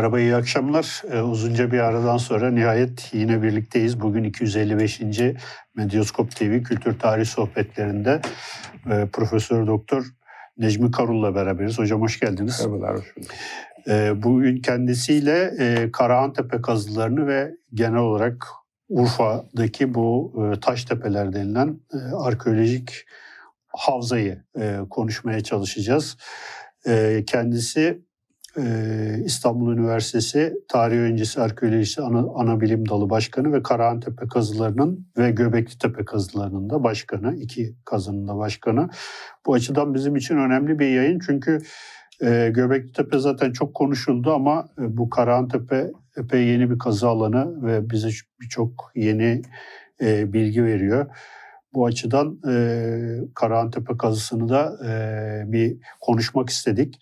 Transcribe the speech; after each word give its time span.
Merhaba, 0.00 0.20
iyi 0.20 0.36
akşamlar. 0.36 1.02
Ee, 1.12 1.20
uzunca 1.20 1.72
bir 1.72 1.78
aradan 1.78 2.16
sonra 2.16 2.50
nihayet 2.50 3.10
yine 3.14 3.42
birlikteyiz. 3.42 4.00
Bugün 4.00 4.24
255. 4.24 5.00
Medyaskop 5.76 6.36
TV 6.36 6.62
Kültür 6.62 6.98
Tarih 6.98 7.24
Sohbetlerinde 7.24 8.20
e, 8.90 9.06
Profesör 9.12 9.66
Doktor 9.66 10.04
Necmi 10.58 10.90
Karul'la 10.90 11.34
beraberiz. 11.34 11.78
Hocam 11.78 12.00
hoş 12.00 12.20
geldiniz. 12.20 12.60
Merhabalar, 12.66 12.96
hoş 12.96 13.16
bulduk. 13.16 13.30
E, 13.88 14.22
bugün 14.22 14.56
kendisiyle 14.56 15.54
e, 15.58 15.92
Karahantepe 15.92 16.62
kazılarını 16.62 17.26
ve 17.26 17.54
genel 17.74 18.00
olarak 18.00 18.46
Urfa'daki 18.88 19.94
bu 19.94 20.34
e, 20.42 20.60
taş 20.60 20.84
tepeler 20.84 21.32
denilen 21.32 21.80
e, 21.94 21.98
arkeolojik 22.14 23.06
havzayı 23.68 24.44
e, 24.60 24.76
konuşmaya 24.90 25.40
çalışacağız. 25.40 26.16
E, 26.86 27.24
kendisi 27.26 28.09
İstanbul 29.24 29.72
Üniversitesi 29.72 30.54
Tarih 30.68 30.98
Öncesi 30.98 31.40
Arkeolojisi 31.40 32.02
Ana, 32.02 32.24
Ana 32.34 32.60
Bilim 32.60 32.88
Dalı 32.88 33.10
Başkanı 33.10 33.52
ve 33.52 33.62
Karahantepe 33.62 34.28
kazılarının 34.28 35.06
ve 35.18 35.30
Göbekli 35.30 35.78
Tepe 35.78 36.04
kazılarının 36.04 36.70
da 36.70 36.84
başkanı. 36.84 37.36
iki 37.36 37.74
kazının 37.84 38.28
da 38.28 38.36
başkanı. 38.36 38.88
Bu 39.46 39.54
açıdan 39.54 39.94
bizim 39.94 40.16
için 40.16 40.36
önemli 40.36 40.78
bir 40.78 40.88
yayın 40.88 41.18
çünkü 41.26 41.58
e, 42.22 42.50
Göbekli 42.54 42.92
Tepe 42.92 43.18
zaten 43.18 43.52
çok 43.52 43.74
konuşuldu 43.74 44.32
ama 44.32 44.68
e, 44.78 44.96
bu 44.96 45.10
Karahantepe 45.10 45.90
epey 46.16 46.46
yeni 46.46 46.70
bir 46.70 46.78
kazı 46.78 47.08
alanı 47.08 47.66
ve 47.66 47.90
bize 47.90 48.08
birçok 48.40 48.92
yeni 48.94 49.42
e, 50.00 50.32
bilgi 50.32 50.64
veriyor. 50.64 51.06
Bu 51.74 51.86
açıdan 51.86 52.40
e, 52.48 52.54
Karahantepe 53.34 53.96
kazısını 53.96 54.48
da 54.48 54.78
e, 54.88 55.52
bir 55.52 55.78
konuşmak 56.00 56.50
istedik. 56.50 56.98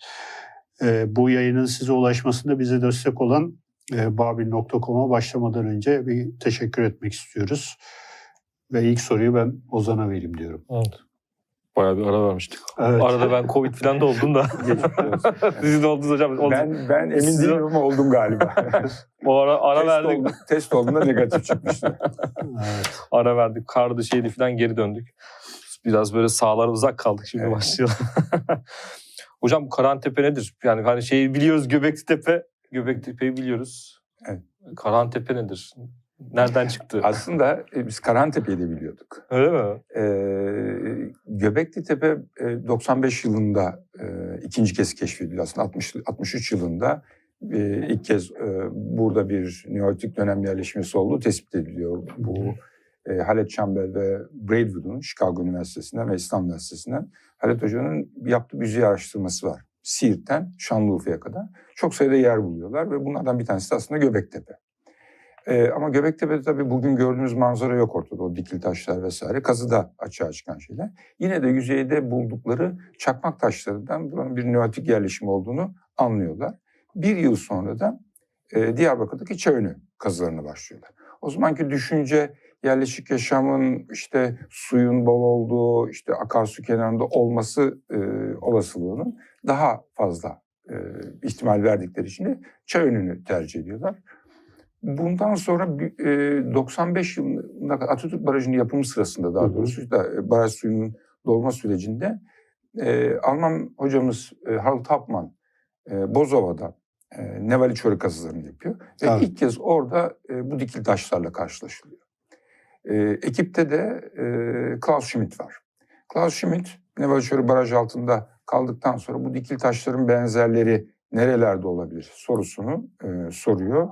E, 0.81 1.15
bu 1.15 1.29
yayının 1.29 1.65
size 1.65 1.91
ulaşmasında 1.91 2.59
bize 2.59 2.81
destek 2.81 3.21
olan 3.21 3.53
e, 3.93 4.17
babil.com'a 4.17 5.09
başlamadan 5.09 5.65
önce 5.65 6.07
bir 6.07 6.39
teşekkür 6.39 6.83
etmek 6.83 7.13
istiyoruz. 7.13 7.77
Ve 8.71 8.83
ilk 8.83 9.01
soruyu 9.01 9.35
ben 9.35 9.53
Ozan'a 9.71 10.09
vereyim 10.09 10.37
diyorum. 10.37 10.65
Evet. 10.69 10.99
Bayağı 11.75 11.97
bir 11.97 12.03
ara 12.05 12.27
vermiştik. 12.27 12.59
Evet. 12.79 13.01
Arada 13.03 13.31
ben 13.31 13.47
Covid 13.47 13.73
falan 13.73 14.01
da 14.01 14.05
oldum 14.05 14.35
da. 14.35 14.45
Sizin 15.61 15.83
de 15.83 15.87
oldunuz 15.87 16.09
hocam. 16.11 16.39
O, 16.39 16.51
ben, 16.51 16.89
ben 16.89 17.03
emin 17.03 17.19
Siz- 17.19 17.41
değilim 17.41 17.63
ama 17.63 17.79
oldum 17.81 18.09
galiba. 18.09 18.55
o 19.25 19.37
ara, 19.37 19.61
ara 19.61 19.79
test, 19.79 19.87
verdik. 19.89 20.19
oldu, 20.19 20.31
test 20.47 20.73
olduğunda 20.73 21.05
negatif 21.05 21.45
çıkmıştı. 21.45 21.99
Evet. 22.43 22.99
Ara 23.11 23.37
verdik. 23.37 23.67
Kardı 23.67 24.03
şeydi 24.03 24.29
falan 24.29 24.57
geri 24.57 24.77
döndük. 24.77 25.09
Biraz 25.85 26.13
böyle 26.13 26.29
sahalara 26.29 26.71
uzak 26.71 26.97
kaldık. 26.97 27.25
Şimdi 27.27 27.43
Evet. 27.43 27.55
başlayalım. 27.55 27.95
hocam 29.41 29.65
bu 29.65 29.69
Karahantepe 29.69 30.23
nedir? 30.23 30.55
Yani 30.63 30.81
hani 30.81 31.03
şeyi 31.03 31.33
biliyoruz 31.33 31.67
Göbekli 31.67 32.05
Tepe. 32.05 32.43
Göbekli 32.71 33.01
Tepe'yi 33.01 33.37
biliyoruz. 33.37 34.01
Evet. 34.27 34.41
Karahantepe 34.75 35.35
nedir? 35.35 35.73
Nereden 36.33 36.67
çıktı? 36.67 36.99
Aslında 37.03 37.63
e, 37.75 37.87
biz 37.87 37.99
Karantepe'yi 37.99 38.59
de 38.59 38.69
biliyorduk. 38.69 39.27
Öyle 39.29 39.51
mi? 39.51 39.81
Ee, 39.95 41.11
Göbekli 41.27 41.83
Tepe 41.83 42.17
e, 42.39 42.67
95 42.67 43.25
yılında 43.25 43.85
e, 43.99 44.05
ikinci 44.43 44.73
kez 44.73 44.93
keşfedildi. 44.93 45.41
Aslında 45.41 45.67
60, 45.67 45.95
63 46.05 46.51
yılında 46.51 47.03
e, 47.51 47.87
ilk 47.87 48.05
kez 48.05 48.31
e, 48.31 48.67
burada 48.71 49.29
bir 49.29 49.65
Neolitik 49.69 50.17
dönem 50.17 50.43
yerleşmesi 50.43 50.97
olduğu 50.97 51.19
tespit 51.19 51.55
ediliyor. 51.55 52.07
Bu 52.17 52.35
e, 53.05 53.17
Halet 53.17 53.49
Campbell 53.49 53.93
ve 53.93 54.19
Braidwood'un 54.31 54.99
Chicago 54.99 55.43
Üniversitesi'nden 55.43 56.09
ve 56.09 56.15
İstanbul 56.15 56.45
Üniversitesi'nden 56.45 57.11
Halet 57.39 57.61
Hoca'nın 57.61 58.11
yaptığı 58.25 58.57
yüzey 58.57 58.85
araştırması 58.85 59.47
var. 59.47 59.61
Siirt'ten 59.83 60.51
Şanlıurfa'ya 60.57 61.19
kadar. 61.19 61.43
Çok 61.75 61.95
sayıda 61.95 62.15
yer 62.15 62.43
buluyorlar 62.43 62.91
ve 62.91 63.05
bunlardan 63.05 63.39
bir 63.39 63.45
tanesi 63.45 63.71
de 63.71 63.75
aslında 63.75 63.99
Göbektepe. 63.99 64.53
Ee, 65.47 65.69
ama 65.69 65.89
Göbektepe'de 65.89 66.41
tabii 66.41 66.69
bugün 66.69 66.95
gördüğümüz 66.95 67.33
manzara 67.33 67.75
yok 67.75 67.95
ortada. 67.95 68.23
O 68.23 68.35
dikili 68.35 68.59
taşlar 68.59 69.03
vesaire. 69.03 69.41
Kazıda 69.41 69.93
açığa 69.97 70.31
çıkan 70.31 70.57
şeyler. 70.57 70.89
Yine 71.19 71.43
de 71.43 71.47
yüzeyde 71.47 72.11
buldukları 72.11 72.77
çakmak 72.97 73.39
taşlarından 73.39 74.11
buranın 74.11 74.35
bir 74.35 74.45
neolitik 74.45 74.87
yerleşim 74.87 75.27
olduğunu 75.27 75.75
anlıyorlar. 75.97 76.55
Bir 76.95 77.17
yıl 77.17 77.35
sonra 77.35 77.79
da 77.79 77.99
e, 78.53 78.77
Diyarbakır'daki 78.77 79.37
Çağönü 79.37 79.75
kazılarına 79.97 80.43
başlıyorlar. 80.43 80.91
O 81.21 81.29
zamanki 81.29 81.69
düşünce 81.69 82.33
yerleşik 82.63 83.11
yaşamın 83.11 83.87
işte 83.91 84.39
suyun 84.49 85.05
bol 85.05 85.21
olduğu, 85.21 85.89
işte 85.89 86.13
akarsu 86.13 86.63
kenarında 86.63 87.05
olması 87.05 87.79
e, 87.91 87.97
olasılığının 88.41 89.19
daha 89.47 89.81
fazla 89.93 90.41
e, 90.69 90.75
ihtimal 91.23 91.63
verdikleri 91.63 92.07
için 92.07 92.25
de 92.25 92.39
Çağönü'nü 92.65 93.23
tercih 93.23 93.59
ediyorlar. 93.59 93.95
Bundan 94.83 95.35
sonra 95.35 95.67
e, 95.99 96.05
95 96.53 97.17
yılında 97.17 97.73
Atatürk 97.73 98.25
Barajı'nın 98.25 98.57
yapımı 98.57 98.85
sırasında 98.85 99.35
daha 99.35 99.53
doğrusu 99.53 99.91
da 99.91 100.13
e, 100.13 100.29
baraj 100.29 100.51
suyunun 100.51 100.95
dolma 101.25 101.51
sürecinde 101.51 102.19
e, 102.77 103.15
Alman 103.17 103.73
hocamız 103.77 104.31
e, 104.47 104.53
Harald 104.53 104.85
Hauptmann 104.85 105.35
e, 105.91 106.15
Bozova'da 106.15 106.75
e, 107.17 107.49
Nevali 107.49 107.75
Çörü 107.75 107.97
kazılarını 107.97 108.45
yapıyor. 108.45 108.75
Ve 108.79 109.07
Evet. 109.07 109.21
ilk 109.21 109.37
kez 109.37 109.59
orada 109.59 110.17
e, 110.29 110.51
bu 110.51 110.59
dikili 110.59 110.83
taşlarla 110.83 111.31
karşılaşılıyor. 111.31 112.08
E, 112.85 112.95
ekipte 112.97 113.71
de 113.71 114.11
e, 114.17 114.79
Klaus 114.79 115.05
Schmidt 115.05 115.39
var. 115.39 115.59
Klaus 116.13 116.33
Schmidt 116.33 116.79
Nevali 116.99 117.23
Çörü 117.23 117.47
baraj 117.47 117.73
altında 117.73 118.29
kaldıktan 118.45 118.97
sonra 118.97 119.25
bu 119.25 119.33
dikili 119.33 119.57
taşların 119.57 120.07
benzerleri 120.07 120.89
nerelerde 121.11 121.67
olabilir 121.67 122.11
sorusunu 122.13 122.87
e, 123.03 123.31
soruyor. 123.31 123.89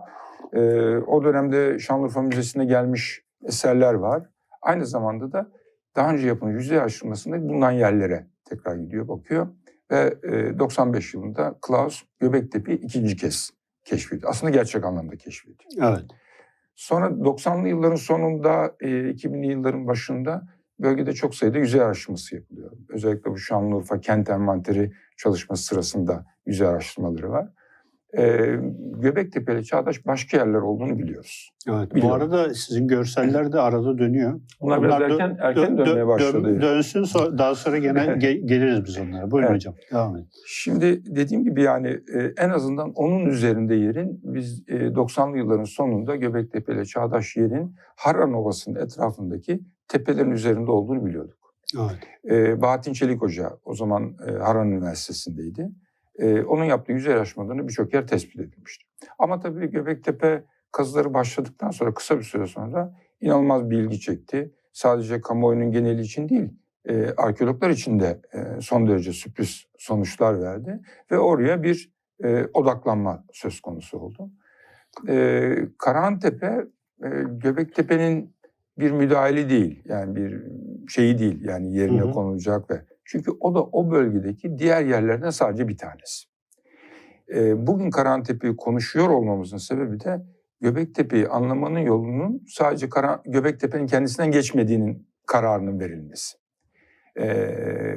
E, 0.54 0.62
o 0.98 1.24
dönemde 1.24 1.80
Şanlıurfa 1.80 2.22
Müzesi'ne 2.22 2.66
gelmiş 2.66 3.22
eserler 3.44 3.94
var. 3.94 4.24
Aynı 4.62 4.86
zamanda 4.86 5.32
da 5.32 5.52
daha 5.96 6.12
önce 6.12 6.28
yapılan 6.28 6.52
yüzey 6.52 6.78
araştırmasında 6.78 7.50
bulunan 7.50 7.72
yerlere 7.72 8.28
tekrar 8.46 8.76
gidiyor, 8.76 9.08
bakıyor. 9.08 9.48
Ve 9.92 10.18
e, 10.24 10.60
95 10.60 11.14
yılında 11.14 11.56
Klaus 11.62 12.04
Göbektepe'yi 12.20 12.80
ikinci 12.80 13.16
kez 13.16 13.52
keşfediyor. 13.84 14.32
Aslında 14.32 14.52
gerçek 14.52 14.86
anlamda 14.86 15.16
keşfediyor. 15.16 15.92
Evet. 15.92 16.06
Sonra 16.78 17.06
90'lı 17.24 17.68
yılların 17.68 17.96
sonunda, 17.96 18.76
e, 18.80 18.88
2000'li 18.88 19.48
yılların 19.48 19.88
başında 19.88 20.48
bölgede 20.80 21.14
çok 21.14 21.36
sayıda 21.36 21.58
yüzey 21.58 21.82
araştırması 21.82 22.36
yapılıyor. 22.36 22.72
Özellikle 22.90 23.32
bu 23.32 23.38
Şanlıurfa 23.38 24.00
kent 24.00 24.30
envanteri 24.30 24.92
çalışması 25.18 25.64
sırasında 25.64 26.26
yüzey 26.46 26.68
araştırmaları 26.68 27.30
var. 27.30 27.50
E, 28.18 28.56
Göbektepe 28.98 29.54
ile 29.54 29.64
Çağdaş 29.64 30.06
başka 30.06 30.38
yerler 30.38 30.60
olduğunu 30.60 31.00
biliyoruz. 31.00 31.50
Evet. 31.70 31.92
Bu 31.92 31.96
Biliyorum. 31.96 32.16
arada 32.22 32.54
sizin 32.54 32.88
görseller 32.88 33.52
de 33.52 33.60
arada 33.60 33.98
dönüyor. 33.98 34.40
Bunlar 34.62 34.84
biraz 34.84 35.02
dö- 35.02 35.12
erken, 35.12 35.38
erken 35.42 35.64
dö- 35.74 35.78
dönmeye 35.78 36.04
dö- 36.04 36.08
başladı. 36.08 36.44
dön- 36.44 36.62
dönsün 36.62 37.04
so- 37.04 37.38
daha 37.38 37.56
sonra 37.56 37.78
gene 37.78 38.00
ge- 38.00 38.46
geliriz 38.48 38.84
biz 38.86 38.98
onlara. 38.98 39.32
Buyurun 39.32 39.48
Evet. 39.48 39.56
hocam. 39.56 39.74
Devam 39.94 40.16
edin. 40.16 40.28
Şimdi 40.48 41.16
dediğim 41.16 41.44
gibi 41.44 41.62
yani 41.62 41.88
e, 41.88 42.34
en 42.38 42.50
azından 42.50 42.94
onun 42.94 43.26
üzerinde 43.26 43.76
yerin 43.76 44.22
biz 44.24 44.64
e, 44.68 44.74
90'lı 44.96 45.38
yılların 45.38 45.64
sonunda 45.64 46.16
Göbektepe 46.16 46.74
ile 46.74 46.86
Çağdaş 46.86 47.36
yerin 47.36 47.76
Harran 47.96 48.34
Ovası'nın 48.34 48.76
etrafındaki 48.86 49.60
tepelerin 49.88 50.32
üzerinde 50.32 50.72
olduğunu 50.72 51.06
biliyorduk. 51.06 51.38
Evet. 51.80 52.32
E, 52.32 52.62
Bahattin 52.62 52.94
Çelik 52.94 53.22
Hoca 53.22 53.50
o 53.66 53.74
zaman 53.76 54.16
e, 54.28 54.32
Harran 54.32 54.72
Üniversitesi'ndeydi. 54.72 55.70
E, 56.18 56.42
onun 56.42 56.64
yaptığı 56.64 56.92
yüzey 56.92 57.14
araştırmalarını 57.14 57.68
birçok 57.68 57.94
yer 57.94 58.08
tespit 58.08 58.40
edilmişti. 58.40 58.86
Ama 59.20 59.40
tabii 59.40 59.72
Göbektepe 59.72 60.44
kazıları 60.72 61.14
başladıktan 61.14 61.72
sonra 61.72 61.94
kısa 61.94 62.18
bir 62.18 62.24
süre 62.24 62.48
sonra 62.48 62.96
inanılmaz 63.22 63.70
bir 63.70 63.78
ilgi 63.78 64.00
çekti. 64.00 64.54
Sadece 64.74 65.22
kamuoyunun 65.22 65.72
geneli 65.72 66.02
için 66.02 66.30
değil, 66.30 66.50
e, 66.86 67.14
arkeologlar 67.18 67.70
için 67.70 68.00
de 68.00 68.22
e, 68.34 68.62
son 68.62 68.88
derece 68.88 69.12
sürpriz 69.12 69.66
sonuçlar 69.78 70.42
verdi. 70.42 70.80
Ve 71.12 71.20
oraya 71.20 71.64
bir 71.64 71.92
e, 72.24 72.46
odaklanma 72.54 73.26
söz 73.34 73.60
konusu 73.60 73.98
oldu. 73.98 74.32
E, 75.08 75.56
Karahantepe, 75.78 76.66
e, 77.04 77.10
Göbektepe'nin 77.28 78.36
bir 78.80 78.92
müdahale 78.92 79.50
değil. 79.50 79.82
Yani 79.86 80.16
bir 80.16 80.44
şeyi 80.88 81.20
değil. 81.20 81.46
Yani 81.46 81.76
yerine 81.76 82.02
Hı 82.02 82.06
hı. 82.06 82.12
konulacak 82.12 82.72
ve 82.72 82.82
çünkü 83.08 83.32
o 83.40 83.56
da 83.56 83.64
o 83.64 83.92
bölgedeki 83.92 84.60
diğer 84.60 84.86
yerlerden 84.86 85.30
sadece 85.30 85.68
bir 85.68 85.78
tanesi. 85.78 86.26
E, 87.34 87.68
bugün 87.68 87.90
Karahantepe'yi 87.90 88.56
konuşuyor 88.56 89.10
olmamızın 89.10 89.58
sebebi 89.58 90.00
de 90.00 90.26
Göbektepe'yi 90.62 91.28
anlamanın 91.28 91.80
yolunun 91.80 92.44
sadece 92.48 92.90
Kara, 92.90 93.22
Göbektepe'nin 93.26 93.88
kendisinden 93.88 94.32
geçmediğinin 94.32 95.08
kararının 95.28 95.80
verilmesi. 95.80 96.38
E, 97.20 97.54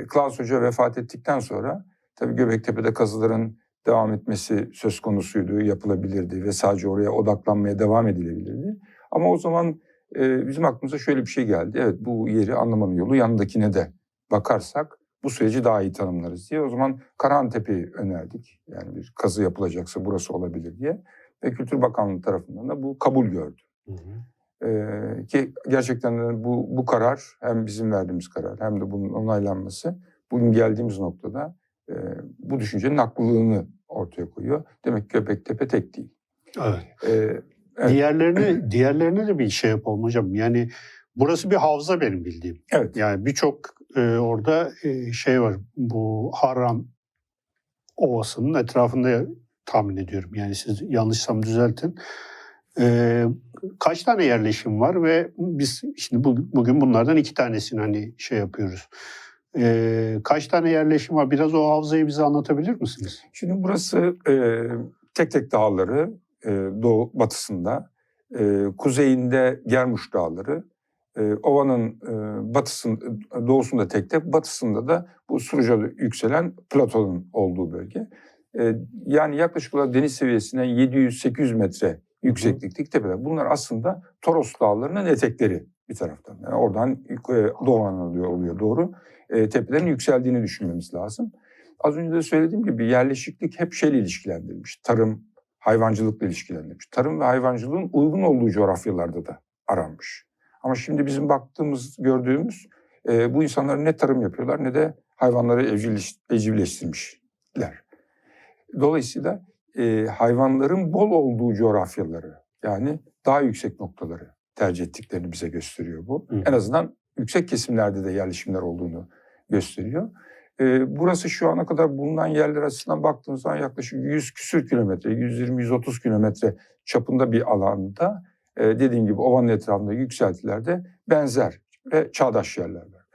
Klaus 0.09 0.39
Hoca 0.39 0.63
vefat 0.63 0.99
ettikten 0.99 1.39
sonra 1.39 1.85
tabii 2.17 2.37
Göbektepe'de 2.37 2.95
kazıların 2.95 3.59
devam 3.87 4.13
etmesi 4.13 4.71
söz 4.73 5.01
konusuydu, 5.01 5.61
yapılabilirdi 5.61 6.45
ve 6.45 6.53
sadece 6.53 6.89
oraya 6.89 7.11
odaklanmaya 7.11 7.79
devam 7.79 8.09
edilebilirdi. 8.09 8.77
Ama 9.11 9.31
o 9.31 9.39
zaman 9.39 9.81
e, 10.17 10.47
bizim 10.47 10.65
aklımıza 10.65 10.99
şöyle 10.99 11.21
bir 11.21 11.31
şey 11.31 11.47
geldi. 11.47 11.79
Evet 11.83 11.97
bu 12.01 12.29
yeri 12.29 12.55
anlamanın 12.55 12.95
yolu 12.95 13.17
yanındakine 13.17 13.73
de 13.73 13.93
bakarsak 14.31 15.00
bu 15.25 15.31
süreci 15.31 15.65
daha 15.65 15.83
iyi 15.83 15.93
tanımlarız 15.93 16.51
diye. 16.51 16.61
O 16.61 16.69
zaman 16.69 17.01
Karahantepe'yi 17.19 17.91
önerdik. 17.95 18.61
Yani 18.69 18.97
bir 18.97 19.13
kazı 19.17 19.43
yapılacaksa 19.43 20.05
burası 20.05 20.33
olabilir 20.33 20.79
diye. 20.79 21.03
Ve 21.45 21.51
Kültür 21.51 21.83
Bakanlığı 21.83 22.23
tarafından 22.23 22.69
da 22.69 22.83
bu 22.83 22.99
kabul 22.99 23.27
gördü. 23.27 23.63
Hı 23.87 23.93
hı. 23.93 24.67
Ee, 24.67 25.27
ki 25.27 25.55
gerçekten 25.69 26.19
de 26.19 26.45
bu, 26.45 26.77
bu 26.77 26.85
karar 26.85 27.23
hem 27.41 27.67
bizim 27.67 27.93
verdiğimiz 27.93 28.29
karar 28.29 28.61
hem 28.61 28.81
de 28.81 28.91
bunun 28.91 29.11
onaylanması 29.11 29.99
bugün 30.31 30.53
geldiğimiz 30.53 30.99
noktada 30.99 31.57
e, 31.91 31.95
bu 32.39 32.61
düşüncenin 32.61 32.97
haklılığını 32.97 33.67
ortaya 33.89 34.31
koyuyor. 34.31 34.65
Demek 34.85 35.11
ki 35.11 35.19
Göbektepe 35.19 35.69
tek 35.69 35.97
değil. 35.97 36.15
Evet. 36.59 36.87
Ee, 37.09 37.43
Evet. 37.81 37.91
Diğerlerine, 37.91 38.63
diğerlerine 38.71 39.27
de 39.27 39.39
bir 39.39 39.49
şey 39.49 39.71
yapalım 39.71 40.03
hocam. 40.03 40.35
Yani 40.35 40.69
burası 41.17 41.51
bir 41.51 41.57
havza 41.57 42.01
benim 42.01 42.25
bildiğim. 42.25 42.63
evet. 42.73 42.97
Yani 42.97 43.27
birçok 43.27 43.75
e, 43.97 44.01
orada 44.01 44.73
e, 44.83 45.13
şey 45.13 45.43
var. 45.43 45.57
Bu 45.77 46.33
Harran 46.35 46.87
Ovası'nın 47.97 48.55
etrafında 48.55 49.27
tahmin 49.67 49.97
ediyorum. 49.97 50.31
Yani 50.35 50.55
siz 50.55 50.83
yanlışsam 50.89 51.43
düzeltin. 51.43 51.95
E, 52.81 53.25
kaç 53.81 54.03
tane 54.03 54.25
yerleşim 54.25 54.81
var 54.81 55.03
ve 55.03 55.31
biz 55.39 55.83
şimdi 55.97 56.25
bu, 56.25 56.37
bugün 56.37 56.81
bunlardan 56.81 57.17
iki 57.17 57.35
tanesini 57.35 57.81
hani 57.81 58.15
şey 58.19 58.39
yapıyoruz. 58.39 58.89
E, 59.59 60.17
kaç 60.25 60.47
tane 60.47 60.71
yerleşim 60.71 61.17
var? 61.17 61.31
Biraz 61.31 61.55
o 61.55 61.69
havzayı 61.69 62.07
bize 62.07 62.23
anlatabilir 62.23 62.81
misiniz? 62.81 63.23
Şimdi 63.33 63.53
burası 63.57 64.17
e, 64.29 64.35
tek 65.15 65.31
tek 65.31 65.53
dağları 65.53 66.13
e, 66.45 66.51
doğu 66.83 67.11
batısında, 67.15 67.91
e, 68.39 68.65
kuzeyinde 68.79 69.61
Germuş 69.67 70.13
Dağları, 70.13 70.65
e, 71.21 71.35
ovanın 71.43 71.89
e, 71.89 72.55
batısın, 72.55 73.21
doğusunda 73.47 73.89
tek 73.89 74.11
tek, 74.11 74.25
batısında 74.25 74.89
da 74.89 75.07
bu 75.29 75.41
Suruca 75.41 75.77
yükselen 75.97 76.53
platonun 76.71 77.31
olduğu 77.33 77.73
bölge. 77.73 78.09
E, 78.59 78.75
yani 79.07 79.37
yaklaşık 79.37 79.75
olarak 79.75 79.95
deniz 79.95 80.15
seviyesinden 80.15 80.67
700-800 80.67 81.55
metre 81.55 82.01
yükseklikteki 82.23 82.91
tepeler. 82.91 83.25
Bunlar 83.25 83.47
aslında 83.47 84.03
Toros 84.23 84.53
Dağları'nın 84.61 85.07
etekleri 85.07 85.67
bir 85.89 85.95
taraftan. 85.95 86.39
Yani 86.43 86.55
oradan 86.55 86.93
e, 87.11 87.35
Doğu 87.67 87.85
Anadolu'ya 87.85 88.29
oluyor 88.29 88.59
doğru. 88.59 88.93
E, 89.31 89.49
tepelerin 89.49 89.87
yükseldiğini 89.87 90.43
düşünmemiz 90.43 90.95
lazım. 90.95 91.33
Az 91.79 91.97
önce 91.97 92.15
de 92.15 92.23
söylediğim 92.23 92.65
gibi 92.65 92.87
yerleşiklik 92.87 93.61
hep 93.61 93.73
şeyle 93.73 93.99
ilişkilendirilmiş. 93.99 94.77
Tarım, 94.77 95.25
hayvancılıkla 95.59 96.27
ilişkilendirilmiş. 96.27 96.87
Tarım 96.87 97.21
ve 97.21 97.25
hayvancılığın 97.25 97.91
uygun 97.93 98.23
olduğu 98.23 98.51
coğrafyalarda 98.51 99.27
da 99.27 99.41
aranmış. 99.67 100.30
Ama 100.61 100.75
şimdi 100.75 101.07
bizim 101.07 101.29
baktığımız, 101.29 101.97
gördüğümüz 101.99 102.69
e, 103.09 103.35
bu 103.35 103.43
insanlar 103.43 103.85
ne 103.85 103.97
tarım 103.97 104.23
yapıyorlar 104.23 104.65
ne 104.65 104.75
de 104.75 104.95
hayvanları 105.17 105.67
evcilleş, 105.67 106.17
evcilleştirmişler. 106.31 107.85
Dolayısıyla 108.81 109.43
e, 109.79 110.07
hayvanların 110.07 110.93
bol 110.93 111.11
olduğu 111.11 111.55
coğrafyaları 111.55 112.35
yani 112.65 113.01
daha 113.27 113.41
yüksek 113.41 113.81
noktaları 113.81 114.31
tercih 114.55 114.85
ettiklerini 114.85 115.33
bize 115.33 115.49
gösteriyor 115.49 116.07
bu. 116.07 116.27
Hı. 116.31 116.43
En 116.47 116.53
azından 116.53 116.97
yüksek 117.19 117.49
kesimlerde 117.49 118.05
de 118.05 118.13
yerleşimler 118.13 118.61
olduğunu 118.61 119.09
gösteriyor. 119.51 120.11
E, 120.61 120.97
burası 120.99 121.31
şu 121.31 121.49
ana 121.49 121.67
kadar 121.67 121.99
bulunan 121.99 122.27
yerler 122.27 122.63
açısından 122.63 123.03
baktığımız 123.03 123.43
zaman 123.43 123.57
yaklaşık 123.57 124.05
100 124.05 124.33
küsür 124.33 124.69
kilometre, 124.69 125.11
120-130 125.11 126.03
kilometre 126.03 126.57
çapında 126.85 127.33
bir 127.33 127.53
alanda 127.53 128.23
e, 128.61 128.79
dediğim 128.79 129.07
gibi 129.07 129.21
ovanın 129.21 129.49
etrafında 129.49 129.93
yükseltilerde 129.93 130.83
benzer 131.11 131.61
ve 131.93 132.13
çağdaş 132.13 132.59
yerler 132.59 132.83
var. 132.83 133.07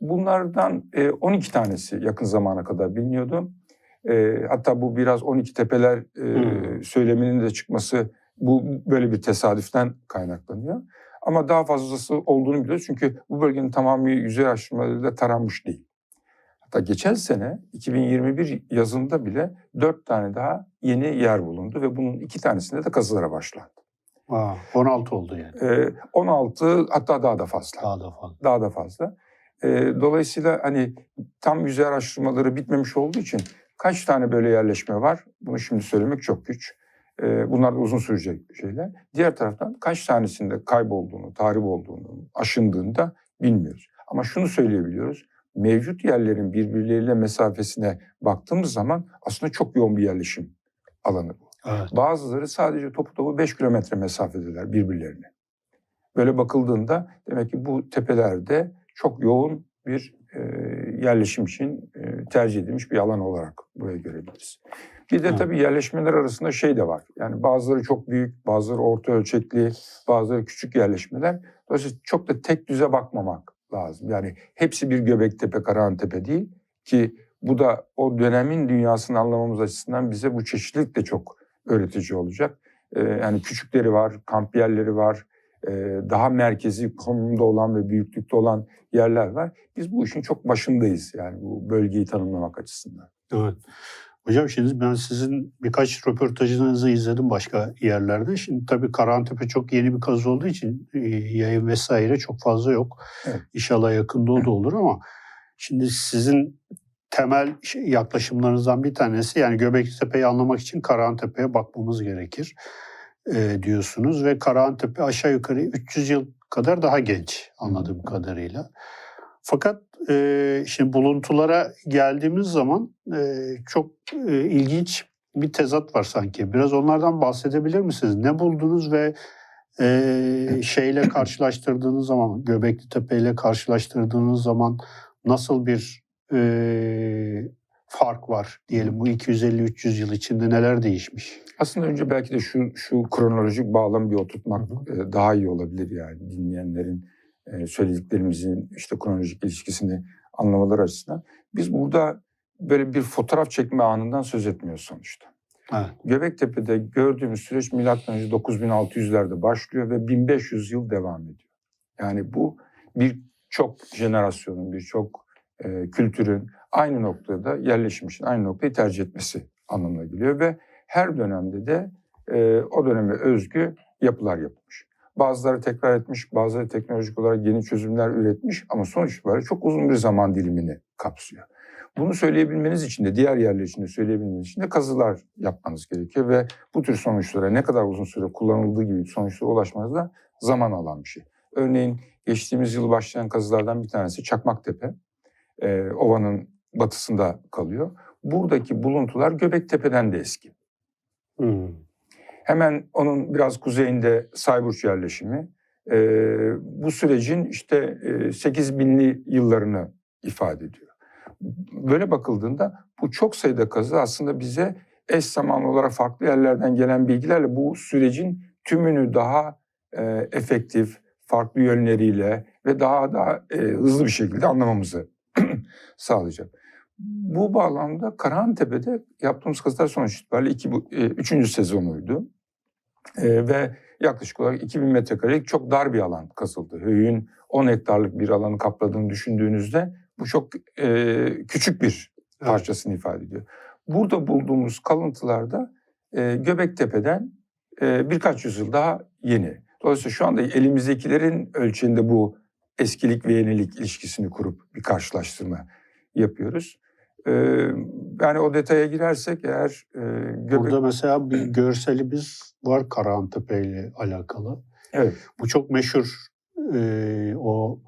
Bunlardan 0.00 0.84
e, 0.92 1.10
12 1.10 1.52
tanesi 1.52 1.98
yakın 2.02 2.26
zamana 2.26 2.64
kadar 2.64 2.96
biliniyordu. 2.96 3.52
E, 4.08 4.36
hatta 4.48 4.80
bu 4.82 4.96
biraz 4.96 5.22
12 5.22 5.54
tepeler 5.54 5.98
e, 5.98 6.22
Hmm. 6.22 6.84
söyleminin 6.84 7.40
de 7.40 7.50
çıkması 7.50 8.10
bu 8.36 8.62
böyle 8.86 9.12
bir 9.12 9.22
tesadüften 9.22 9.94
kaynaklanıyor. 10.08 10.82
Ama 11.22 11.48
daha 11.48 11.64
fazlası 11.64 12.14
olduğunu 12.14 12.62
biliyoruz 12.62 12.84
çünkü 12.86 13.22
bu 13.30 13.40
bölgenin 13.40 13.70
tamamı 13.70 14.10
yüzey 14.10 14.46
araştırmalarıyla 14.46 15.14
taranmış 15.14 15.66
değil. 15.66 15.86
Hatta 16.60 16.80
geçen 16.80 17.14
sene 17.14 17.58
2021 17.72 18.62
yazında 18.70 19.26
bile 19.26 19.54
dört 19.80 20.06
tane 20.06 20.34
daha 20.34 20.66
yeni 20.82 21.16
yer 21.16 21.46
bulundu 21.46 21.82
ve 21.82 21.96
bunun 21.96 22.20
iki 22.20 22.40
tanesinde 22.40 22.84
de 22.84 22.90
kazılara 22.90 23.30
başlandı. 23.30 23.81
Aa, 24.32 24.54
16 24.74 25.16
oldu 25.16 25.36
yani. 25.38 25.72
Ee, 25.72 25.92
16 26.12 26.86
hatta 26.90 27.22
daha 27.22 27.38
da 27.38 27.46
fazla. 27.46 27.82
Daha 27.82 28.00
da 28.00 28.10
fazla. 28.10 28.36
Daha 28.44 28.60
da 28.60 28.70
fazla. 28.70 29.16
Ee, 29.64 29.68
dolayısıyla 30.00 30.60
hani 30.62 30.94
tam 31.40 31.66
yüzey 31.66 31.86
araştırmaları 31.86 32.56
bitmemiş 32.56 32.96
olduğu 32.96 33.18
için 33.18 33.40
kaç 33.78 34.04
tane 34.04 34.32
böyle 34.32 34.48
yerleşme 34.48 35.00
var? 35.00 35.24
Bunu 35.40 35.58
şimdi 35.58 35.82
söylemek 35.82 36.22
çok 36.22 36.46
güç. 36.46 36.74
Ee, 37.22 37.50
bunlar 37.50 37.74
da 37.74 37.78
uzun 37.78 37.98
sürecek 37.98 38.40
şeyler. 38.60 38.90
Diğer 39.14 39.36
taraftan 39.36 39.74
kaç 39.80 40.06
tanesinde 40.06 40.64
kaybolduğunu, 40.64 41.34
tahrip 41.34 41.62
olduğunu, 41.62 42.28
aşındığını 42.34 42.94
da 42.94 43.12
bilmiyoruz. 43.42 43.86
Ama 44.08 44.24
şunu 44.24 44.48
söyleyebiliyoruz. 44.48 45.24
Mevcut 45.54 46.04
yerlerin 46.04 46.52
birbirleriyle 46.52 47.14
mesafesine 47.14 47.98
baktığımız 48.20 48.72
zaman 48.72 49.06
aslında 49.22 49.52
çok 49.52 49.76
yoğun 49.76 49.96
bir 49.96 50.02
yerleşim 50.02 50.56
alanı 51.04 51.40
bu. 51.40 51.51
Evet. 51.66 51.88
Bazıları 51.92 52.48
sadece 52.48 52.92
topu 52.92 53.14
topu 53.14 53.38
5 53.38 53.56
kilometre 53.56 53.96
mesafedeler 53.96 54.72
birbirlerine. 54.72 55.32
Böyle 56.16 56.38
bakıldığında 56.38 57.10
demek 57.30 57.50
ki 57.50 57.64
bu 57.64 57.90
tepelerde 57.90 58.72
çok 58.94 59.22
yoğun 59.22 59.66
bir 59.86 60.14
e, 60.34 60.40
yerleşim 61.00 61.44
için 61.44 61.90
e, 61.94 62.24
tercih 62.24 62.62
edilmiş 62.62 62.90
bir 62.90 62.98
alan 62.98 63.20
olarak 63.20 63.60
buraya 63.76 63.96
görebiliriz. 63.96 64.60
Bir 65.12 65.22
de 65.22 65.36
tabii 65.36 65.58
yerleşmeler 65.58 66.12
arasında 66.12 66.52
şey 66.52 66.76
de 66.76 66.86
var. 66.86 67.04
Yani 67.16 67.42
bazıları 67.42 67.82
çok 67.82 68.08
büyük, 68.08 68.46
bazıları 68.46 68.80
orta 68.80 69.12
ölçekli, 69.12 69.70
bazıları 70.08 70.44
küçük 70.44 70.76
yerleşmeler. 70.76 71.40
Dolayısıyla 71.68 71.98
çok 72.04 72.28
da 72.28 72.40
tek 72.40 72.68
düze 72.68 72.92
bakmamak 72.92 73.52
lazım. 73.72 74.10
Yani 74.10 74.34
hepsi 74.54 74.90
bir 74.90 74.98
Göbektepe, 74.98 75.62
Karahantepe 75.62 76.24
değil 76.24 76.52
ki 76.84 77.16
bu 77.42 77.58
da 77.58 77.86
o 77.96 78.18
dönemin 78.18 78.68
dünyasını 78.68 79.18
anlamamız 79.18 79.60
açısından 79.60 80.10
bize 80.10 80.34
bu 80.34 80.44
çeşitlilik 80.44 80.96
de 80.96 81.04
çok 81.04 81.41
öğretici 81.66 82.18
olacak. 82.18 82.58
Ee, 82.96 83.00
yani 83.00 83.42
küçükleri 83.42 83.92
var, 83.92 84.14
kamp 84.26 84.56
yerleri 84.56 84.96
var, 84.96 85.26
e, 85.68 85.70
daha 86.10 86.28
merkezi 86.28 86.96
konumda 86.96 87.44
olan 87.44 87.76
ve 87.76 87.88
büyüklükte 87.88 88.36
olan 88.36 88.66
yerler 88.92 89.26
var. 89.26 89.50
Biz 89.76 89.92
bu 89.92 90.04
işin 90.04 90.22
çok 90.22 90.48
başındayız 90.48 91.12
yani 91.14 91.42
bu 91.42 91.70
bölgeyi 91.70 92.04
tanımlamak 92.04 92.58
açısından. 92.58 93.08
Evet. 93.32 93.54
Hocam 94.24 94.48
şimdi 94.48 94.80
ben 94.80 94.94
sizin 94.94 95.54
birkaç 95.62 96.06
röportajınızı 96.08 96.90
izledim 96.90 97.30
başka 97.30 97.74
yerlerde. 97.80 98.36
Şimdi 98.36 98.66
tabii 98.66 98.92
Karahantepe 98.92 99.48
çok 99.48 99.72
yeni 99.72 99.94
bir 99.94 100.00
kazı 100.00 100.30
olduğu 100.30 100.46
için 100.46 100.88
e, 100.94 100.98
yayın 101.08 101.66
vesaire 101.66 102.16
çok 102.16 102.40
fazla 102.40 102.72
yok. 102.72 103.02
Evet. 103.26 103.40
İnşallah 103.54 103.94
yakında 103.94 104.32
o 104.32 104.44
da 104.44 104.50
olur 104.50 104.72
ama 104.72 105.00
şimdi 105.56 105.90
sizin 105.90 106.60
temel 107.12 107.54
şey- 107.62 107.88
yaklaşımlarınızdan 107.88 108.84
bir 108.84 108.94
tanesi 108.94 109.38
yani 109.38 109.56
Göbektepe'yi 109.56 110.26
anlamak 110.26 110.60
için 110.60 110.80
Karahantepe'ye 110.80 111.54
bakmamız 111.54 112.02
gerekir 112.02 112.54
e, 113.34 113.62
diyorsunuz 113.62 114.24
ve 114.24 114.38
Karahantepe 114.38 115.02
aşağı 115.02 115.32
yukarı 115.32 115.60
300 115.60 116.10
yıl 116.10 116.26
kadar 116.50 116.82
daha 116.82 116.98
genç 116.98 117.50
anladığım 117.58 118.02
kadarıyla. 118.02 118.70
Fakat 119.42 119.82
e, 120.10 120.64
şimdi 120.66 120.92
buluntulara 120.92 121.72
geldiğimiz 121.88 122.46
zaman 122.46 122.94
e, 123.16 123.46
çok 123.66 123.90
e, 124.28 124.40
ilginç 124.40 125.04
bir 125.34 125.52
tezat 125.52 125.94
var 125.94 126.02
sanki. 126.02 126.52
Biraz 126.52 126.72
onlardan 126.72 127.20
bahsedebilir 127.20 127.80
misiniz? 127.80 128.14
Ne 128.14 128.38
buldunuz 128.38 128.92
ve 128.92 129.14
e, 129.80 130.60
şeyle 130.62 131.08
karşılaştırdığınız 131.08 132.06
zaman, 132.06 132.44
Göbekli 132.44 132.88
Tepe 132.88 133.18
ile 133.18 133.34
karşılaştırdığınız 133.34 134.42
zaman 134.42 134.78
nasıl 135.24 135.66
bir 135.66 136.01
e, 136.32 137.50
fark 137.86 138.28
var 138.28 138.60
diyelim 138.68 139.00
bu 139.00 139.08
250-300 139.08 140.00
yıl 140.00 140.12
içinde 140.12 140.50
neler 140.50 140.82
değişmiş? 140.82 141.40
Aslında 141.58 141.86
önce 141.86 142.10
belki 142.10 142.34
de 142.34 142.38
şu 142.38 142.72
şu 142.74 143.02
kronolojik 143.10 143.66
bağlamı 143.66 144.10
bir 144.10 144.16
oturtmak 144.16 144.70
Hı 144.70 145.12
daha 145.12 145.34
iyi 145.34 145.48
olabilir 145.48 145.90
yani 145.90 146.30
dinleyenlerin 146.30 147.04
söylediklerimizin 147.66 148.70
işte 148.76 148.96
kronolojik 148.98 149.44
ilişkisini 149.44 150.04
anlamaları 150.32 150.82
açısından. 150.82 151.22
Biz 151.54 151.72
burada 151.72 152.22
böyle 152.60 152.94
bir 152.94 153.02
fotoğraf 153.02 153.50
çekme 153.50 153.82
anından 153.82 154.22
söz 154.22 154.46
etmiyoruz 154.46 154.84
sonuçta. 154.84 155.26
Evet. 155.72 155.90
Göbektepe'de 156.04 156.78
gördüğümüz 156.78 157.40
süreç 157.40 157.72
milattan 157.72 158.14
önce 158.14 158.34
9600'lerde 158.34 159.42
başlıyor 159.42 159.90
ve 159.90 160.08
1500 160.08 160.72
yıl 160.72 160.90
devam 160.90 161.22
ediyor. 161.22 161.50
Yani 162.00 162.32
bu 162.34 162.56
birçok 162.96 163.86
jenerasyonun, 163.94 164.72
birçok 164.72 165.26
e, 165.64 165.90
kültürün 165.90 166.46
aynı 166.72 167.02
noktada 167.02 167.56
yerleşim 167.56 168.08
için 168.08 168.24
aynı 168.24 168.44
noktayı 168.44 168.72
tercih 168.72 169.04
etmesi 169.04 169.46
anlamına 169.68 170.04
geliyor 170.04 170.40
ve 170.40 170.56
her 170.86 171.18
dönemde 171.18 171.66
de 171.66 171.90
e, 172.28 172.60
o 172.60 172.86
döneme 172.86 173.12
özgü 173.12 173.74
yapılar 174.00 174.38
yapılmış. 174.38 174.86
Bazıları 175.16 175.60
tekrar 175.60 176.00
etmiş, 176.00 176.34
bazıları 176.34 176.68
teknolojik 176.68 177.18
olarak 177.18 177.46
yeni 177.46 177.62
çözümler 177.62 178.10
üretmiş 178.10 178.64
ama 178.68 178.84
sonuç 178.84 179.18
itibariyle 179.18 179.44
çok 179.44 179.64
uzun 179.64 179.88
bir 179.88 179.94
zaman 179.94 180.34
dilimini 180.34 180.80
kapsıyor. 180.96 181.46
Bunu 181.98 182.14
söyleyebilmeniz 182.14 182.84
için 182.84 183.04
de 183.04 183.14
diğer 183.14 183.36
yerler 183.36 183.64
için 183.64 183.82
de 183.82 183.86
söyleyebilmeniz 183.86 184.46
için 184.46 184.62
de 184.62 184.68
kazılar 184.68 185.20
yapmanız 185.36 185.86
gerekiyor 185.88 186.28
ve 186.28 186.46
bu 186.74 186.82
tür 186.82 186.96
sonuçlara 186.96 187.50
ne 187.50 187.62
kadar 187.62 187.84
uzun 187.84 188.04
süre 188.04 188.24
kullanıldığı 188.32 188.82
gibi 188.82 189.06
sonuçlara 189.06 189.50
ulaşmanız 189.50 189.94
da 189.94 190.12
zaman 190.40 190.72
alan 190.72 191.04
bir 191.04 191.08
şey. 191.08 191.24
Örneğin 191.56 192.00
geçtiğimiz 192.26 192.74
yıl 192.74 192.90
başlayan 192.90 193.28
kazılardan 193.28 193.82
bir 193.82 193.88
tanesi 193.88 194.22
Çakmaktepe. 194.22 194.94
Ee, 195.62 195.90
ovanın 195.90 196.48
batısında 196.74 197.40
kalıyor. 197.50 197.90
Buradaki 198.24 198.82
buluntular 198.82 199.32
Göbektepe'den 199.32 200.12
de 200.12 200.18
eski. 200.18 200.52
Hmm. 201.36 201.68
Hemen 202.44 202.84
onun 202.92 203.34
biraz 203.34 203.60
kuzeyinde 203.60 204.30
Sayburç 204.34 204.84
yerleşimi. 204.84 205.48
Ee, 205.90 206.52
bu 206.62 206.90
sürecin 206.90 207.44
işte 207.44 207.98
e, 208.02 208.08
8000'li 208.08 209.22
yıllarını 209.26 209.92
ifade 210.22 210.64
ediyor. 210.64 210.92
Böyle 211.72 212.10
bakıldığında 212.10 212.84
bu 213.02 213.10
çok 213.10 213.36
sayıda 213.36 213.68
kazı 213.68 214.00
aslında 214.00 214.40
bize 214.40 214.76
eş 215.08 215.26
zamanlı 215.26 215.68
olarak 215.68 215.92
farklı 215.92 216.26
yerlerden 216.26 216.74
gelen 216.74 217.08
bilgilerle 217.08 217.56
bu 217.56 217.74
sürecin 217.74 218.44
tümünü 218.64 219.14
daha 219.14 219.60
e, 219.92 220.28
efektif, 220.32 221.00
farklı 221.20 221.60
yönleriyle 221.60 222.46
ve 222.66 222.80
daha 222.80 223.12
da 223.12 223.44
e, 223.50 223.56
hızlı 223.56 224.04
bir 224.04 224.10
şekilde 224.10 224.46
anlamamızı 224.46 225.11
sağlayacak. 225.96 226.54
Bu 226.98 227.54
bağlamda 227.54 228.16
Karahantepe'de 228.16 229.04
yaptığımız 229.22 229.60
kazılar 229.60 229.88
sonuç 229.88 230.20
itibariyle 230.20 230.50
iki, 230.50 230.68
e, 230.68 231.04
üçüncü 231.06 231.48
sezonuydu. 231.48 232.30
E, 233.16 233.48
ve 233.48 233.76
yaklaşık 234.00 234.40
olarak 234.40 234.62
2000 234.62 234.88
metrekarelik 234.88 235.46
çok 235.46 235.70
dar 235.70 235.92
bir 235.92 235.98
alan 235.98 236.28
kazıldı. 236.28 236.78
Höyük'ün 236.80 237.30
10 237.48 237.66
hektarlık 237.66 238.18
bir 238.18 238.28
alanı 238.28 238.58
kapladığını 238.58 239.10
düşündüğünüzde 239.10 239.94
bu 240.18 240.26
çok 240.26 240.48
e, 240.78 241.26
küçük 241.48 241.82
bir 241.82 242.12
Evet. 242.42 242.50
parçasını 242.50 242.94
ifade 242.94 243.24
ediyor. 243.24 243.46
Burada 243.88 244.26
bulduğumuz 244.26 244.80
kalıntılarda 244.80 245.72
e, 246.12 246.36
Göbektepe'den 246.36 247.32
e, 247.82 248.10
birkaç 248.10 248.44
yüzyıl 248.44 248.72
daha 248.72 249.00
yeni. 249.22 249.62
Dolayısıyla 249.82 250.10
şu 250.10 250.26
anda 250.26 250.42
elimizdekilerin 250.42 251.50
ölçeğinde 251.54 252.08
bu 252.08 252.36
eskilik 252.78 253.26
ve 253.26 253.32
yenilik 253.32 253.78
ilişkisini 253.78 254.30
kurup 254.30 254.74
bir 254.74 254.82
karşılaştırma 254.82 255.66
yapıyoruz. 256.14 256.78
E, 257.26 257.32
yani 258.20 258.38
o 258.38 258.54
detaya 258.54 258.86
girersek 258.86 259.44
eğer 259.44 259.86
e, 259.94 260.00
Göbek... 260.36 260.60
Burada 260.60 260.80
mesela 260.80 261.30
bir 261.30 261.46
görselimiz 261.46 262.54
var 262.64 262.88
Karahantepe 262.88 263.62
ile 263.62 263.92
alakalı. 263.96 264.62
Evet. 264.92 265.14
Bu 265.40 265.48
çok 265.48 265.70
meşhur 265.70 266.26
e, 266.74 267.34
o 267.36 267.80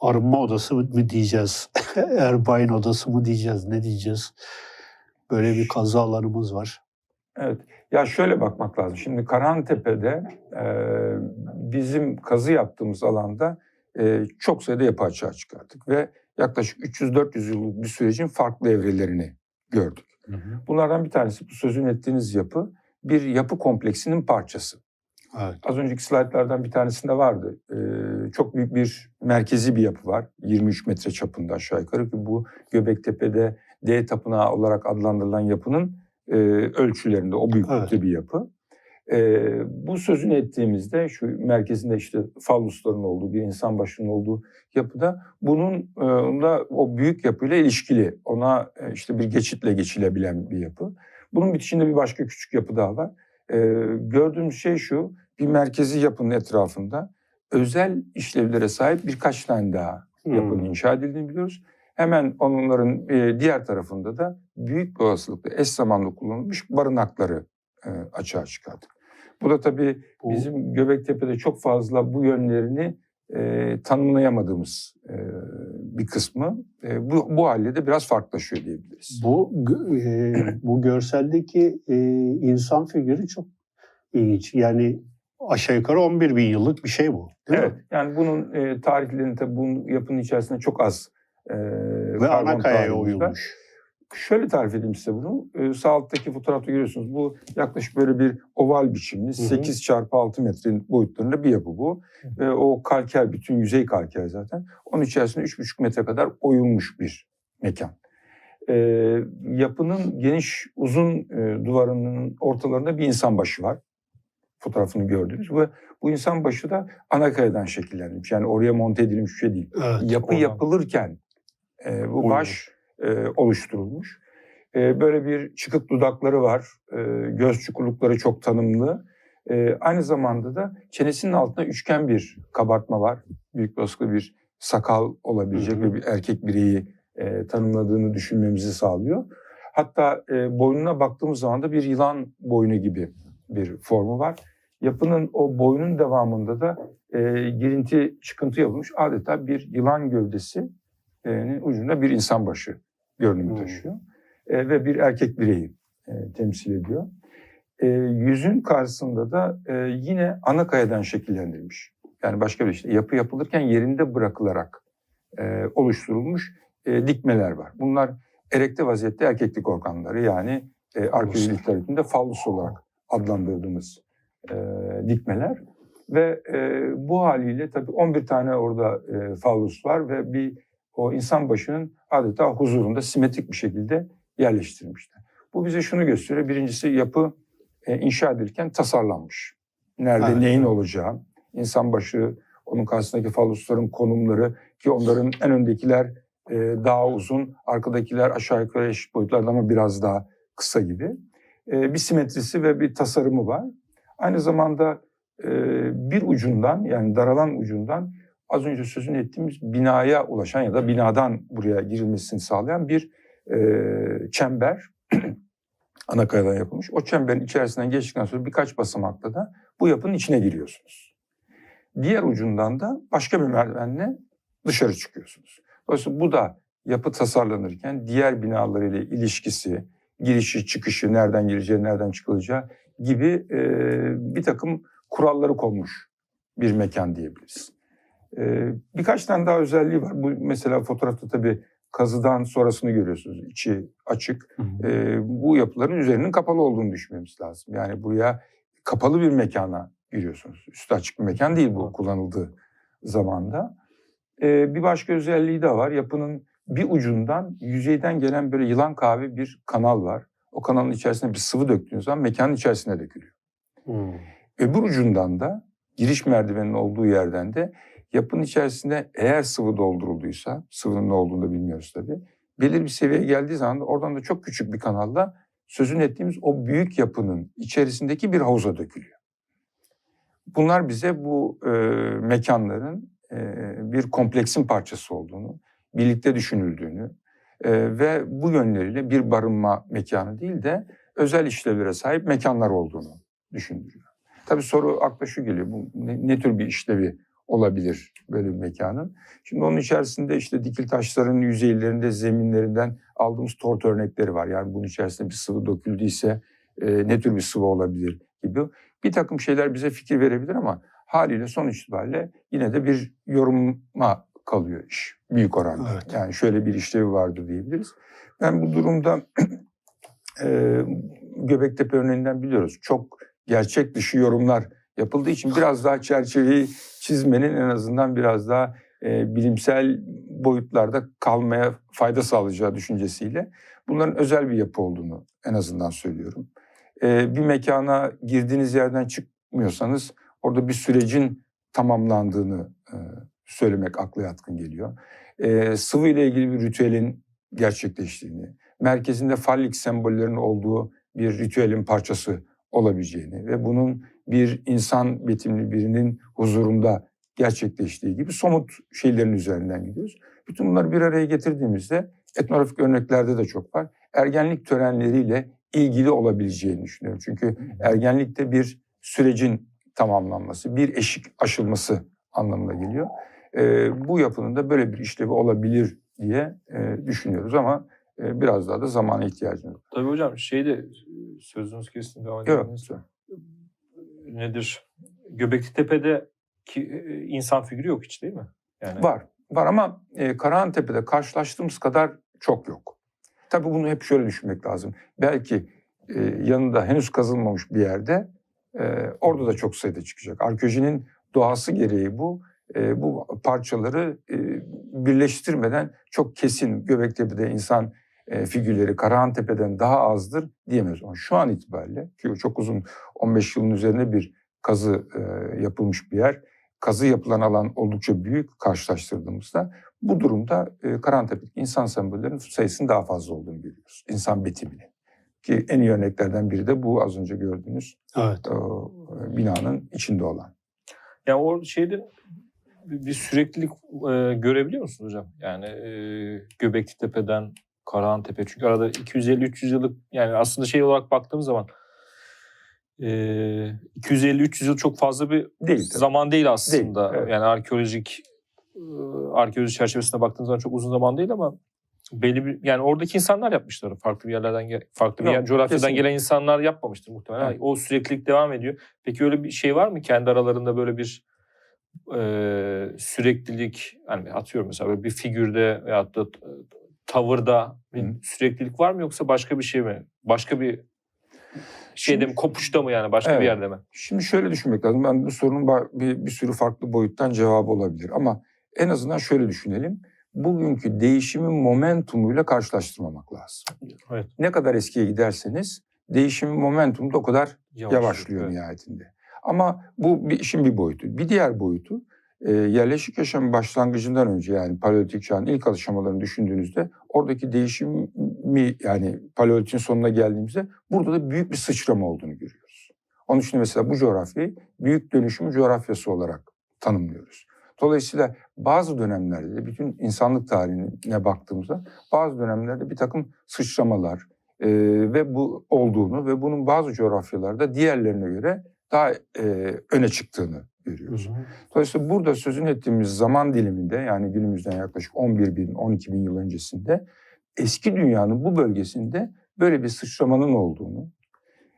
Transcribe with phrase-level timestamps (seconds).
[0.00, 1.70] arınma odası mı diyeceğiz?
[2.18, 3.66] Erbain odası mı diyeceğiz?
[3.66, 4.34] Ne diyeceğiz?
[5.30, 6.82] Böyle bir kazı alanımız var.
[7.36, 7.60] Evet.
[7.92, 8.96] Ya şöyle bakmak lazım.
[8.96, 10.22] Şimdi Karahantepe'de
[10.56, 10.64] e,
[11.72, 13.58] bizim kazı yaptığımız alanda
[13.98, 19.36] e, çok sayıda yapı açığa çıkarttık ve yaklaşık 300-400 yıllık bir sürecin farklı evrelerini
[19.70, 20.04] gördük.
[20.68, 22.72] Bunlardan bir tanesi bu sözün ettiğiniz yapı
[23.04, 24.78] bir yapı kompleksinin parçası.
[25.40, 25.58] Evet.
[25.62, 27.60] Az önceki slaytlardan bir tanesinde vardı.
[27.72, 30.26] Ee, çok büyük bir merkezi bir yapı var.
[30.42, 35.96] 23 metre çapında aşağı yukarı ki bu Göbektepe'de D tapınağı olarak adlandırılan yapının
[36.28, 36.36] e,
[36.76, 38.02] ölçülerinde o büyüklükte Evet.
[38.02, 38.50] bir yapı.
[39.12, 44.42] Ee, bu sözünü ettiğimizde şu merkezinde işte fallusların olduğu bir insan başının olduğu
[44.74, 50.58] yapıda bunun e, da o büyük yapıyla ilişkili ona e, işte bir geçitle geçilebilen bir
[50.58, 50.94] yapı.
[51.32, 53.10] Bunun bitişinde bir başka küçük yapı daha var.
[53.52, 53.56] Ee,
[54.00, 57.10] gördüğümüz şey şu, bir merkezi yapının etrafında
[57.50, 60.64] özel işlevlere sahip birkaç tane daha yapının Hmm.
[60.64, 61.62] inşa edildiğini biliyoruz.
[61.94, 67.46] Hemen onların e, diğer tarafında da büyük bir olasılıkla eş zamanlı kullanılmış barınakları
[67.86, 68.99] e, açığa çıkardık.
[69.42, 72.96] Bu da tabii Bu- bizim Göbektepe'de çok fazla bu yönlerini
[73.36, 75.14] e, tanımlayamadığımız e,
[75.98, 76.58] bir kısmı.
[76.84, 79.20] E, bu, bu halde de biraz farklılaşıyor diyebiliriz.
[79.24, 79.52] Bu
[79.96, 81.96] e, bu görseldeki e,
[82.40, 83.46] insan figürü çok
[84.12, 84.54] ilginç.
[84.54, 85.02] Yani
[85.48, 87.28] aşağı yukarı 11 bin yıllık bir şey bu.
[87.48, 87.84] Değil Evet, mi?
[87.90, 91.08] yani bunun e, tarihlerini tabii bunun yapının içerisinde çok az
[91.50, 91.54] e,
[92.20, 93.54] Ve ana kayaya uyulmuş.
[94.14, 95.46] Şöyle tarif edeyim size bunu.
[95.54, 97.14] E, sağ alttaki fotoğrafta görüyorsunuz.
[97.14, 102.02] Bu yaklaşık böyle bir oval biçimli 8 çarpı 6 metre boyutlarında bir yapı bu.
[102.38, 104.66] Ve o kalker, bütün yüzey kalker zaten.
[104.84, 107.28] Onun içerisinde 3,5 metre kadar oyulmuş bir
[107.62, 107.90] mekan.
[108.68, 108.74] E,
[109.42, 113.78] yapının geniş uzun e, duvarının ortalarında bir insan başı var.
[114.58, 115.68] Fotoğrafını gördünüz ve
[116.02, 118.32] bu insan başı da ana kayadan şekillenmiş.
[118.32, 119.70] Yani oraya monte edilmiş bir şey değil.
[119.76, 120.10] Evet.
[120.12, 120.38] Yapı oradan.
[120.38, 121.18] yapılırken
[121.86, 122.30] e, bu Oymuş.
[122.30, 124.20] baş e, oluşturulmuş.
[124.74, 126.68] E, böyle bir çıkık dudakları var.
[126.92, 126.96] E,
[127.30, 129.04] göz çukurlukları çok tanımlı.
[129.50, 133.18] E, aynı zamanda da çenesinin altında üçgen bir kabartma var.
[133.54, 139.24] Büyük olasılıkla bir sakal olabilecek Hı bir erkek bireyi e, tanımladığını düşünmemizi sağlıyor.
[139.72, 143.12] Hatta e, boynuna baktığımız zaman da bir yılan boynu gibi
[143.48, 144.36] bir formu var.
[144.80, 146.76] Yapının o boynun devamında da
[147.12, 147.18] e,
[147.50, 150.70] girinti çıkıntı yapılmış adeta bir yılan gövdesi
[151.26, 152.80] e, ucunda bir insan başı
[153.20, 153.58] görünümü Hmm.
[153.58, 153.94] taşıyor.
[154.46, 155.74] E, ve bir erkek bireyi
[156.08, 157.06] e, temsil ediyor.
[157.78, 161.92] E, yüzün karşısında da e, yine ana kayadan şekillendirilmiş.
[162.22, 162.92] Yani başka bir şey.
[162.92, 164.82] Yapı yapılırken yerinde bırakılarak
[165.38, 166.52] e, oluşturulmuş
[166.86, 167.72] e, dikmeler var.
[167.74, 168.10] Bunlar
[168.52, 170.64] erekte vaziyette erkeklik organları yani
[170.96, 173.98] e, arkeoloji literatüründe fallus olarak adlandırdığımız
[174.50, 174.54] e,
[175.08, 175.58] dikmeler.
[176.08, 180.58] Ve e, bu haliyle tabii 11 tane orada e, fallus var ve bir
[180.94, 185.22] o insan başının adeta huzurunda simetrik bir şekilde yerleştirilmişler.
[185.54, 186.48] Bu bize şunu gösteriyor.
[186.48, 187.36] Birincisi yapı
[187.86, 189.56] e, inşa edilirken tasarlanmış.
[189.98, 191.20] Nerede Evet, neyin olacağı,
[191.52, 196.06] insan başı, onun karşısındaki fallusların konumları ki onların en öndekiler
[196.50, 201.16] e, daha uzun, arkadakiler aşağı yukarı eşit boyutlarda ama biraz daha kısa gibi.
[201.72, 203.64] E, bir simetrisi ve bir tasarımı var.
[204.18, 205.00] Aynı zamanda
[205.44, 205.50] e,
[206.10, 208.12] bir ucundan yani daralan ucundan
[208.50, 213.10] az önce sözünü ettiğimiz binaya ulaşan ya da binadan buraya girilmesini sağlayan bir
[213.52, 214.82] e, çember
[216.08, 216.88] ana kayadan yapılmış.
[216.92, 221.14] O çemberin içerisinden geçtikten sonra birkaç basamakta da bu yapının içine giriyorsunuz.
[222.02, 224.18] Diğer ucundan da başka bir merdivenle
[224.66, 225.60] dışarı çıkıyorsunuz.
[225.88, 229.84] Dolayısıyla bu da yapı tasarlanırken diğer binalarıyla ilişkisi,
[230.20, 233.58] girişi, çıkışı, nereden gireceği, nereden çıkılacağı gibi e,
[234.34, 236.08] bir takım kuralları konmuş
[236.58, 237.79] bir mekan diyebiliriz.
[238.38, 240.22] E, birkaç tane daha özelliği var.
[240.22, 243.44] Bu mesela fotoğrafta tabii kazıdan sonrasını görüyorsunuz.
[243.48, 244.56] İçi açık.
[244.84, 247.74] E, bu yapıların üzerinin kapalı olduğunu düşünmemiz lazım.
[247.74, 248.42] Yani buraya
[248.84, 250.66] kapalı bir mekana giriyorsunuz.
[250.72, 252.54] Üstü açık bir mekan değil bu kullanıldığı
[253.02, 253.76] zamanda.
[254.42, 255.90] E, bir başka özelliği de var.
[255.90, 260.26] Yapının bir ucundan yüzeyden gelen böyle yılan kahve bir kanal var.
[260.52, 263.32] O kanalın içerisine bir sıvı döktüğünüz zaman mekanın içerisine dökülüyor.
[263.84, 264.14] Hmm.
[264.58, 265.64] Öbür ucundan da
[265.96, 267.72] giriş merdiveninin olduğu yerden de
[268.12, 272.20] yapının içerisinde eğer sıvı doldurulduysa, sıvının ne olduğunu da bilmiyoruz tabii.
[272.60, 275.34] Belirli bir seviyeye geldiği zaman da oradan da çok küçük bir kanalla
[275.68, 279.16] sözünü ettiğimiz o büyük yapının içerisindeki bir havuza dökülüyor.
[280.46, 281.70] Bunlar bize bu e,
[282.20, 285.60] mekanların e, bir kompleksin parçası olduğunu,
[285.94, 287.10] birlikte düşünüldüğünü
[287.64, 290.86] e, ve bu yönleriyle bir barınma mekanı değil de
[291.16, 293.20] özel işlevlere sahip mekanlar olduğunu
[293.52, 294.06] düşündürüyor.
[294.46, 297.18] Tabii soru akla şu geliyor, bu ne, ne tür bir işlevi
[297.50, 299.16] olabilir böyle bir mekanın?
[299.44, 304.46] Şimdi onun içerisinde işte dikil taşların yüzeylerinde, zeminlerinden aldığımız tort örnekleri var.
[304.46, 306.40] Yani bunun içerisinde bir sıvı döküldüyse
[306.82, 308.60] e, ne tür bir sıvı olabilir gibi.
[309.04, 314.84] Bir takım şeyler bize fikir verebilir ama haliyle sonuç itibariyle yine de bir yoruma kalıyor
[314.88, 315.88] iş büyük oranda.
[315.92, 316.14] Evet.
[316.14, 317.94] Yani şöyle bir işlevi vardır diyebiliriz.
[318.40, 319.22] Ben bu durumda
[320.44, 320.80] e,
[321.36, 322.78] Göbektepe örneğinden biliyoruz.
[322.82, 324.64] Çok gerçek dışı yorumlar
[324.96, 326.68] yapıldığı için biraz daha çerçeveyi
[327.00, 333.50] çizmenin en azından biraz daha e, bilimsel boyutlarda kalmaya fayda sağlayacağı düşüncesiyle
[333.88, 336.50] bunların özel bir yapı olduğunu en azından söylüyorum.
[337.02, 342.96] E, bir mekana girdiğiniz yerden çıkmıyorsanız orada bir sürecin tamamlandığını e,
[343.44, 344.98] söylemek akla yatkın geliyor.
[345.38, 347.24] E, sıvı ile ilgili bir ritüelin
[347.54, 356.20] gerçekleştiğini, merkezinde fallik sembollerin olduğu bir ritüelin parçası olabileceğini ve bunun bir insan betimli birinin
[356.34, 360.16] huzurunda gerçekleştiği gibi somut şeylerin üzerinden gidiyoruz.
[360.48, 363.86] Bütün bunları bir araya getirdiğimizde etnografik örneklerde de çok var.
[364.14, 367.20] Ergenlik törenleriyle ilgili olabileceğini düşünüyorum.
[367.24, 373.06] Çünkü ergenlikte bir sürecin tamamlanması, bir eşik aşılması anlamına geliyor.
[373.56, 377.86] Ee, bu yapının da böyle bir işlevi olabilir diye e, düşünüyoruz ama
[378.18, 379.82] e, biraz daha da zamana ihtiyacımız var.
[379.94, 380.84] Tabii hocam şeyde
[381.40, 382.70] sözünüz kesin devam Yok.
[384.34, 384.86] Nedir?
[385.30, 386.28] Göbekli Tepe'de
[386.64, 388.46] ki, e, insan figürü yok hiç değil mi?
[388.82, 389.26] Yani Var.
[389.50, 392.98] Var ama e, Karahantepe'de karşılaştığımız kadar çok yok.
[393.50, 394.94] Tabii bunu hep şöyle düşünmek lazım.
[395.20, 395.66] Belki
[396.08, 398.28] e, yanında henüz kazılmamış bir yerde
[398.78, 398.84] e,
[399.20, 400.42] orada da çok sayıda çıkacak.
[400.42, 402.42] Arkeolojinin doğası gereği bu.
[402.74, 404.36] E, bu parçaları e,
[405.06, 407.92] birleştirmeden çok kesin Göbektepe'de insan
[408.30, 411.02] e, figürleri Karahantepe'den daha azdır diyemez.
[411.02, 415.20] Ama şu an itibariyle ki çok uzun 15 yılın üzerinde bir kazı e,
[415.62, 416.40] yapılmış bir yer
[416.80, 423.34] kazı yapılan alan oldukça büyük karşılaştırdığımızda bu durumda e, Karahantepe'deki insan sembollerinin sayısının daha fazla
[423.34, 424.04] olduğunu görüyoruz.
[424.08, 424.90] İnsan betimini.
[425.42, 428.48] Ki en iyi örneklerden biri de bu az önce gördüğünüz Evet.
[428.48, 428.92] o,
[429.24, 430.54] e, binanın içinde olan.
[431.26, 432.10] Yani o şeyde
[432.84, 435.26] bir bir süreklilik e, görebiliyor musunuz hocam?
[435.40, 435.90] Yani e,
[436.58, 437.52] Göbekli Tepe'den
[437.84, 438.44] Karahan Tepe.
[438.46, 441.66] Çünkü arada 250-300 yıllık yani aslında şey olarak baktığımız zaman
[443.02, 443.06] e,
[444.00, 445.98] 250-300 yıl çok fazla bir Değil tabii.
[445.98, 447.12] zaman değil aslında.
[447.12, 447.32] Değil, evet.
[447.32, 448.22] Yani arkeolojik
[449.34, 451.54] arkeoloji çerçevesinde baktığınız zaman çok uzun zaman değil ama
[452.12, 453.96] belli bir yani oradaki insanlar yapmışlar.
[453.96, 456.02] Farklı bir yerlerden farklı bir Yok, yer, coğrafyadan kesinlikle.
[456.02, 457.46] gelen insanlar yapmamıştır muhtemelen.
[457.46, 457.58] Evet.
[457.60, 458.80] O süreklilik devam ediyor.
[459.02, 461.24] Peki öyle bir şey var mı kendi aralarında böyle bir
[462.16, 466.26] e, süreklilik hani atıyorum mesela böyle bir figürde veyahut da
[467.10, 468.14] tavırda bir Hı.
[468.22, 470.06] süreklilik var mı yoksa başka bir şey mi?
[470.24, 470.80] Başka bir
[471.94, 473.40] şeyde mi kopuşta mı yani başka Evet.
[473.40, 473.76] bir yerde mi?
[473.90, 475.04] Şimdi şöyle düşünmek lazım.
[475.04, 478.10] Ben bu sorunun bir, bir sürü farklı boyuttan cevabı olabilir.
[478.14, 478.42] Ama
[478.76, 480.00] en azından şöyle düşünelim.
[480.34, 483.64] Bugünkü değişimin momentumuyla karşılaştırmamak lazım.
[484.10, 484.26] Evet.
[484.38, 488.52] Ne kadar eskiye giderseniz değişimin momentumu da o kadar Yavaşlıyor, yavaşlıyor evet.
[488.52, 489.12] nihayetinde.
[489.42, 491.18] Ama bu bir işin bir boyutu.
[491.18, 492.02] Bir diğer boyutu
[492.40, 499.78] e, yerleşik yaşamın başlangıcından önce yani paleolitik çağın ilk aşamalarını düşündüğünüzde oradaki değişimi yani paleolitin
[499.78, 502.90] sonuna geldiğimizde burada da büyük bir sıçrama olduğunu görüyoruz.
[503.28, 507.46] Onun için mesela bu coğrafyayı büyük dönüşüm coğrafyası olarak tanımlıyoruz.
[507.80, 514.26] Dolayısıyla bazı dönemlerde de bütün insanlık tarihine baktığımızda bazı dönemlerde bir takım sıçramalar
[514.60, 514.68] e,
[515.12, 521.30] ve bu olduğunu ve bunun bazı coğrafyalarda diğerlerine göre daha e, öne çıktığını görüyoruz.
[521.74, 527.06] Dolayısıyla burada sözünü ettiğimiz zaman diliminde yani günümüzden yaklaşık 11 bin, 12 bin yıl öncesinde
[527.56, 531.10] eski dünyanın bu bölgesinde böyle bir sıçramanın olduğunu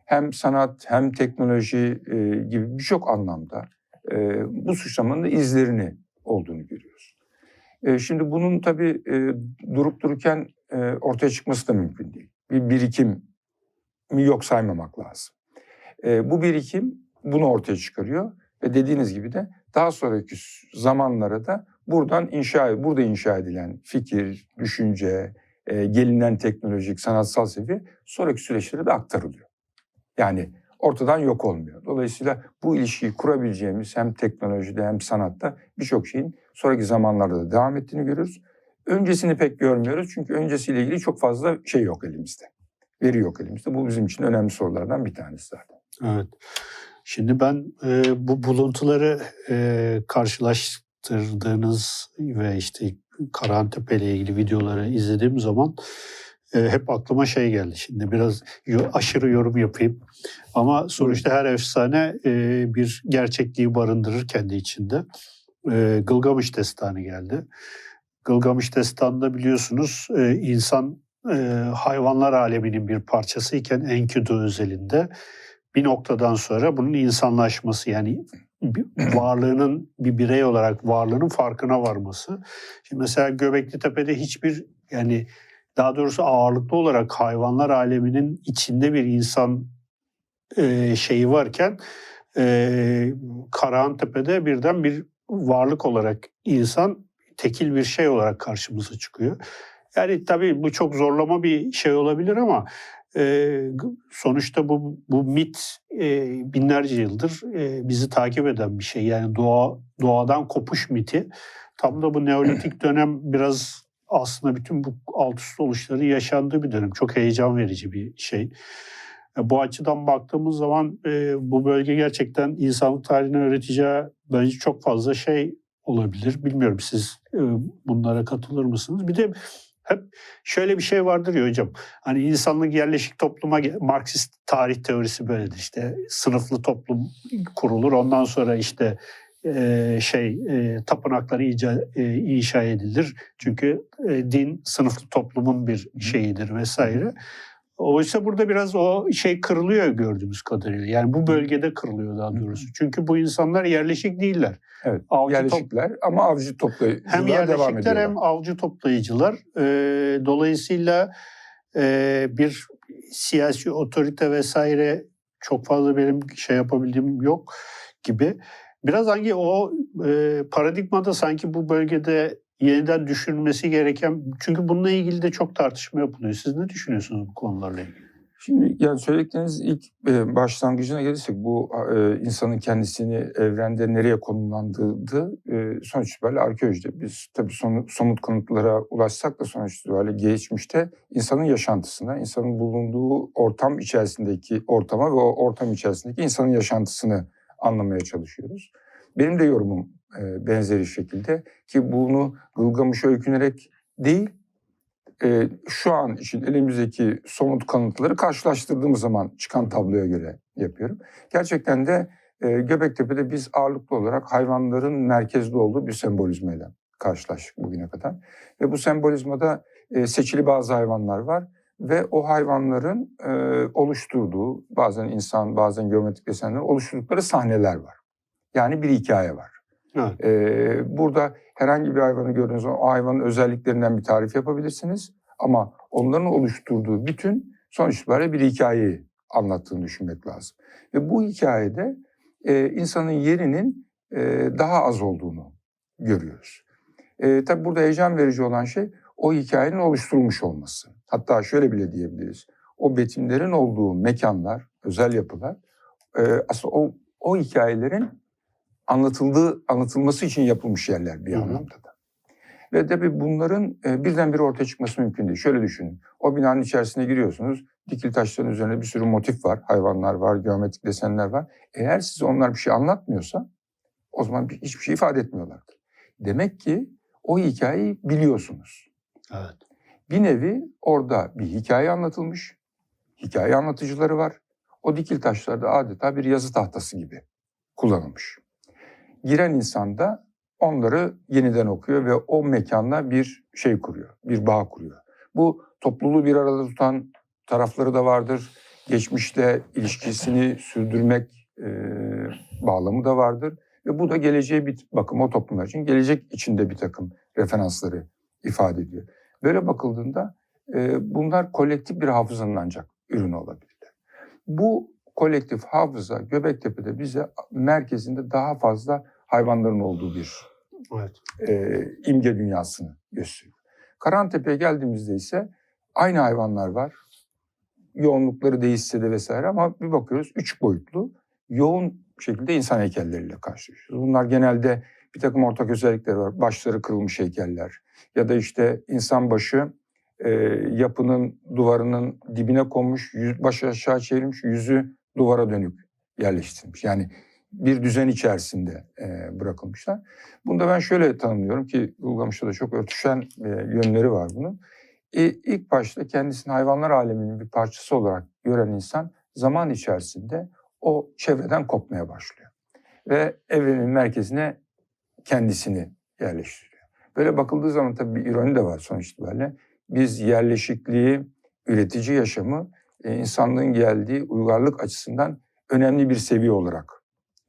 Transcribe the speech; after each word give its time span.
hem 0.04 0.32
sanat 0.32 0.84
hem 0.88 1.12
teknoloji 1.12 2.00
e, 2.06 2.16
gibi 2.48 2.78
birçok 2.78 3.10
anlamda 3.10 3.68
e, 4.12 4.44
bu 4.66 4.74
sıçramanın 4.74 5.24
izlerini 5.24 5.96
olduğunu 6.24 6.66
görüyoruz. 6.66 7.16
E, 7.82 7.98
şimdi 7.98 8.30
bunun 8.30 8.60
tabii 8.60 9.02
e, 9.06 9.34
durup 9.74 10.00
dururken 10.00 10.48
e, 10.70 10.76
ortaya 10.78 11.30
çıkması 11.30 11.68
da 11.68 11.72
mümkün 11.72 12.14
değil. 12.14 12.30
Bir 12.50 12.70
birikim 12.70 13.22
mi 14.12 14.22
yok 14.22 14.44
saymamak 14.44 14.98
lazım. 14.98 15.34
E, 16.04 16.30
bu 16.30 16.42
birikim 16.42 16.94
bunu 17.24 17.46
ortaya 17.46 17.76
çıkarıyor 17.76 18.32
ve 18.62 18.74
dediğiniz 18.74 19.14
gibi 19.14 19.32
de 19.32 19.50
daha 19.74 19.90
sonraki 19.90 20.36
zamanlara 20.74 21.46
da 21.46 21.66
buradan 21.86 22.28
inşa 22.32 22.84
burada 22.84 23.02
inşa 23.02 23.38
edilen 23.38 23.80
fikir, 23.84 24.48
düşünce, 24.58 25.34
e, 25.66 25.86
gelinen 25.86 26.38
teknolojik, 26.38 27.00
sanatsal 27.00 27.46
seviye 27.46 27.84
sonraki 28.04 28.42
süreçlere 28.42 28.86
de 28.86 28.92
aktarılıyor. 28.92 29.46
Yani 30.18 30.52
ortadan 30.78 31.18
yok 31.18 31.44
olmuyor. 31.44 31.84
Dolayısıyla 31.84 32.42
bu 32.62 32.76
ilişkiyi 32.76 33.12
kurabileceğimiz 33.12 33.96
hem 33.96 34.14
teknolojide 34.14 34.82
hem 34.82 35.00
sanatta 35.00 35.56
birçok 35.78 36.06
şeyin 36.06 36.36
sonraki 36.54 36.84
zamanlarda 36.84 37.34
da 37.34 37.50
devam 37.50 37.76
ettiğini 37.76 38.04
görüyoruz. 38.04 38.42
Öncesini 38.86 39.36
pek 39.36 39.58
görmüyoruz 39.58 40.10
çünkü 40.14 40.34
öncesiyle 40.34 40.82
ilgili 40.82 41.00
çok 41.00 41.20
fazla 41.20 41.58
şey 41.64 41.82
yok 41.82 42.04
elimizde. 42.04 42.44
Veri 43.02 43.18
yok 43.18 43.40
elimizde. 43.40 43.74
Bu 43.74 43.86
bizim 43.86 44.06
için 44.06 44.24
önemli 44.24 44.50
sorulardan 44.50 45.04
bir 45.04 45.14
tanesi 45.14 45.46
zaten. 45.46 45.78
Evet. 46.04 46.28
Şimdi 47.04 47.40
ben 47.40 47.64
e, 47.84 48.02
bu 48.28 48.42
buluntuları 48.42 49.22
e, 49.50 49.98
karşılaştırdığınız 50.08 52.08
ve 52.18 52.56
işte 52.56 52.94
Karahantepe 53.32 53.96
ile 53.96 54.16
ilgili 54.16 54.36
videoları 54.36 54.88
izlediğim 54.88 55.40
zaman 55.40 55.74
e, 56.54 56.68
hep 56.68 56.90
aklıma 56.90 57.26
şey 57.26 57.50
geldi. 57.50 57.76
Şimdi 57.76 58.12
biraz 58.12 58.42
aşırı 58.92 59.30
yorum 59.30 59.56
yapayım. 59.56 60.00
Ama 60.54 60.88
sonuçta 60.88 61.30
her 61.30 61.44
efsane 61.44 62.14
e, 62.24 62.64
bir 62.74 63.02
gerçekliği 63.08 63.74
barındırır 63.74 64.28
kendi 64.28 64.54
içinde. 64.54 65.04
E, 65.72 66.00
Gılgamış 66.04 66.56
Destanı 66.56 67.00
geldi. 67.00 67.46
Gılgamış 68.24 68.76
Destanı'nda 68.76 69.34
biliyorsunuz 69.34 70.08
e, 70.16 70.34
insan 70.34 70.98
e, 71.32 71.36
hayvanlar 71.74 72.32
aleminin 72.32 72.88
bir 72.88 73.00
parçası 73.00 73.56
iken 73.56 73.80
Enkidu 73.80 74.42
özelinde 74.42 75.08
bir 75.74 75.84
noktadan 75.84 76.34
sonra 76.34 76.76
bunun 76.76 76.92
insanlaşması 76.92 77.90
yani 77.90 78.24
varlığının 78.98 79.90
bir 79.98 80.18
birey 80.18 80.44
olarak 80.44 80.86
varlığının 80.88 81.28
farkına 81.28 81.82
varması. 81.82 82.42
Şimdi 82.84 83.00
mesela 83.00 83.30
Göbekli 83.30 83.78
Tepe'de 83.78 84.14
hiçbir 84.14 84.64
yani 84.90 85.26
daha 85.76 85.96
doğrusu 85.96 86.22
ağırlıklı 86.22 86.76
olarak 86.76 87.12
hayvanlar 87.12 87.70
aleminin 87.70 88.40
içinde 88.44 88.92
bir 88.92 89.04
insan 89.04 89.66
e, 90.56 90.96
şeyi 90.96 91.30
varken 91.30 91.78
e, 92.36 93.12
Karahan 93.52 93.96
Tepe'de 93.96 94.46
birden 94.46 94.84
bir 94.84 95.06
varlık 95.30 95.86
olarak 95.86 96.28
insan 96.44 97.06
tekil 97.36 97.74
bir 97.74 97.84
şey 97.84 98.08
olarak 98.08 98.38
karşımıza 98.40 98.98
çıkıyor. 98.98 99.36
Yani 99.96 100.24
tabii 100.24 100.62
bu 100.62 100.72
çok 100.72 100.94
zorlama 100.94 101.42
bir 101.42 101.72
şey 101.72 101.92
olabilir 101.92 102.36
ama 102.36 102.64
e, 103.16 103.60
sonuçta 104.10 104.68
bu 104.68 105.00
bu 105.08 105.24
mit 105.24 105.76
e, 106.00 106.28
binlerce 106.52 107.02
yıldır 107.02 107.40
e, 107.54 107.88
bizi 107.88 108.08
takip 108.08 108.46
eden 108.46 108.78
bir 108.78 108.84
şey. 108.84 109.04
Yani 109.04 109.34
doğa 109.34 109.78
doğadan 110.00 110.48
kopuş 110.48 110.90
miti. 110.90 111.28
Tam 111.76 112.02
da 112.02 112.14
bu 112.14 112.24
Neolitik 112.24 112.82
dönem 112.82 113.32
biraz 113.32 113.82
aslında 114.08 114.56
bütün 114.56 114.84
bu 114.84 114.94
alt 115.14 115.40
üst 115.40 115.60
oluşların 115.60 116.04
yaşandığı 116.04 116.62
bir 116.62 116.72
dönem. 116.72 116.90
Çok 116.90 117.16
heyecan 117.16 117.56
verici 117.56 117.92
bir 117.92 118.16
şey. 118.16 118.50
E, 119.38 119.50
Bu 119.50 119.60
açıdan 119.60 120.06
baktığımız 120.06 120.56
zaman 120.56 120.98
e, 121.06 121.34
bu 121.38 121.64
bölge 121.64 121.94
gerçekten 121.94 122.54
insanlık 122.58 123.04
tarihine 123.04 123.36
öğreteceği 123.36 124.02
bence 124.32 124.58
çok 124.58 124.82
fazla 124.82 125.14
şey 125.14 125.54
olabilir. 125.84 126.44
Bilmiyorum 126.44 126.80
siz 126.80 127.18
e, 127.34 127.38
bunlara 127.86 128.24
katılır 128.24 128.64
mısınız? 128.64 129.08
Bir 129.08 129.16
de 129.16 129.32
hep 129.92 130.02
şöyle 130.44 130.78
bir 130.78 130.82
şey 130.82 131.04
vardır 131.04 131.34
ya 131.34 131.48
hocam. 131.48 131.72
Hani 132.02 132.22
insanlık 132.22 132.74
yerleşik 132.74 133.18
topluma 133.18 133.60
Marksist 133.80 134.34
tarih 134.46 134.82
teorisi 134.82 135.28
böyledir. 135.28 135.56
İşte 135.56 135.96
sınıflı 136.08 136.62
toplum 136.62 137.10
kurulur. 137.54 137.92
Ondan 137.92 138.24
sonra 138.24 138.56
işte 138.56 138.98
e, 139.44 139.98
şey 140.02 140.26
e, 140.28 140.78
tapınakları 140.86 141.44
ica, 141.44 141.84
e, 141.96 142.14
inşa 142.14 142.62
edilir. 142.62 143.14
Çünkü 143.38 143.82
e, 144.08 144.30
din 144.30 144.62
sınıflı 144.64 145.08
toplumun 145.08 145.66
bir 145.66 145.88
şeyidir 146.00 146.54
vesaire. 146.54 147.12
Oysa 147.76 148.24
burada 148.24 148.48
biraz 148.48 148.74
o 148.74 149.12
şey 149.12 149.40
kırılıyor 149.40 149.86
gördüğümüz 149.86 150.42
kadarıyla. 150.42 150.86
Yani 150.86 151.12
bu 151.12 151.26
bölgede 151.26 151.74
kırılıyor 151.74 152.18
daha 152.18 152.36
doğrusu. 152.36 152.66
Çünkü 152.74 153.06
bu 153.06 153.18
insanlar 153.18 153.64
yerleşik 153.64 154.20
değiller. 154.20 154.58
Evet. 154.84 155.02
Avcı 155.10 155.34
top- 155.34 155.42
yerleşikler 155.44 155.92
ama 156.02 156.22
avcı 156.22 156.56
toplayıcılar 156.56 157.12
hem 157.12 157.26
devam 157.26 157.48
yerleşikler 157.48 157.80
ediyorlar. 157.80 158.02
hem 158.02 158.18
avcı 158.18 158.56
toplayıcılar. 158.56 159.34
Ee, 159.58 160.20
dolayısıyla 160.24 161.12
e, 161.76 162.26
bir 162.30 162.66
siyasi 163.12 163.70
otorite 163.70 164.30
vesaire 164.30 165.04
çok 165.40 165.66
fazla 165.66 165.96
benim 165.96 166.20
şey 166.36 166.56
yapabildiğim 166.56 167.22
yok 167.22 167.54
gibi. 168.02 168.36
Biraz 168.84 169.06
hangi 169.06 169.34
o 169.34 169.72
e, 170.06 170.42
paradigmada 170.50 171.14
sanki 171.14 171.54
bu 171.54 171.68
bölgede 171.68 172.38
yeniden 172.62 173.06
düşünülmesi 173.06 173.70
gereken 173.70 174.22
çünkü 174.40 174.68
bununla 174.68 174.90
ilgili 174.90 175.22
de 175.22 175.30
çok 175.30 175.56
tartışma 175.56 176.00
yapılıyor. 176.00 176.34
Siz 176.34 176.56
ne 176.56 176.68
düşünüyorsunuz 176.68 177.28
bu 177.28 177.34
konularla 177.34 177.80
ilgili? 177.80 178.12
Şimdi 178.44 178.76
yani 178.78 178.98
söyledikleriniz 178.98 179.60
ilk 179.60 179.84
e, 180.08 180.34
başlangıcına 180.34 181.02
gelirsek 181.02 181.36
bu 181.36 181.70
e, 181.94 182.20
insanın 182.20 182.58
kendisini 182.58 183.14
evrende 183.14 183.94
nereye 183.94 184.20
konumlandırdığı 184.20 185.32
e, 185.52 185.80
sonuç 185.82 186.12
itibariyle 186.12 186.40
arkeolojide. 186.40 187.00
Biz 187.00 187.26
tabii 187.34 187.52
son, 187.52 187.86
somut 187.88 188.20
kanıtlara 188.20 188.80
ulaşsak 188.80 189.40
da 189.40 189.44
sonuç 189.44 189.80
itibariyle 189.80 190.16
geçmişte 190.16 190.90
insanın 191.10 191.44
yaşantısına, 191.44 192.18
insanın 192.18 192.58
bulunduğu 192.58 193.30
ortam 193.34 193.78
içerisindeki 193.78 194.62
ortama 194.66 195.06
ve 195.06 195.14
o 195.14 195.34
ortam 195.46 195.72
içerisindeki 195.72 196.22
insanın 196.22 196.50
yaşantısını 196.50 197.26
anlamaya 197.58 198.00
çalışıyoruz. 198.00 198.72
Benim 199.18 199.38
de 199.38 199.44
yorumum 199.44 199.88
e, 200.18 200.46
benzeri 200.46 200.86
şekilde 200.86 201.42
ki 201.66 201.92
bunu 201.92 202.34
Gılgamış'a 202.56 203.08
öykünerek 203.08 203.70
değil, 203.98 204.30
e, 205.24 205.48
şu 205.68 205.92
an 205.92 206.16
için 206.16 206.42
elimizdeki 206.42 207.20
somut 207.26 207.66
kanıtları 207.66 208.16
karşılaştırdığımız 208.16 209.00
zaman 209.00 209.32
çıkan 209.38 209.68
tabloya 209.68 210.06
göre 210.06 210.38
yapıyorum. 210.56 210.98
Gerçekten 211.32 211.86
de 211.86 212.08
e, 212.40 212.50
Göbektepe'de 212.50 213.30
biz 213.30 213.50
ağırlıklı 213.52 213.96
olarak 213.96 214.32
hayvanların 214.32 214.92
merkezde 214.92 215.56
olduğu 215.56 215.86
bir 215.86 215.92
sembolizmayla 215.92 216.72
karşılaştık 216.98 217.58
bugüne 217.58 217.88
kadar. 217.88 218.14
Ve 218.60 218.72
bu 218.72 218.78
sembolizmada 218.78 219.64
e, 219.90 220.06
seçili 220.06 220.46
bazı 220.46 220.72
hayvanlar 220.74 221.18
var 221.18 221.44
ve 221.80 222.04
o 222.10 222.28
hayvanların 222.28 223.16
e, 223.24 223.32
oluşturduğu 223.74 224.64
bazen 224.70 225.08
insan 225.08 225.56
bazen 225.56 225.90
geometrik 225.90 226.28
desenler 226.28 226.60
oluşturdukları 226.60 227.22
sahneler 227.22 227.76
var. 227.76 227.96
Yani 228.54 228.82
bir 228.82 228.90
hikaye 228.90 229.36
var. 229.36 229.61
Evet. 229.94 230.24
Ee, 230.24 230.96
burada 230.96 231.34
herhangi 231.54 231.94
bir 231.94 232.00
hayvanı 232.00 232.32
gördüğünüz 232.32 232.62
zaman 232.62 232.78
o 232.78 232.88
hayvanın 232.88 233.20
özelliklerinden 233.20 233.98
bir 233.98 234.02
tarif 234.02 234.34
yapabilirsiniz. 234.34 235.14
Ama 235.38 235.72
onların 235.90 236.26
oluşturduğu 236.26 237.06
bütün 237.06 237.54
sonuç 237.70 238.00
itibariyle 238.00 238.32
bir 238.32 238.40
hikayeyi 238.40 239.06
anlattığını 239.30 239.82
düşünmek 239.82 240.26
lazım. 240.26 240.56
Ve 240.94 241.10
bu 241.10 241.22
hikayede 241.22 241.96
e, 242.44 242.70
insanın 242.70 243.10
yerinin 243.10 243.88
e, 244.12 244.50
daha 244.58 244.82
az 244.82 245.02
olduğunu 245.02 245.52
görüyoruz. 245.98 246.64
E, 247.18 247.44
tabii 247.44 247.64
burada 247.64 247.80
heyecan 247.80 248.16
verici 248.16 248.42
olan 248.42 248.64
şey 248.64 248.90
o 249.16 249.32
hikayenin 249.32 249.78
oluşturulmuş 249.78 250.42
olması. 250.42 250.88
Hatta 251.06 251.42
şöyle 251.42 251.72
bile 251.72 251.92
diyebiliriz. 251.92 252.46
O 252.78 252.96
betimlerin 252.96 253.52
olduğu 253.52 253.94
mekanlar, 253.94 254.68
özel 254.84 255.12
yapılar 255.12 255.56
e, 256.18 256.22
aslında 256.48 256.74
o, 256.74 256.94
o 257.20 257.36
hikayelerin 257.36 258.21
anlatıldığı, 258.86 259.62
anlatılması 259.68 260.26
için 260.26 260.42
yapılmış 260.42 260.88
yerler 260.88 261.26
bir 261.26 261.32
Hı 261.32 261.36
hı. 261.36 261.42
anlamda 261.42 261.74
da. 261.84 261.92
Ve 262.72 262.86
tabii 262.86 263.20
bunların 263.20 263.78
e, 263.84 264.04
birdenbire 264.04 264.42
ortaya 264.42 264.64
çıkması 264.64 265.00
mümkün 265.00 265.28
değil. 265.28 265.38
Şöyle 265.38 265.62
düşünün. 265.62 266.00
O 266.20 266.36
binanın 266.36 266.62
içerisine 266.62 267.04
giriyorsunuz. 267.04 267.64
Dikili 267.90 268.12
taşların 268.12 268.52
üzerine 268.52 268.80
bir 268.80 268.86
sürü 268.86 269.04
motif 269.04 269.44
var. 269.44 269.60
Hayvanlar 269.68 270.14
var, 270.14 270.36
geometrik 270.36 270.84
desenler 270.84 271.26
var. 271.26 271.46
Eğer 271.74 272.00
size 272.00 272.24
onlar 272.24 272.52
bir 272.52 272.58
şey 272.58 272.72
anlatmıyorsa 272.72 273.50
o 274.12 274.24
zaman 274.24 274.48
bir- 274.48 274.62
hiçbir 274.62 274.84
şey 274.84 274.94
ifade 274.94 275.20
etmiyorlardır. 275.20 275.78
Demek 276.20 276.60
ki 276.60 276.90
o 277.22 277.38
hikayeyi 277.38 278.00
biliyorsunuz. 278.04 278.90
Evet. 279.32 279.56
Bir 280.10 280.22
nevi 280.22 280.64
orada 280.82 281.32
bir 281.34 281.46
hikaye 281.46 281.90
anlatılmış. 281.90 282.56
Hikaye 283.22 283.56
anlatıcıları 283.56 284.16
var. 284.16 284.38
O 284.82 284.96
dikil 284.96 285.20
taşlarda 285.20 285.70
adeta 285.70 286.16
bir 286.16 286.24
yazı 286.24 286.52
tahtası 286.52 286.96
gibi 286.96 287.22
kullanılmış. 287.76 288.38
Giren 289.24 289.54
insan 289.54 289.98
da 289.98 290.26
onları 290.58 291.14
yeniden 291.28 291.66
okuyor 291.66 292.04
ve 292.04 292.14
o 292.14 292.44
mekanla 292.44 293.10
bir 293.10 293.44
şey 293.54 293.80
kuruyor, 293.80 294.10
bir 294.24 294.46
bağ 294.46 294.68
kuruyor. 294.68 294.98
Bu 295.34 295.64
topluluğu 295.80 296.24
bir 296.24 296.36
arada 296.36 296.66
tutan 296.66 297.12
tarafları 297.46 297.94
da 297.94 298.04
vardır. 298.04 298.50
Geçmişte 298.88 299.60
ilişkisini 299.74 300.56
sürdürmek 300.58 301.48
e, 301.58 301.68
bağlamı 302.62 303.04
da 303.04 303.16
vardır. 303.16 303.58
Ve 303.86 303.98
bu 303.98 304.10
da 304.10 304.16
geleceğe 304.16 304.66
bir 304.66 304.86
bakım 304.92 305.20
o 305.20 305.30
toplumlar 305.30 305.66
için 305.66 305.84
gelecek 305.84 306.32
içinde 306.32 306.70
bir 306.70 306.76
takım 306.76 307.12
referansları 307.38 308.06
ifade 308.44 308.82
ediyor. 308.82 309.08
Böyle 309.42 309.66
bakıldığında 309.66 310.34
e, 310.74 311.14
bunlar 311.14 311.52
kolektif 311.52 312.00
bir 312.00 312.08
hafızanın 312.08 312.56
ancak 312.56 312.86
ürünü 313.08 313.36
olabilirler. 313.36 313.92
Bu 314.46 314.92
kolektif 315.16 315.64
hafıza 315.64 316.18
Göbektepe'de 316.18 316.98
bize 316.98 317.30
merkezinde 317.50 318.30
daha 318.30 318.58
fazla 318.58 319.04
hayvanların 319.32 319.80
olduğu 319.80 320.14
bir 320.14 320.32
Evet. 320.98 321.16
e, 321.48 321.84
imge 322.06 322.36
dünyasını 322.36 322.96
gösteriyor. 323.12 323.58
Karantepe'ye 323.98 324.56
geldiğimizde 324.56 325.14
ise 325.14 325.48
aynı 325.94 326.18
hayvanlar 326.18 326.68
var. 326.68 326.94
Yoğunlukları 327.94 328.62
değişse 328.62 329.02
de 329.02 329.10
vesaire 329.10 329.46
ama 329.46 329.80
bir 329.80 329.92
bakıyoruz 329.92 330.32
üç 330.36 330.62
boyutlu 330.62 331.12
yoğun 331.48 332.04
şekilde 332.20 332.54
insan 332.54 332.80
heykelleriyle 332.80 333.34
karşılaşıyoruz. 333.40 334.06
Bunlar 334.06 334.24
genelde 334.24 334.82
bir 335.14 335.20
takım 335.20 335.44
ortak 335.44 335.70
özellikleri 335.70 336.18
var. 336.18 336.40
Başları 336.40 336.82
kırılmış 336.82 337.20
heykeller 337.20 337.72
ya 338.16 338.28
da 338.28 338.34
işte 338.34 338.80
insan 338.88 339.30
başı 339.30 339.72
e, 340.18 340.30
yapının 340.72 341.40
duvarının 341.56 342.20
dibine 342.36 342.68
konmuş, 342.68 343.14
yüz, 343.14 343.42
başı 343.42 343.68
aşağı 343.68 344.00
çevrilmiş, 344.00 344.44
yüzü 344.44 344.96
duvara 345.16 345.50
dönük 345.50 345.80
yerleştirilmiş. 346.18 346.84
Yani 346.84 347.10
bir 347.52 347.82
düzen 347.82 348.08
içerisinde 348.08 348.84
e, 349.00 349.40
bırakılmışlar. 349.40 350.00
Bunu 350.46 350.60
da 350.60 350.68
ben 350.68 350.78
şöyle 350.78 351.16
tanımlıyorum 351.16 351.66
ki 351.66 351.94
Ulgamış'ta 351.98 352.46
da 352.46 352.52
çok 352.52 352.74
örtüşen 352.74 353.28
e, 353.44 353.48
yönleri 353.48 354.12
var 354.12 354.30
bunun. 354.34 354.60
E, 355.12 355.24
ilk 355.24 355.70
başta 355.70 356.06
kendisini 356.06 356.52
hayvanlar 356.52 356.90
aleminin 356.90 357.40
bir 357.40 357.48
parçası 357.48 357.96
olarak 357.96 358.24
gören 358.44 358.68
insan 358.68 359.10
zaman 359.34 359.70
içerisinde 359.70 360.48
o 360.80 361.10
çevreden 361.16 361.66
kopmaya 361.66 362.08
başlıyor. 362.08 362.50
Ve 363.08 363.36
evrenin 363.48 363.88
merkezine 363.88 364.56
kendisini 365.24 365.92
yerleştiriyor. 366.20 366.82
Böyle 367.16 367.36
bakıldığı 367.36 367.70
zaman 367.70 367.94
tabii 367.94 368.14
bir 368.14 368.30
ironi 368.30 368.54
de 368.54 368.64
var 368.64 368.78
sonuç 368.78 369.10
itibariyle. 369.10 369.56
Biz 369.90 370.20
yerleşikliği, 370.20 371.20
üretici 371.66 372.16
yaşamı 372.16 372.70
e, 373.04 373.16
insanlığın 373.16 373.72
geldiği 373.72 374.22
uygarlık 374.22 374.82
açısından 374.82 375.40
önemli 375.70 376.10
bir 376.10 376.14
seviye 376.14 376.50
olarak 376.50 377.01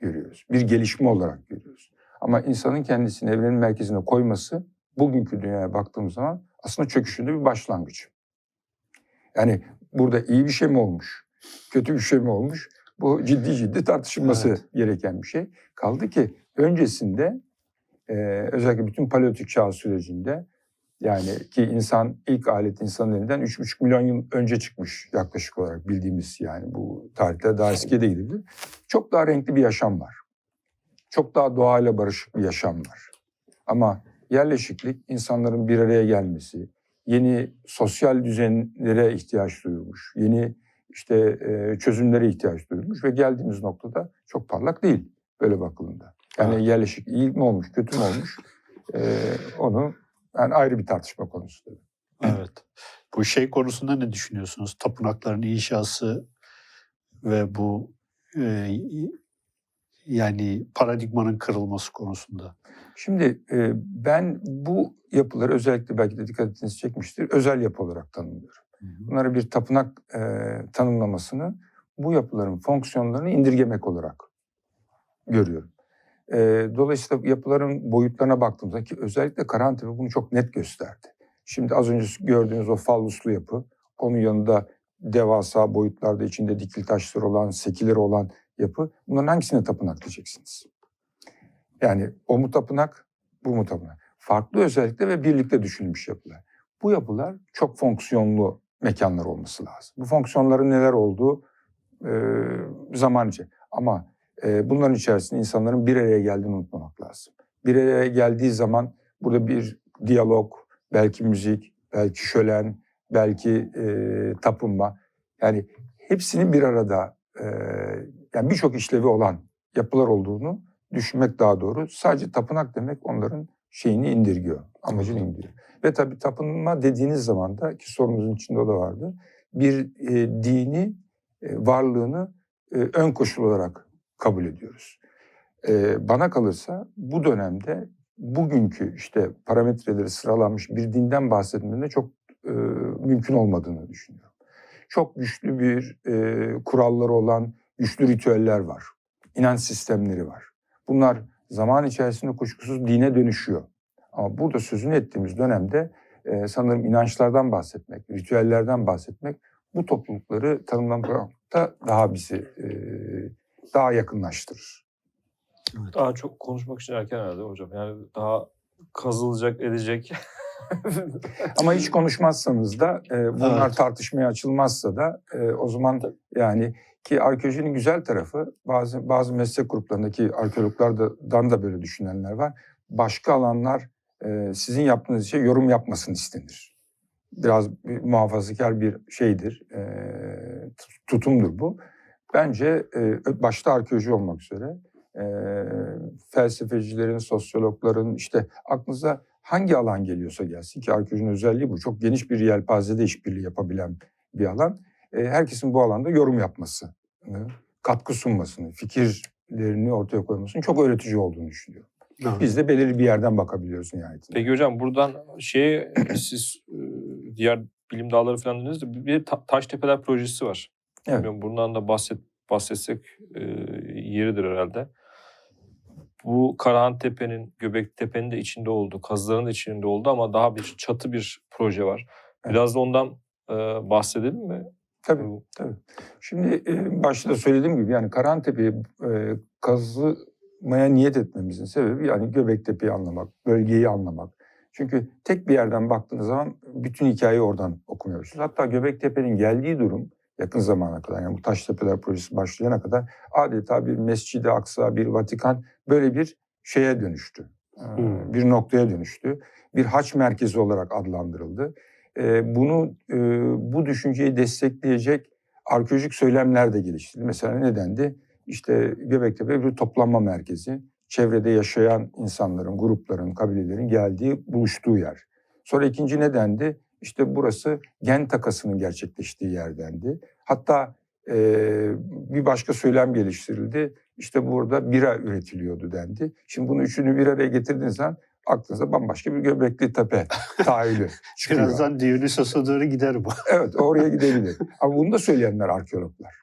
görüyoruz. 0.04 0.46
Bir 0.52 0.62
gelişme 0.62 1.10
olarak 1.10 1.50
görüyoruz. 1.50 1.92
Ama 2.22 2.42
insanın 2.42 2.84
kendisini 2.84 3.30
evrenin 3.30 3.60
merkezine 3.60 4.06
koyması 4.06 4.64
bugünkü 4.98 5.42
dünyaya 5.42 5.74
baktığımız 5.74 6.14
zaman 6.14 6.44
aslında 6.64 6.88
çöküşünde 6.88 7.32
bir 7.40 7.46
başlangıç. 7.46 8.10
Yani 9.36 9.62
burada 9.94 10.20
iyi 10.20 10.46
bir 10.46 10.50
şey 10.50 10.68
mi 10.68 10.80
olmuş, 10.80 11.26
kötü 11.72 11.94
bir 11.94 12.00
şey 12.00 12.20
mi 12.20 12.30
olmuş? 12.30 12.70
Bu 13.00 13.26
ciddi 13.26 13.56
ciddi 13.56 13.84
tartışılması 13.84 14.48
Evet. 14.48 14.66
gereken 14.74 15.22
bir 15.22 15.28
şey. 15.28 15.50
Kaldı 15.76 16.10
ki 16.10 16.34
öncesinde 16.58 17.42
e, 18.08 18.16
özellikle 18.52 18.88
bütün 18.88 19.10
paleolitik 19.10 19.50
çağ 19.50 19.72
sürecinde 19.72 20.46
yani 21.04 21.50
ki 21.52 21.64
insan 21.64 22.18
ilk 22.28 22.48
alet 22.48 22.82
insanın 22.82 23.14
elinden 23.16 23.42
3,5 23.42 23.84
milyon 23.84 24.02
yıl 24.02 24.26
önce 24.32 24.60
çıkmış 24.60 25.10
yaklaşık 25.14 25.58
olarak 25.58 25.88
bildiğimiz 25.88 26.38
yani 26.42 26.74
bu 26.74 27.12
tarihte 27.16 27.58
daha 27.58 27.72
eskiye 27.72 28.02
de 28.02 28.08
gidebilir. 28.08 28.42
Çok 28.88 29.12
daha 29.12 29.28
renkli 29.28 29.56
bir 29.56 29.62
yaşam 29.62 30.02
var. 30.02 30.16
Çok 31.10 31.36
daha 31.36 31.56
doğayla 31.56 31.98
barışık 31.98 32.36
bir 32.38 32.44
yaşam 32.44 32.80
var. 32.80 33.12
Ama 33.68 34.04
yerleşiklik 34.30 35.06
insanların 35.08 35.68
bir 35.68 35.80
araya 35.80 36.06
gelmesi, 36.06 36.70
yeni 37.06 37.54
sosyal 37.66 38.24
düzenlere 38.24 39.14
ihtiyaç 39.14 39.64
duyulmuş, 39.64 40.14
yeni 40.16 40.56
işte 40.90 41.16
e, 41.42 41.80
çözümlere 41.80 42.28
ihtiyaç 42.28 42.70
duyulmuş 42.70 43.04
ve 43.04 43.10
geldiğimiz 43.10 43.64
noktada 43.64 44.12
çok 44.28 44.50
parlak 44.50 44.84
değil 44.84 45.12
böyle 45.42 45.60
bakıldığında. 45.60 46.16
Yani 46.38 46.56
Evet. 46.56 46.68
yerleşik 46.68 47.08
iyi 47.08 47.30
mi 47.32 47.44
olmuş, 47.44 47.72
kötü 47.72 47.98
mü 47.98 48.04
olmuş 48.04 48.38
e, 48.94 49.00
onu 49.60 49.94
yani 50.38 50.54
ayrı 50.54 50.78
bir 50.78 50.86
tartışma 50.86 51.30
konusu. 51.30 51.82
Evet. 52.24 52.66
Bu 53.16 53.26
şey 53.26 53.50
konusunda 53.50 53.96
ne 53.96 54.12
düşünüyorsunuz? 54.12 54.76
Tapınakların 54.80 55.42
inşası 55.42 56.28
ve 57.24 57.56
bu 57.56 57.94
e, 58.38 58.70
yani 60.06 60.68
paradigmanın 60.76 61.38
kırılması 61.38 61.92
konusunda. 61.92 62.56
Şimdi 62.96 63.44
e, 63.52 63.72
ben 63.76 64.40
bu 64.44 64.96
yapıları 65.12 65.54
özellikle 65.54 65.98
belki 65.98 66.18
de 66.18 66.28
dikkatinizi 66.28 66.78
çekmiştir, 66.78 67.30
özel 67.30 67.62
yapı 67.62 67.84
olarak 67.84 68.14
tanımlıyorum. 68.14 68.64
Bunlara 68.82 69.34
bir 69.34 69.50
tapınak 69.50 70.02
e, 70.16 70.20
tanımlamasını 70.74 71.56
bu 71.98 72.14
yapıların 72.14 72.58
fonksiyonlarını 72.58 73.30
indirgemek 73.30 73.88
olarak 73.88 74.24
görüyorum. 75.28 75.73
E, 76.34 76.70
dolayısıyla 76.76 77.30
yapıların 77.30 77.92
boyutlarına 77.92 78.42
baktığımızda 78.42 78.84
ki 78.84 78.96
özellikle 79.00 79.48
Karahantepe 79.48 79.98
bunu 79.98 80.10
çok 80.10 80.32
net 80.32 80.54
gösterdi. 80.54 81.08
Şimdi 81.46 81.76
az 81.76 81.90
önce 81.90 82.06
gördüğünüz 82.20 82.70
o 82.70 82.76
falluslu 82.76 83.32
yapı, 83.32 83.66
onun 83.98 84.18
yanında 84.18 84.70
devasa 85.00 85.74
boyutlarda 85.74 86.24
içinde 86.24 86.60
dikili 86.60 86.86
taşları 86.86 87.26
olan, 87.26 87.50
sekileri 87.50 88.00
olan 88.00 88.30
yapı. 88.58 88.92
Bunların 89.08 89.28
hangisine 89.28 89.64
tapınak 89.64 90.02
diyeceksiniz? 90.02 90.66
Yani 91.82 92.10
o 92.28 92.40
mu 92.40 92.52
tapınak, 92.52 93.06
bu 93.44 93.56
mu 93.56 93.66
tapınak? 93.66 93.98
Farklı 94.20 94.60
özellikle 94.60 95.08
ve 95.08 95.24
birlikte 95.24 95.64
düşünülmüş 95.64 96.08
yapılar. 96.08 96.44
Bu 96.82 96.92
yapılar 96.92 97.36
çok 97.54 97.78
fonksiyonlu 97.78 98.62
mekanlar 98.82 99.26
olması 99.26 99.66
lazım. 99.66 99.96
Bu 99.98 100.06
fonksiyonların 100.06 100.70
neler 100.70 100.94
olduğu 100.94 101.44
e, 102.06 102.12
zaman. 102.94 103.32
Ama 103.72 104.13
e, 104.44 104.70
bunların 104.70 104.96
içerisinde 104.96 105.40
insanların 105.40 105.88
bir 105.88 105.96
araya 105.96 106.20
geldiğini 106.20 106.56
unutmamak 106.56 107.02
lazım. 107.02 107.34
Bir 107.66 107.76
araya 107.76 108.08
geldiği 108.08 108.52
zaman 108.52 108.94
burada 109.22 109.48
bir 109.48 109.80
diyalog, 110.06 110.54
belki 110.94 111.24
müzik, 111.24 111.74
belki 111.94 112.20
şölen, 112.20 112.76
belki 113.14 113.70
e, 113.76 113.86
tapınma. 114.42 114.98
Yani 115.42 115.68
hepsinin 115.98 116.54
bir 116.54 116.64
arada 116.64 117.18
e, 117.40 117.46
yani 118.34 118.50
birçok 118.50 118.76
işlevi 118.76 119.08
olan 119.08 119.40
yapılar 119.76 120.08
olduğunu 120.08 120.62
düşünmek 120.94 121.40
daha 121.40 121.62
doğru. 121.62 121.88
Sadece 121.88 122.32
tapınak 122.32 122.76
demek 122.76 123.06
onların 123.06 123.48
şeyini 123.70 124.10
indirgiyor, 124.10 124.64
amacını 124.84 125.20
indiriyor. 125.20 125.54
Ve 125.84 125.94
tabii 125.94 126.20
tapınma 126.20 126.82
dediğiniz 126.82 127.26
zaman 127.26 127.58
da 127.58 127.78
ki 127.78 127.92
sorunuzun 127.92 128.34
içinde 128.34 128.60
o 128.60 128.68
da 128.68 128.78
vardı. 128.78 129.14
Bir 129.54 129.80
e, 130.10 130.44
dini 130.44 130.94
e, 131.42 131.58
varlığını 131.58 132.32
e, 132.72 132.78
ön 132.78 133.12
koşul 133.12 133.44
olarak 133.44 133.88
kabul 134.24 134.46
ediyoruz. 134.46 135.00
E, 135.68 135.96
bana 136.10 136.30
kalırsa 136.30 136.88
bu 136.98 137.24
dönemde 137.24 137.90
bugünkü 138.18 138.96
işte 138.96 139.30
parametreleri 139.46 140.10
sıralanmış 140.10 140.70
bir 140.70 140.94
dinden 140.94 141.32
bahsetmenin 141.32 141.88
çok 141.88 142.10
e, 142.46 142.52
mümkün 143.06 143.34
olmadığını 143.34 143.90
düşünüyorum. 143.90 144.34
Çok 144.90 145.16
güçlü 145.16 145.60
bir 145.60 145.98
e, 146.08 146.64
kuralları 146.64 147.12
olan 147.12 147.54
güçlü 147.78 148.08
ritüeller 148.08 148.60
var. 148.60 148.84
İnanç 149.36 149.60
sistemleri 149.60 150.28
var. 150.28 150.44
Bunlar 150.88 151.22
zaman 151.50 151.86
içerisinde 151.86 152.36
kuşkusuz 152.36 152.88
dine 152.88 153.16
dönüşüyor. 153.16 153.64
Ama 154.12 154.38
burada 154.38 154.60
sözünü 154.60 154.96
ettiğimiz 154.96 155.38
dönemde 155.38 155.92
e, 156.26 156.48
sanırım 156.48 156.86
inançlardan 156.86 157.52
bahsetmek, 157.52 158.10
ritüellerden 158.10 158.88
bahsetmek 158.88 159.36
bu 159.76 159.86
toplulukları 159.86 160.66
tanımlamakta 160.66 161.76
daha 161.88 162.14
bizi 162.14 162.36
e, 162.36 162.68
daha 163.74 163.92
yakınlaştırır. 163.92 164.86
Daha 165.94 166.14
çok 166.14 166.40
konuşmak 166.40 166.82
için 166.82 166.94
erken 166.94 167.18
herhalde 167.18 167.42
hocam. 167.42 167.70
Yani 167.74 168.06
daha 168.16 168.48
kazılacak, 168.94 169.62
edecek. 169.62 170.14
Ama 171.60 171.74
hiç 171.74 171.92
konuşmazsanız 171.92 172.80
da 172.80 173.02
e, 173.12 173.34
bunlar 173.34 173.68
Evet. 173.68 173.78
tartışmaya 173.78 174.28
açılmazsa 174.28 174.96
da 174.96 175.22
e, 175.34 175.52
o 175.52 175.68
zaman 175.68 176.02
yani 176.36 176.76
ki 177.04 177.22
arkeolojinin 177.22 177.74
güzel 177.74 178.06
tarafı 178.06 178.56
bazı 178.66 179.10
bazı 179.10 179.34
meslek 179.34 179.70
gruplarındaki 179.70 180.36
arkeologlardan 180.36 181.50
da 181.50 181.64
böyle 181.64 181.82
düşünenler 181.82 182.32
var. 182.32 182.54
Başka 182.90 183.34
alanlar 183.34 183.90
e, 184.26 184.54
sizin 184.54 184.82
yaptığınız 184.82 185.28
şey 185.28 185.42
yorum 185.42 185.70
yapmasın 185.70 186.14
istenir. 186.14 186.78
Biraz 187.32 187.72
bir 187.72 188.02
muhafazakar 188.02 188.82
bir 188.82 188.98
şeydir, 189.10 189.62
e, 189.72 189.84
tutumdur 191.08 191.60
bu. 191.60 191.78
Bence 192.34 192.86
e, 192.96 193.42
başta 193.42 193.74
arkeoloji 193.74 194.14
olmak 194.14 194.42
üzere 194.42 194.78
e, 195.16 195.24
felsefecilerin, 196.30 197.18
sosyologların 197.18 198.16
işte 198.16 198.48
aklınıza 198.66 199.22
hangi 199.42 199.78
alan 199.78 200.04
geliyorsa 200.04 200.44
gelsin 200.44 200.82
ki 200.82 200.94
arkeolojinin 200.94 201.32
özelliği 201.32 201.70
bu. 201.70 201.80
Çok 201.80 202.02
geniş 202.02 202.32
bir 202.32 202.40
yelpazede 202.40 203.04
işbirliği 203.04 203.44
yapabilen 203.44 203.98
bir 204.34 204.46
alan. 204.46 204.80
E, 205.14 205.24
herkesin 205.24 205.74
bu 205.74 205.82
alanda 205.82 206.10
yorum 206.10 206.40
yapması, 206.40 206.94
katkı 207.82 208.14
sunmasını, 208.14 208.72
fikirlerini 208.72 209.94
ortaya 209.94 210.26
koymasının 210.26 210.62
çok 210.62 210.80
öğretici 210.80 211.18
olduğunu 211.18 211.48
düşünüyorum. 211.48 211.90
Evet. 212.22 212.36
Biz 212.40 212.58
de 212.58 212.68
belirli 212.68 213.00
bir 213.00 213.04
yerden 213.04 213.38
bakabiliyoruz 213.38 213.94
nihayetinde. 213.94 214.40
Peki 214.40 214.52
hocam 214.52 214.80
buradan 214.80 215.12
şey 215.40 215.88
siz 216.16 216.58
e, 216.68 216.78
diğer 217.36 217.60
bilim 217.92 218.12
dalları 218.12 218.38
falan 218.38 218.62
dediniz 218.62 218.82
de 218.82 219.06
bir 219.06 219.26
Taştepeler 219.48 220.02
projesi 220.02 220.46
var. 220.46 220.72
Evet. 221.08 221.18
Bilmiyorum, 221.18 221.42
bundan 221.42 221.76
da 221.76 221.88
bahset 221.88 222.18
bahsetsek 222.50 223.06
e, 223.36 223.42
yeridir 223.96 224.44
herhalde. 224.44 224.88
Bu 226.24 226.56
Karahan 226.58 226.98
Tepe'nin, 226.98 227.54
Göbektepe'nin 227.60 228.32
de 228.32 228.38
içinde 228.38 228.70
olduğu, 228.70 229.02
kazıların 229.02 229.46
da 229.46 229.50
içinde 229.50 229.88
olduğu 229.88 230.10
ama 230.10 230.34
daha 230.34 230.56
bir 230.56 230.76
çatı 230.78 231.12
bir 231.12 231.42
proje 231.52 231.84
var. 231.84 232.06
Biraz 232.50 232.76
da 232.76 232.80
ondan 232.80 233.08
e, 233.50 233.54
bahsedelim 233.90 234.48
mi? 234.48 234.64
Tabii. 235.02 235.24
Tabii. 235.58 235.76
Şimdi 236.22 236.64
e, 236.68 237.04
başta 237.04 237.36
söylediğim 237.36 237.78
gibi 237.78 237.92
yani 237.92 238.10
Karahantepe'yi 238.10 238.74
e, 239.04 239.34
kazımaya 239.62 240.86
niyet 240.86 241.18
etmemizin 241.18 241.66
sebebi 241.66 242.08
yani 242.08 242.32
Göbektepe'yi 242.32 242.92
anlamak, 242.92 243.30
bölgeyi 243.46 243.90
anlamak. 243.90 244.34
Çünkü 244.72 245.08
tek 245.24 245.48
bir 245.48 245.54
yerden 245.54 245.90
baktığınız 245.90 246.28
zaman 246.28 246.56
bütün 246.66 247.06
hikayeyi 247.06 247.42
oradan 247.42 247.82
okumuyorsunuz. 247.88 248.46
Hatta 248.46 248.66
Göbektepe'nin 248.66 249.38
geldiği 249.38 249.80
durum 249.80 250.12
yakın 250.40 250.60
zamana 250.60 251.02
kadar 251.02 251.22
yani 251.22 251.38
bu 251.38 251.42
Taştepeler 251.42 252.02
projesi 252.02 252.36
başlayana 252.36 252.82
kadar 252.82 253.14
adeta 253.32 253.86
bir 253.86 253.96
Mescid-i 253.96 254.50
Aksa, 254.50 254.96
bir 254.96 255.06
Vatikan 255.06 255.64
böyle 255.90 256.16
bir 256.16 256.38
şeye 256.64 257.02
dönüştü. 257.02 257.50
E, 257.78 257.84
Hmm. 257.98 258.34
Bir 258.34 258.50
noktaya 258.50 258.90
dönüştü. 258.90 259.40
Bir 259.76 259.86
haç 259.86 260.16
merkezi 260.16 260.60
olarak 260.60 260.92
adlandırıldı. 260.96 261.74
E, 262.18 262.56
bunu 262.56 262.96
e, 263.12 263.18
bu 263.74 263.86
düşünceyi 263.86 264.38
destekleyecek 264.38 265.30
arkeolojik 265.66 266.14
söylemler 266.14 266.74
de 266.74 266.82
geliştirildi. 266.82 267.26
Mesela 267.28 267.60
ne 267.60 267.76
dendi? 267.76 268.16
İşte 268.48 268.94
Göbektepe 268.98 269.64
bir 269.64 269.76
toplanma 269.76 270.20
merkezi. 270.20 270.82
Çevrede 271.08 271.50
yaşayan 271.50 272.12
insanların, 272.18 272.78
grupların, 272.78 273.34
kabilelerin 273.34 273.88
geldiği, 273.88 274.44
buluştuğu 274.48 274.98
yer. 274.98 275.24
Sonra 275.64 275.86
ikinci 275.86 276.20
ne 276.20 276.34
dendi? 276.34 276.80
İşte 277.04 277.36
burası 277.36 277.80
gen 278.02 278.28
takasının 278.28 278.78
gerçekleştiği 278.78 279.52
yer 279.52 279.78
dendi. 279.78 280.20
Hatta 280.46 280.96
e, 281.30 281.36
bir 282.06 282.46
başka 282.46 282.74
söylem 282.74 283.14
geliştirildi. 283.14 283.94
İşte 284.18 284.48
burada 284.48 284.92
bira 284.92 285.18
üretiliyordu 285.18 285.92
dendi. 285.92 286.34
Şimdi 286.48 286.70
bunu 286.70 286.84
üçünü 286.84 287.18
bir 287.18 287.28
araya 287.28 287.48
getirdiğiniz 287.48 287.96
zaman 287.96 288.18
aklınıza 288.48 288.92
bambaşka 288.92 289.34
bir 289.34 289.40
Göbekli 289.40 289.94
Tepe 289.94 290.28
tahayyülü 290.58 291.10
çıkıyor. 291.38 291.62
Birazdan 291.62 292.00
Dionysos'a 292.00 292.66
doğru 292.66 292.86
gider 292.86 293.26
bu. 293.26 293.30
Evet 293.54 293.76
oraya 293.76 294.10
gidebilir. 294.10 294.58
Ama 294.80 294.96
bunu 294.96 295.12
da 295.12 295.20
söyleyenler 295.20 295.70
arkeologlar. 295.70 296.34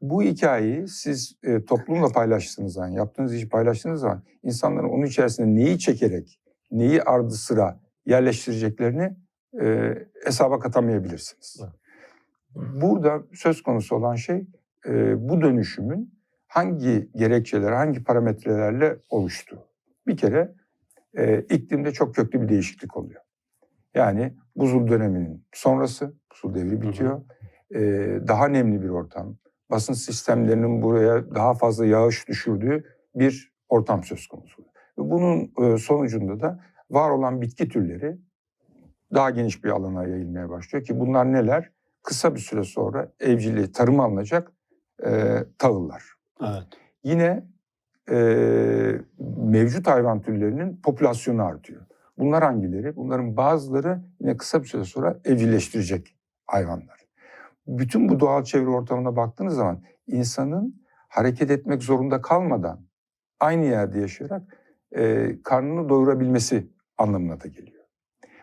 Bu 0.00 0.22
hikayeyi 0.22 0.88
siz 0.88 1.36
e, 1.42 1.64
toplumla 1.64 2.08
paylaştığınız 2.08 2.72
zaman, 2.72 2.88
yaptığınız 2.88 3.34
işi 3.34 3.48
paylaştığınız 3.48 4.00
zaman 4.00 4.22
insanların 4.42 4.88
onun 4.88 5.06
içerisinde 5.06 5.54
neyi 5.54 5.78
çekerek, 5.78 6.40
neyi 6.70 7.02
ardı 7.02 7.34
sıra 7.34 7.80
yerleştireceklerini 8.06 9.16
e, 9.60 9.94
hesaba 10.24 10.58
katamayabilirsiniz. 10.58 11.60
Evet. 11.62 11.72
Burada 12.82 13.22
söz 13.32 13.62
konusu 13.62 13.96
olan 13.96 14.14
şey 14.14 14.46
e, 14.86 15.28
bu 15.28 15.40
dönüşümün 15.40 16.18
hangi 16.46 17.10
gerekçeler, 17.16 17.72
hangi 17.72 18.04
parametrelerle 18.04 18.96
oluştuğu. 19.10 19.64
Bir 20.06 20.16
kere 20.16 20.54
e, 21.16 21.40
iklimde 21.40 21.92
çok 21.92 22.14
köklü 22.14 22.42
bir 22.42 22.48
değişiklik 22.48 22.96
oluyor. 22.96 23.20
Yani 23.94 24.34
buzul 24.56 24.88
döneminin 24.88 25.46
sonrası, 25.52 26.14
buzul 26.32 26.54
devri 26.54 26.82
bitiyor. 26.82 27.20
E, 27.74 27.80
daha 28.28 28.48
nemli 28.48 28.82
bir 28.82 28.88
ortam, 28.88 29.36
basın 29.70 29.92
sistemlerinin 29.92 30.82
buraya 30.82 31.34
daha 31.34 31.54
fazla 31.54 31.86
yağış 31.86 32.28
düşürdüğü 32.28 32.84
bir 33.14 33.52
ortam 33.68 34.04
söz 34.04 34.26
konusu. 34.26 34.64
Bunun 34.98 35.52
sonucunda 35.76 36.40
da 36.40 36.60
var 36.90 37.10
olan 37.10 37.40
bitki 37.40 37.68
türleri 37.68 38.18
daha 39.14 39.30
geniş 39.30 39.64
bir 39.64 39.70
alana 39.70 40.04
yayılmaya 40.04 40.50
başlıyor 40.50 40.84
ki 40.84 41.00
bunlar 41.00 41.32
neler? 41.32 41.70
Kısa 42.02 42.34
bir 42.34 42.40
süre 42.40 42.64
sonra 42.64 43.12
evciliği, 43.20 43.72
tarıma 43.72 44.04
alınacak 44.04 44.52
e, 45.06 45.44
tahıllar. 45.58 46.04
Evet. 46.40 46.66
Yine 47.04 47.44
e, 48.10 48.16
mevcut 49.36 49.86
hayvan 49.86 50.22
türlerinin 50.22 50.80
popülasyonu 50.82 51.44
artıyor. 51.44 51.82
Bunlar 52.18 52.42
hangileri? 52.44 52.96
Bunların 52.96 53.36
bazıları 53.36 54.00
yine 54.20 54.36
kısa 54.36 54.62
bir 54.62 54.68
süre 54.68 54.84
sonra 54.84 55.20
evcilleştirecek 55.24 56.16
hayvanlar. 56.46 57.06
Bütün 57.66 58.08
bu 58.08 58.20
doğal 58.20 58.44
çevre 58.44 58.68
ortamına 58.68 59.16
baktığınız 59.16 59.54
zaman 59.54 59.82
insanın 60.06 60.82
hareket 61.08 61.50
etmek 61.50 61.82
zorunda 61.82 62.20
kalmadan 62.22 62.80
aynı 63.40 63.64
yerde 63.64 64.00
yaşayarak 64.00 64.42
e, 64.96 65.32
karnını 65.42 65.88
doyurabilmesi 65.88 66.68
anlamına 66.98 67.40
da 67.40 67.48
geliyor. 67.48 67.77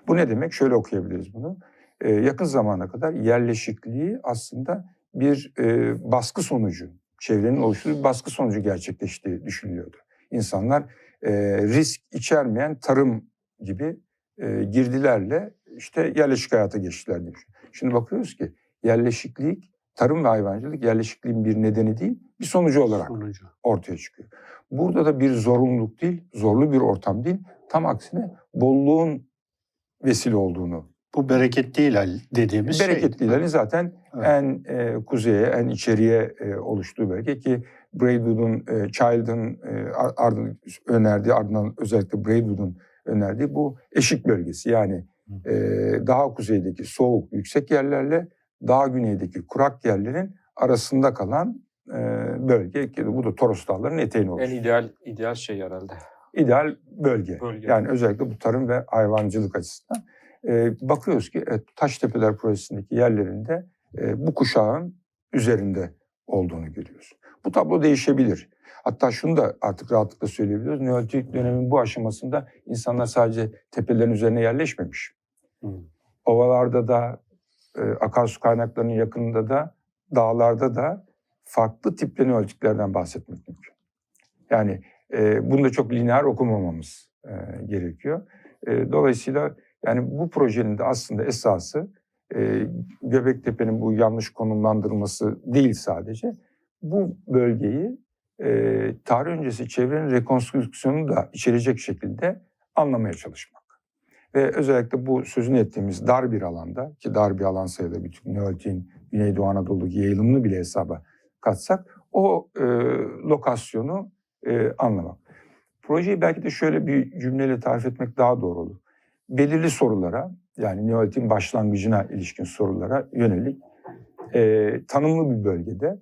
Bu 0.08 0.16
ne 0.16 0.30
demek? 0.30 0.54
Şöyle 0.54 0.76
okuyabiliriz 0.76 1.34
bunu. 1.34 1.58
E, 2.02 2.12
yakın 2.12 2.46
zamana 2.46 2.88
kadar 2.88 3.14
yerleşikliği 3.14 4.20
aslında 4.24 4.86
bir 5.14 5.54
e, 5.60 5.96
baskı 6.12 6.42
sonucu, 6.42 6.90
çevrenin 7.22 7.62
oluşturduğu 7.62 8.00
bir 8.00 8.04
baskı 8.04 8.30
sonucu 8.32 8.60
gerçekleştiği 8.60 9.46
düşünülüyordu. 9.46 9.98
İnsanlar 10.32 10.84
e, 11.22 11.32
risk 11.58 12.02
içermeyen 12.12 12.80
tarım 12.80 13.26
gibi 13.60 14.00
e, 14.38 14.64
girdilerle 14.64 15.54
işte 15.78 16.14
yerleşik 16.16 16.52
hayata 16.52 16.78
geçtiler 16.78 17.22
diye 17.22 17.34
düşünüyorum. 17.34 17.70
Şimdi 17.72 17.94
bakıyoruz 17.94 18.36
ki 18.36 18.54
yerleşiklik, 18.84 19.72
tarım 19.96 20.24
ve 20.24 20.28
hayvancılık 20.28 20.84
yerleşikliğin 20.84 21.46
bir 21.46 21.56
nedeni 21.56 21.98
değil, 21.98 22.20
bir 22.40 22.46
sonucu 22.46 22.82
olarak 22.82 23.08
Sonucu. 23.08 23.46
ortaya 23.64 23.98
çıkıyor. 23.98 24.30
Burada 24.72 25.06
da 25.06 25.20
bir 25.20 25.32
zorunluluk 25.32 26.02
değil, 26.02 26.24
zorlu 26.34 26.72
bir 26.72 26.78
ortam 26.80 27.26
değil, 27.26 27.38
tam 27.70 27.86
aksine 27.86 28.32
bolluğun 28.54 29.28
vesile 30.04 30.36
olduğunu. 30.36 30.90
Bu 31.16 31.30
bereketli 31.30 31.84
hilal 31.84 32.10
dediğimiz 32.36 32.78
şey. 32.78 32.88
Bereketli 32.88 33.26
ilerinin 33.26 33.48
zaten 33.48 33.94
Evet. 34.16 34.26
en 34.28 34.64
e, 34.68 35.06
kuzeye, 35.06 35.46
en 35.46 35.68
içeriye 35.68 36.34
e, 36.40 36.56
oluştuğu 36.56 37.10
bölge 37.10 37.38
ki 37.38 37.64
Braidwood'un, 37.94 38.54
e, 38.54 38.92
Child'ın 38.92 39.60
e, 39.64 39.92
ar- 39.96 40.14
ardından 40.18 40.58
önerdiği, 40.88 41.34
ardından 41.34 41.74
özellikle 41.78 42.26
Braidwood'un 42.26 42.78
önerdiği 43.06 43.54
bu 43.56 43.78
eşik 43.92 44.28
bölgesi. 44.28 44.70
Yani 44.70 45.06
e, 45.46 45.52
daha 46.08 46.34
kuzeydeki 46.34 46.84
soğuk, 46.84 47.34
yüksek 47.34 47.72
yerlerle 47.72 48.28
daha 48.68 48.88
güneydeki 48.88 49.48
kurak 49.48 49.86
yerlerin 49.86 50.36
arasında 50.56 51.14
kalan 51.14 51.62
e, 51.90 51.98
bölge 52.50 52.92
ki 52.92 53.08
bu 53.08 53.24
da 53.24 53.36
Toros 53.36 53.68
Dağları'nın 53.68 53.98
eteğini 53.98 54.28
En 54.28 54.32
oluşturuyor. 54.32 54.62
ideal 54.62 54.90
ideal 55.06 55.36
şey 55.36 55.62
herhalde. 55.62 55.94
İdeal 56.36 56.76
bölge. 56.92 57.42
Bölge. 57.42 57.68
Yani 57.68 57.88
özellikle 57.88 58.32
bu 58.32 58.40
tarım 58.40 58.70
ve 58.70 58.84
hayvancılık 58.88 59.56
açısından. 59.56 60.04
E, 60.48 60.74
bakıyoruz 60.82 61.30
ki 61.30 61.40
e, 61.40 61.64
Taştepeler 61.76 62.38
projesindeki 62.38 62.96
yerlerinde 62.96 63.66
e, 63.98 64.28
bu 64.28 64.34
kuşağın 64.34 64.96
üzerinde 65.34 65.94
olduğunu 66.28 66.74
görüyoruz. 66.74 67.14
Bu 67.46 67.52
tablo 67.52 67.82
değişebilir. 67.82 68.50
Hatta 68.84 69.12
şunu 69.12 69.38
da 69.38 69.56
artık 69.62 69.92
rahatlıkla 69.92 70.28
söyleyebiliyoruz. 70.28 70.82
Neolitik 70.82 71.34
dönemin 71.34 71.72
bu 71.72 71.80
aşamasında 71.80 72.48
insanlar 72.66 73.06
sadece 73.06 73.52
tepelerin 73.72 74.12
üzerine 74.12 74.42
yerleşmemiş. 74.42 75.16
Ovalarda 76.26 76.88
da, 76.88 77.20
e, 77.78 77.82
akarsu 77.82 78.40
kaynaklarının 78.40 78.94
yakınında 78.94 79.50
da, 79.50 79.76
dağlarda 80.16 80.76
da 80.76 81.06
farklı 81.44 81.96
tipli 81.96 82.28
neolitiklerden 82.28 82.94
bahsetmek 82.94 83.48
mümkün. 83.48 83.74
Yani 84.50 84.82
e, 85.16 85.52
bunu 85.52 85.64
da 85.64 85.70
çok 85.70 85.92
lineer 85.94 86.24
okumamamız 86.24 87.10
e, 87.26 87.66
gerekiyor. 87.66 88.22
E, 88.68 88.92
dolayısıyla 88.92 89.56
yani 89.86 90.12
bu 90.12 90.30
projenin 90.30 90.78
de 90.78 90.84
aslında 90.84 91.24
esası 91.24 91.88
e, 92.36 92.68
Göbektepe'nin 93.02 93.82
bu 93.82 93.94
yanlış 93.94 94.30
konumlandırılması 94.30 95.40
değil 95.54 95.74
sadece. 95.74 96.34
Bu 96.82 97.18
bölgeyi 97.28 97.98
e, 98.44 98.50
tarih 99.06 99.32
öncesi 99.32 99.70
çevrenin 99.70 100.12
rekonstrüksiyonu 100.12 101.08
da 101.08 101.30
içerecek 101.34 101.80
şekilde 101.80 102.42
anlamaya 102.76 103.14
çalışmak. 103.14 103.64
Ve 104.36 104.52
özellikle 104.56 105.06
bu 105.06 105.26
sözünü 105.26 105.60
ettiğimiz 105.60 106.08
dar 106.08 106.32
bir 106.32 106.42
alanda 106.42 106.94
ki 107.00 107.16
dar 107.16 107.40
bir 107.40 107.44
alan 107.44 107.66
sayıda 107.66 108.04
bütün 108.04 108.34
Neolitik'in 108.34 108.92
Güneydoğu 109.12 109.46
Anadolu'daki 109.46 110.00
yayılımını 110.00 110.44
bile 110.44 110.58
hesaba 110.58 111.04
katsak 111.42 112.02
o 112.12 112.50
e, 112.60 112.64
lokasyonu 113.30 114.12
e, 114.46 114.74
anlamak. 114.78 115.18
Projeyi 115.82 116.22
belki 116.22 116.44
de 116.44 116.50
şöyle 116.50 116.88
bir 116.88 117.20
cümleyle 117.20 117.60
tarif 117.60 117.86
etmek 117.86 118.18
daha 118.18 118.42
doğru 118.42 118.60
olur. 118.60 118.76
Belirli 119.30 119.70
sorulara 119.70 120.32
yani 120.58 120.88
Neolitik'in 120.88 121.30
başlangıcına 121.30 122.04
ilişkin 122.04 122.44
sorulara 122.44 123.08
yönelik 123.14 123.62
e, 124.34 124.72
tanımlı 124.88 125.38
bir 125.38 125.44
bölgede 125.44 126.00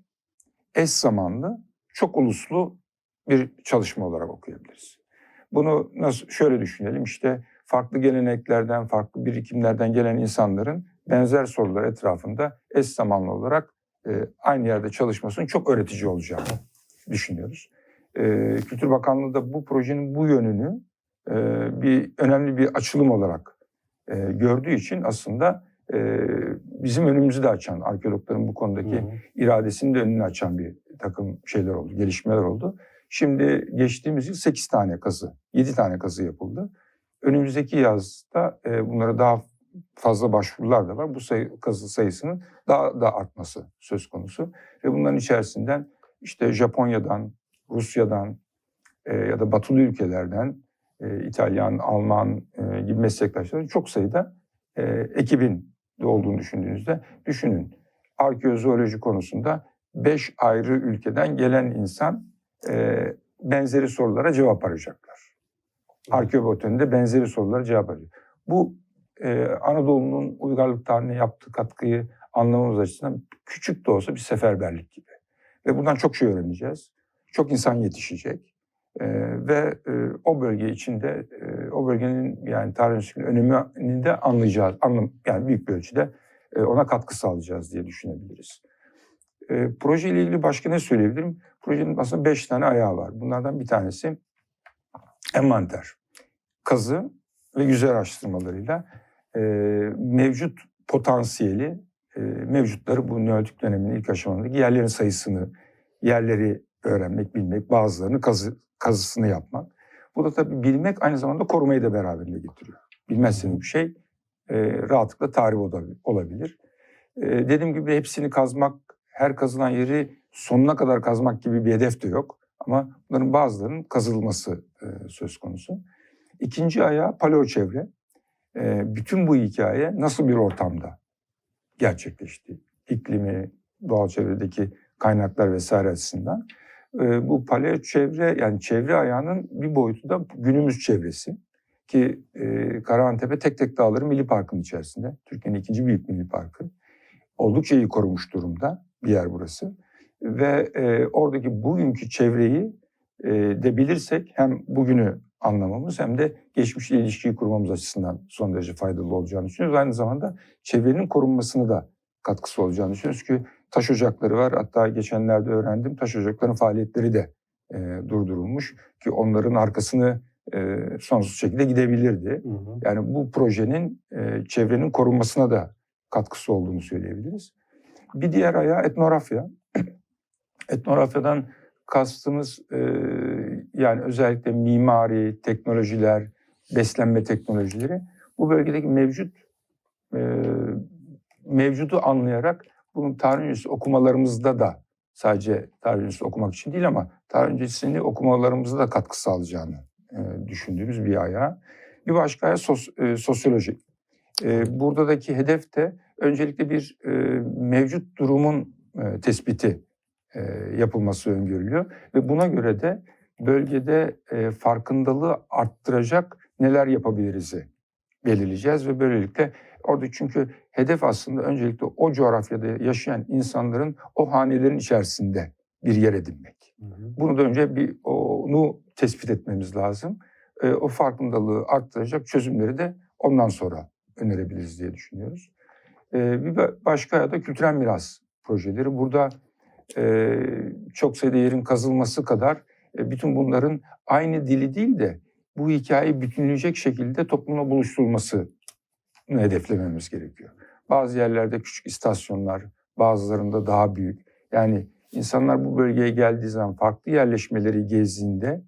eş 0.76 0.90
zamanlı 0.90 1.58
çok 1.94 2.18
uluslu 2.18 2.78
bir 3.30 3.50
çalışma 3.64 4.06
olarak 4.06 4.30
okuyabiliriz. 4.30 4.98
Bunu 5.52 5.92
nasıl 5.96 6.28
şöyle 6.28 6.60
düşünelim 6.60 7.04
işte 7.04 7.44
farklı 7.66 8.00
geleneklerden, 8.00 8.88
farklı 8.88 9.26
birikimlerden 9.26 9.94
gelen 9.94 10.18
insanların 10.18 10.86
benzer 11.10 11.46
sorular 11.46 11.84
etrafında 11.84 12.60
eş 12.72 12.86
zamanlı 12.86 13.32
olarak 13.32 13.74
e, 14.08 14.12
aynı 14.40 14.68
yerde 14.68 14.90
çalışmasının 14.90 15.46
çok 15.46 15.70
öğretici 15.70 16.08
olacağını 16.08 16.48
düşünüyoruz. 17.10 17.70
E, 18.16 18.56
Kültür 18.56 18.90
Bakanlığı 18.90 19.34
da 19.34 19.54
bu 19.54 19.66
projenin 19.66 20.16
bu 20.16 20.28
yönünü 20.28 20.80
e, 21.30 21.36
bir 21.82 22.12
önemli 22.18 22.58
bir 22.58 22.70
açılım 22.74 23.12
olarak 23.12 23.58
e, 24.08 24.16
gördüğü 24.16 24.74
için 24.74 25.04
aslında 25.04 25.64
e, 25.94 26.18
bizim 26.64 27.08
önümüzü 27.08 27.44
de 27.44 27.50
açan, 27.50 27.82
arkeologların 27.82 28.48
bu 28.48 28.54
konudaki 28.54 29.02
Hı 29.02 29.06
iradesinin 29.36 29.94
de 29.94 30.00
önünü 30.00 30.24
açan 30.24 30.58
bir 30.58 30.76
takım 31.00 31.40
şeyler 31.46 31.74
oldu, 31.74 31.94
gelişmeler 31.94 32.42
oldu. 32.42 32.76
Şimdi 33.10 33.68
geçtiğimiz 33.76 34.28
yıl 34.28 34.36
8 34.36 34.68
tane 34.68 35.00
kazı, 35.00 35.34
7 35.54 35.76
tane 35.76 36.00
kazı 36.00 36.24
yapıldı. 36.24 36.70
Önümüzdeki 37.22 37.78
yazda 37.78 38.60
e, 38.66 38.90
bunlara 38.90 39.20
daha 39.20 39.42
fazla 39.96 40.34
başvurular 40.34 40.88
da 40.88 40.98
var. 40.98 41.16
Bu 41.16 41.20
sayı, 41.20 41.60
kazı 41.60 41.90
sayısının 41.90 42.44
daha 42.68 43.02
da 43.02 43.16
artması 43.16 43.68
söz 43.80 44.08
konusu. 44.08 44.52
Ve 44.84 44.94
bunların 44.94 45.18
içerisinden 45.18 45.90
işte 46.22 46.52
Japonya'dan, 46.52 47.34
Rusya'dan 47.74 48.38
e, 49.06 49.16
ya 49.16 49.40
da 49.40 49.52
batılı 49.52 49.80
ülkelerden 49.80 50.56
e, 51.02 51.26
İtalyan, 51.28 51.78
Alman 51.78 52.38
e, 52.38 52.82
gibi 52.82 53.00
meslektaşların 53.00 53.68
çok 53.68 53.90
sayıda 53.90 54.36
e, 54.76 54.84
ekibin 55.16 55.76
de 56.02 56.06
olduğunu 56.06 56.38
düşündüğünüzde 56.38 57.02
düşünün. 57.26 57.76
Arkeozooloji 58.18 59.00
konusunda 59.00 59.66
beş 59.96 60.34
ayrı 60.38 60.74
ülkeden 60.74 61.38
gelen 61.38 61.66
insan 61.72 62.28
e, 62.70 63.06
benzeri 63.42 63.88
sorulara 63.88 64.34
cevap 64.34 64.66
arayacaklar. 64.66 65.34
Arkeobotanide 66.12 66.92
benzeri 66.92 67.28
sorulara 67.28 67.64
cevap 67.64 67.90
arayacak. 67.90 68.38
Bu 68.48 68.76
e, 69.22 69.46
Anadolu'nun 69.46 70.36
uygarlık 70.40 70.86
tarihine 70.86 71.16
yaptığı 71.16 71.52
katkıyı 71.52 72.08
anlamamız 72.34 72.80
açısından 72.80 73.24
küçük 73.46 73.88
de 73.88 73.92
olsa 73.92 74.16
bir 74.16 74.20
seferberlik 74.20 74.92
gibi. 74.92 75.12
Ve 75.66 75.78
bundan 75.78 75.96
çok 75.96 76.16
şey 76.16 76.28
öğreneceğiz. 76.28 76.92
Çok 77.34 77.52
insan 77.52 77.76
yetişecek. 77.76 78.54
E, 79.00 79.06
ve 79.48 79.80
e, 79.88 79.92
o 80.24 80.42
bölge 80.42 80.70
içinde 80.70 81.28
e, 81.42 81.70
o 81.70 81.88
bölgenin 81.88 82.46
yani 82.46 82.74
tarih 82.74 82.96
enstitüsünün 82.96 83.26
önemini 83.26 84.04
de 84.04 84.16
anlayacağız. 84.20 84.76
Anlam, 84.82 85.12
yani 85.28 85.48
büyük 85.48 85.68
bir 85.68 85.74
ölçüde 85.74 86.10
e, 86.56 86.62
ona 86.62 86.86
katkı 86.86 87.18
sağlayacağız 87.18 87.74
diye 87.74 87.86
düşünebiliriz. 87.86 88.62
E, 89.50 89.70
proje 89.80 90.10
ile 90.10 90.22
ilgili 90.22 90.44
başka 90.44 90.70
ne 90.70 90.80
söyleyebilirim? 90.80 91.40
Projenin 91.62 91.98
aslında 91.98 92.26
beş 92.26 92.48
tane 92.48 92.66
ayağı 92.66 92.98
var. 92.98 93.12
Bunlardan 93.14 93.60
bir 93.60 93.68
tanesi 93.68 94.18
envanter, 95.36 95.88
kazı 96.64 97.12
ve 97.58 97.64
yüzey 97.64 97.90
araştırmalarıyla 97.90 98.86
e, 99.36 99.40
mevcut 99.98 100.60
potansiyeli, 100.88 101.80
e, 102.16 102.20
mevcutları 102.22 103.08
bu 103.08 103.26
Neolitik 103.26 103.62
döneminin 103.62 103.96
ilk 103.96 104.10
aşamalarındaki 104.10 104.60
yerlerin 104.60 104.88
sayısını, 104.88 105.52
yerleri 106.02 106.64
öğrenmek, 106.84 107.36
bilmek, 107.36 107.72
bazılarını 107.72 108.22
kazı, 108.22 108.58
kazısını 108.80 109.28
yapmak. 109.28 109.72
Bu 110.16 110.26
da 110.26 110.32
tabii 110.32 110.64
bilmek 110.64 111.04
aynı 111.04 111.18
zamanda 111.18 111.44
korumayı 111.44 111.84
da 111.84 111.94
beraberinde 111.94 112.40
getiriyor. 112.40 112.78
Bilmezseniz 113.10 113.60
bir 113.60 113.66
şey 113.66 113.94
e, 114.50 114.74
rahatlıkla 114.90 115.32
tarih 115.32 115.58
olabil- 115.58 115.98
olabilir. 116.04 116.58
E, 117.18 117.22
dediğim 117.22 117.74
gibi 117.74 117.96
hepsini 117.96 118.30
kazmak, 118.30 118.76
her 119.08 119.36
kazılan 119.36 119.70
yeri 119.70 120.20
sonuna 120.32 120.76
kadar 120.76 121.02
kazmak 121.02 121.44
gibi 121.44 121.66
bir 121.66 121.74
hedef 121.74 122.02
de 122.02 122.08
yok. 122.08 122.40
Ama 122.60 122.90
bunların 123.10 123.34
bazılarının 123.34 123.84
kazılması 123.84 124.66
e, 124.82 124.86
söz 125.10 125.38
konusu. 125.38 125.80
İkinci 126.40 126.84
ayağı 126.84 127.18
paleo 127.18 127.46
çevre. 127.46 127.88
E, 128.56 128.96
bütün 128.96 129.28
bu 129.28 129.36
hikaye 129.36 129.92
nasıl 129.96 130.28
bir 130.28 130.36
ortamda 130.36 131.00
gerçekleşti? 131.78 132.62
İklimi, 132.90 133.52
doğal 133.90 134.08
çevredeki 134.08 134.70
kaynaklar 135.00 135.54
vesaire 135.54 135.90
açısından. 135.90 136.48
Bu 137.00 137.46
paleo 137.46 137.82
çevre 137.82 138.36
yani 138.40 138.60
çevre 138.60 138.96
ayağının 138.96 139.50
bir 139.52 139.76
boyutu 139.76 140.10
da 140.10 140.26
günümüz 140.36 140.80
çevresi. 140.80 141.38
Ki 141.88 142.20
e, 142.36 142.82
Karahantepe 142.84 143.40
Tek 143.40 143.58
Tek 143.58 143.78
Dağları 143.78 144.06
Milli 144.06 144.28
Parkı'nın 144.28 144.62
içerisinde. 144.62 145.16
Türkiye'nin 145.26 145.60
ikinci 145.60 145.86
büyük 145.86 146.10
milli 146.10 146.28
parkı. 146.28 146.70
Oldukça 147.38 147.76
iyi 147.76 147.88
korunmuş 147.88 148.34
durumda 148.34 148.86
bir 149.04 149.12
yer 149.12 149.32
burası. 149.32 149.76
Ve 150.22 150.72
e, 150.76 151.08
oradaki 151.08 151.64
bugünkü 151.64 152.10
çevreyi 152.10 152.76
e, 153.24 153.30
de 153.34 153.78
bilirsek 153.78 154.32
hem 154.36 154.64
bugünü 154.68 155.20
anlamamız 155.42 156.00
hem 156.00 156.18
de 156.18 156.36
geçmişle 156.54 157.00
ilişkiyi 157.00 157.36
kurmamız 157.36 157.72
açısından 157.72 158.22
son 158.30 158.54
derece 158.54 158.74
faydalı 158.74 159.16
olacağını 159.16 159.48
düşünüyoruz. 159.48 159.80
Aynı 159.80 159.94
zamanda 159.94 160.36
çevrenin 160.64 161.08
korunmasını 161.08 161.70
da 161.70 161.90
katkısı 162.24 162.64
olacağını 162.64 162.92
düşünüyoruz 162.92 163.24
ki 163.24 163.42
taş 163.74 163.92
ocakları 163.92 164.38
var. 164.38 164.54
Hatta 164.54 164.88
geçenlerde 164.88 165.50
öğrendim 165.50 165.96
taş 165.96 166.16
ocaklarının 166.16 166.56
faaliyetleri 166.56 167.14
de 167.14 167.34
e, 167.74 167.78
durdurulmuş 168.10 168.76
ki 169.04 169.12
onların 169.12 169.56
arkasını 169.56 170.22
e, 170.54 170.78
sonsuz 171.02 171.40
şekilde 171.40 171.66
gidebilirdi. 171.66 172.30
Hı 172.44 172.50
hı. 172.50 172.80
Yani 172.82 173.14
bu 173.14 173.32
projenin 173.32 174.02
e, 174.12 174.46
çevrenin 174.48 174.92
korunmasına 174.92 175.52
da 175.52 175.76
katkısı 176.10 176.54
olduğunu 176.54 176.82
söyleyebiliriz. 176.82 177.54
Bir 178.16 178.32
diğer 178.32 178.54
ayağı 178.54 178.82
etnografya. 178.82 179.50
Etnografyadan 180.70 181.46
kastımız 181.86 182.60
e, 182.72 182.78
yani 183.74 184.02
özellikle 184.02 184.52
mimari, 184.52 185.42
teknolojiler, 185.42 186.28
beslenme 186.76 187.24
teknolojileri 187.24 188.02
bu 188.38 188.50
bölgedeki 188.50 188.88
mevcut 188.88 189.36
e, 190.16 190.20
mevcudu 191.46 192.00
anlayarak 192.04 192.66
bunun 192.96 193.14
tarih 193.14 193.70
okumalarımızda 193.70 194.60
da 194.60 194.84
sadece 195.14 195.70
tarih 195.82 196.22
okumak 196.22 196.54
için 196.54 196.74
değil 196.74 196.88
ama 196.88 197.12
tarih 197.30 197.54
öncesini 197.54 198.02
okumalarımızda 198.02 198.80
da 198.80 198.90
katkı 198.90 199.22
sağlayacağını 199.22 199.84
e, 200.12 200.48
düşündüğümüz 200.48 201.06
bir 201.06 201.24
ayağı. 201.24 201.62
Bir 202.08 202.14
başka 202.14 202.48
ayağı 202.48 202.58
sos, 202.58 202.88
e, 202.98 203.18
sosyoloji. 203.18 203.78
E, 204.44 204.80
buradaki 204.80 205.36
hedef 205.36 205.76
de 205.76 205.96
öncelikle 206.20 206.70
bir 206.70 206.98
e, 207.06 207.10
mevcut 207.60 208.18
durumun 208.18 208.76
e, 209.00 209.22
tespiti 209.22 209.84
e, 210.36 210.42
yapılması 210.78 211.32
öngörülüyor 211.32 211.86
ve 212.16 212.30
buna 212.30 212.48
göre 212.48 212.82
de 212.82 213.04
bölgede 213.40 214.20
e, 214.32 214.52
farkındalığı 214.52 215.46
arttıracak 215.50 216.38
neler 216.60 216.88
yapabiliriz'i 216.88 217.68
belirleyeceğiz 218.26 218.88
ve 218.88 219.00
böylelikle 219.00 219.54
orada 219.84 220.12
çünkü 220.12 220.50
hedef 220.74 221.04
aslında 221.04 221.42
öncelikle 221.42 221.86
o 221.98 222.12
coğrafyada 222.12 222.68
yaşayan 222.68 223.26
insanların 223.30 223.96
o 224.16 224.32
hanelerin 224.32 224.78
içerisinde 224.78 225.52
bir 225.84 225.96
yer 225.96 226.14
edinmek. 226.14 226.76
Hı 226.80 226.86
hı. 226.86 227.18
Bunu 227.18 227.38
da 227.38 227.42
önce 227.42 227.76
bir 227.76 227.98
onu 228.04 228.82
tespit 228.96 229.30
etmemiz 229.30 229.76
lazım. 229.76 230.20
E, 230.62 230.74
o 230.74 230.88
farkındalığı 230.88 231.66
arttıracak 231.68 232.28
çözümleri 232.28 232.78
de 232.78 232.96
ondan 233.20 233.50
sonra 233.50 233.90
önerebiliriz 234.18 234.80
diye 234.80 234.94
düşünüyoruz. 234.94 235.52
E, 236.14 236.46
bir 236.46 236.56
ba- 236.56 236.76
başka 236.86 237.18
ya 237.18 237.32
da 237.32 237.42
kültürel 237.42 237.74
miras 237.74 238.20
projeleri. 238.44 238.98
Burada 238.98 239.30
e, 239.98 240.36
çok 240.94 241.18
sayıda 241.18 241.38
yerin 241.38 241.64
kazılması 241.64 242.26
kadar 242.26 242.64
e, 242.98 243.12
bütün 243.12 243.36
bunların 243.36 243.82
aynı 244.08 244.48
dili 244.48 244.74
değil 244.74 245.00
de 245.00 245.20
bu 245.58 245.70
hikayeyi 245.70 246.22
bütünleyecek 246.22 246.78
şekilde 246.78 247.28
toplumla 247.28 247.70
buluşturulması 247.70 248.50
hedeflememiz 249.28 250.10
gerekiyor. 250.10 250.50
Bazı 250.90 251.18
yerlerde 251.18 251.60
küçük 251.60 251.88
istasyonlar, 251.88 252.64
bazılarında 252.98 253.68
daha 253.68 253.96
büyük. 253.96 254.26
Yani 254.52 254.88
insanlar 255.12 255.66
bu 255.66 255.78
bölgeye 255.78 256.10
geldiği 256.10 256.48
zaman 256.48 256.76
farklı 256.76 257.12
yerleşmeleri 257.12 257.88
gezdiğinde 257.88 258.64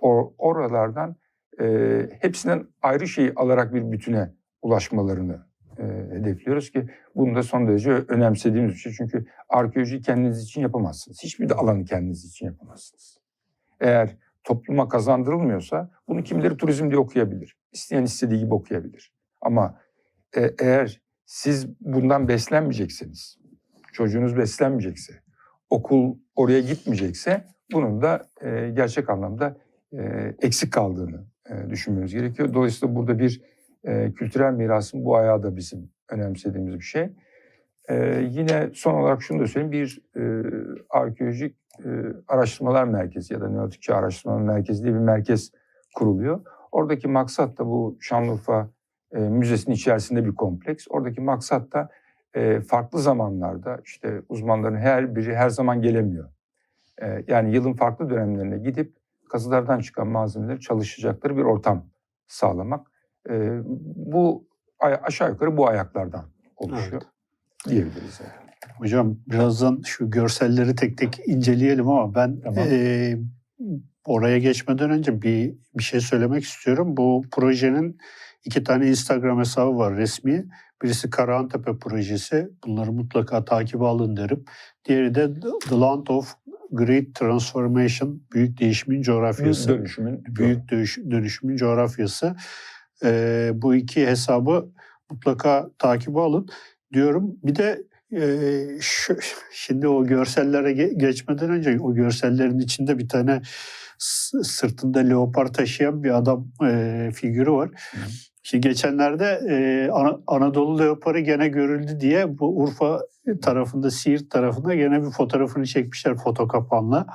o 0.00 0.34
oralardan 0.38 1.16
e, 1.60 2.08
hepsinden 2.20 2.66
ayrı 2.82 3.08
şey 3.08 3.32
alarak 3.36 3.74
bir 3.74 3.92
bütüne 3.92 4.34
ulaşmalarını 4.62 5.46
e, 5.78 5.84
hedefliyoruz 6.10 6.70
ki 6.70 6.88
bunu 7.14 7.34
da 7.34 7.42
son 7.42 7.68
derece 7.68 7.90
önemsediğimiz 7.90 8.72
bir 8.72 8.78
şey. 8.78 8.92
Çünkü 8.92 9.26
arkeolojiyi 9.48 10.00
kendiniz 10.00 10.42
için 10.42 10.60
yapamazsınız. 10.60 11.18
Hiçbir 11.22 11.48
de 11.48 11.54
alanı 11.54 11.84
kendiniz 11.84 12.24
için 12.24 12.46
yapamazsınız. 12.46 13.18
Eğer 13.80 14.16
topluma 14.44 14.88
kazandırılmıyorsa 14.88 15.90
bunu 16.08 16.22
kimileri 16.22 16.56
turizm 16.56 16.90
diye 16.90 16.98
okuyabilir. 16.98 17.56
İsteyen 17.72 18.02
istediği 18.02 18.40
gibi 18.40 18.54
okuyabilir. 18.54 19.12
Ama 19.40 19.80
e, 20.36 20.50
eğer 20.58 21.00
siz 21.30 21.66
bundan 21.80 22.28
beslenmeyecekseniz, 22.28 23.38
çocuğunuz 23.92 24.36
beslenmeyecekse, 24.36 25.12
okul 25.70 26.16
oraya 26.34 26.60
gitmeyecekse 26.60 27.44
bunun 27.72 28.02
da 28.02 28.22
e, 28.40 28.70
gerçek 28.70 29.10
anlamda 29.10 29.56
e, 29.92 30.34
eksik 30.42 30.72
kaldığını 30.72 31.24
e, 31.50 31.70
düşünmemiz 31.70 32.12
gerekiyor. 32.12 32.54
Dolayısıyla 32.54 32.94
burada 32.94 33.18
bir 33.18 33.42
e, 33.84 34.12
kültürel 34.12 34.52
mirasın 34.52 35.04
bu 35.04 35.16
ayağı 35.16 35.42
da 35.42 35.56
bizim 35.56 35.90
önemsediğimiz 36.08 36.74
bir 36.74 36.84
şey. 36.84 37.08
Ee, 37.88 38.28
yine 38.30 38.70
son 38.74 38.94
olarak 38.94 39.22
şunu 39.22 39.40
da 39.40 39.46
söyleyeyim. 39.46 39.72
Bir 39.72 40.02
e, 40.16 40.22
arkeolojik 40.90 41.56
e, 41.84 41.88
araştırmalar 42.28 42.84
merkezi 42.84 43.34
ya 43.34 43.40
da 43.40 43.48
Neolitikçi 43.48 43.94
araştırmalar 43.94 44.40
merkezi 44.40 44.82
diye 44.82 44.94
bir 44.94 44.98
merkez 44.98 45.52
kuruluyor. 45.94 46.40
Oradaki 46.72 47.08
maksat 47.08 47.58
da 47.58 47.66
bu 47.66 47.98
Şanlıurfa 48.00 48.70
e, 49.12 49.18
Müzesi'nin 49.18 49.74
içerisinde 49.74 50.24
bir 50.24 50.34
kompleks. 50.34 50.86
Oradaki 50.90 51.20
maksat 51.20 51.72
da 51.72 51.88
e, 52.34 52.60
farklı 52.60 52.98
zamanlarda 52.98 53.80
işte 53.84 54.22
uzmanların 54.28 54.76
her 54.76 55.16
biri 55.16 55.36
her 55.36 55.48
zaman 55.48 55.82
gelemiyor. 55.82 56.30
E, 57.02 57.24
yani 57.28 57.54
yılın 57.54 57.72
farklı 57.72 58.10
dönemlerine 58.10 58.58
gidip 58.58 58.96
kazılardan 59.28 59.80
çıkan 59.80 60.08
malzemeleri 60.08 60.60
çalışacakları 60.60 61.36
bir 61.36 61.42
ortam 61.42 61.86
sağlamak. 62.26 62.86
E, 63.30 63.60
bu 63.96 64.44
aşağı 64.80 65.30
yukarı 65.30 65.56
bu 65.56 65.68
ayaklardan 65.68 66.24
oluşuyor 66.56 67.02
diyebiliriz. 67.68 68.20
Yani. 68.20 68.50
Hocam 68.78 69.16
birazdan 69.26 69.82
şu 69.84 70.10
görselleri 70.10 70.74
tek 70.74 70.98
tek 70.98 71.28
inceleyelim 71.28 71.88
ama 71.88 72.14
ben 72.14 72.40
Tamam. 72.40 72.64
e, 72.70 73.18
oraya 74.04 74.38
geçmeden 74.38 74.90
önce 74.90 75.22
bir 75.22 75.54
bir 75.74 75.82
şey 75.82 76.00
söylemek 76.00 76.44
istiyorum. 76.44 76.96
Bu 76.96 77.24
projenin 77.30 77.98
iki 78.44 78.64
tane 78.64 78.88
Instagram 78.88 79.38
hesabı 79.38 79.76
var 79.76 79.96
resmi. 79.96 80.46
Birisi 80.82 81.10
Karahantepe 81.10 81.78
projesi. 81.78 82.50
Bunları 82.66 82.92
mutlaka 82.92 83.44
takibe 83.44 83.84
alın 83.84 84.16
derim. 84.16 84.44
Diğeri 84.84 85.14
de 85.14 85.30
The 85.68 85.74
Land 85.74 86.06
of 86.06 86.34
Great 86.70 87.14
Transformation. 87.14 88.22
Büyük 88.32 88.60
değişimin 88.60 89.02
coğrafyası. 89.02 89.68
Dönüşümün 89.68 90.24
Büyük 90.24 90.70
dönüş, 90.70 90.98
dönüşümün 91.10 91.56
coğrafyası. 91.56 92.36
Ee, 93.04 93.50
bu 93.54 93.74
iki 93.74 94.06
hesabı 94.06 94.70
mutlaka 95.10 95.70
takibe 95.78 96.20
alın 96.20 96.48
diyorum. 96.92 97.36
Bir 97.42 97.54
de 97.54 97.82
e, 98.12 98.22
şu, 98.80 99.16
şimdi 99.52 99.88
o 99.88 100.06
görsellere 100.06 100.72
ge- 100.72 100.98
geçmeden 100.98 101.50
önce 101.50 101.80
o 101.80 101.94
görsellerin 101.94 102.58
içinde 102.58 102.98
bir 102.98 103.08
tane 103.08 103.42
sırtında 104.42 104.98
leopar 104.98 105.52
taşıyan 105.52 106.04
bir 106.04 106.18
adam 106.18 106.48
e, 106.64 107.10
figürü 107.14 107.50
var. 107.50 107.70
Şimdi 108.42 108.68
geçenlerde 108.68 109.40
e, 109.48 109.88
Ana- 109.92 110.20
Anadolu 110.26 110.78
leoparı 110.78 111.20
gene 111.20 111.48
görüldü 111.48 112.00
diye 112.00 112.38
bu 112.38 112.58
Urfa 112.62 113.00
tarafında, 113.42 113.90
Siirt 113.90 114.30
tarafında 114.30 114.74
gene 114.74 115.02
bir 115.02 115.10
fotoğrafını 115.10 115.66
çekmişler 115.66 116.16
foto 116.16 116.48
kapanla. 116.48 117.06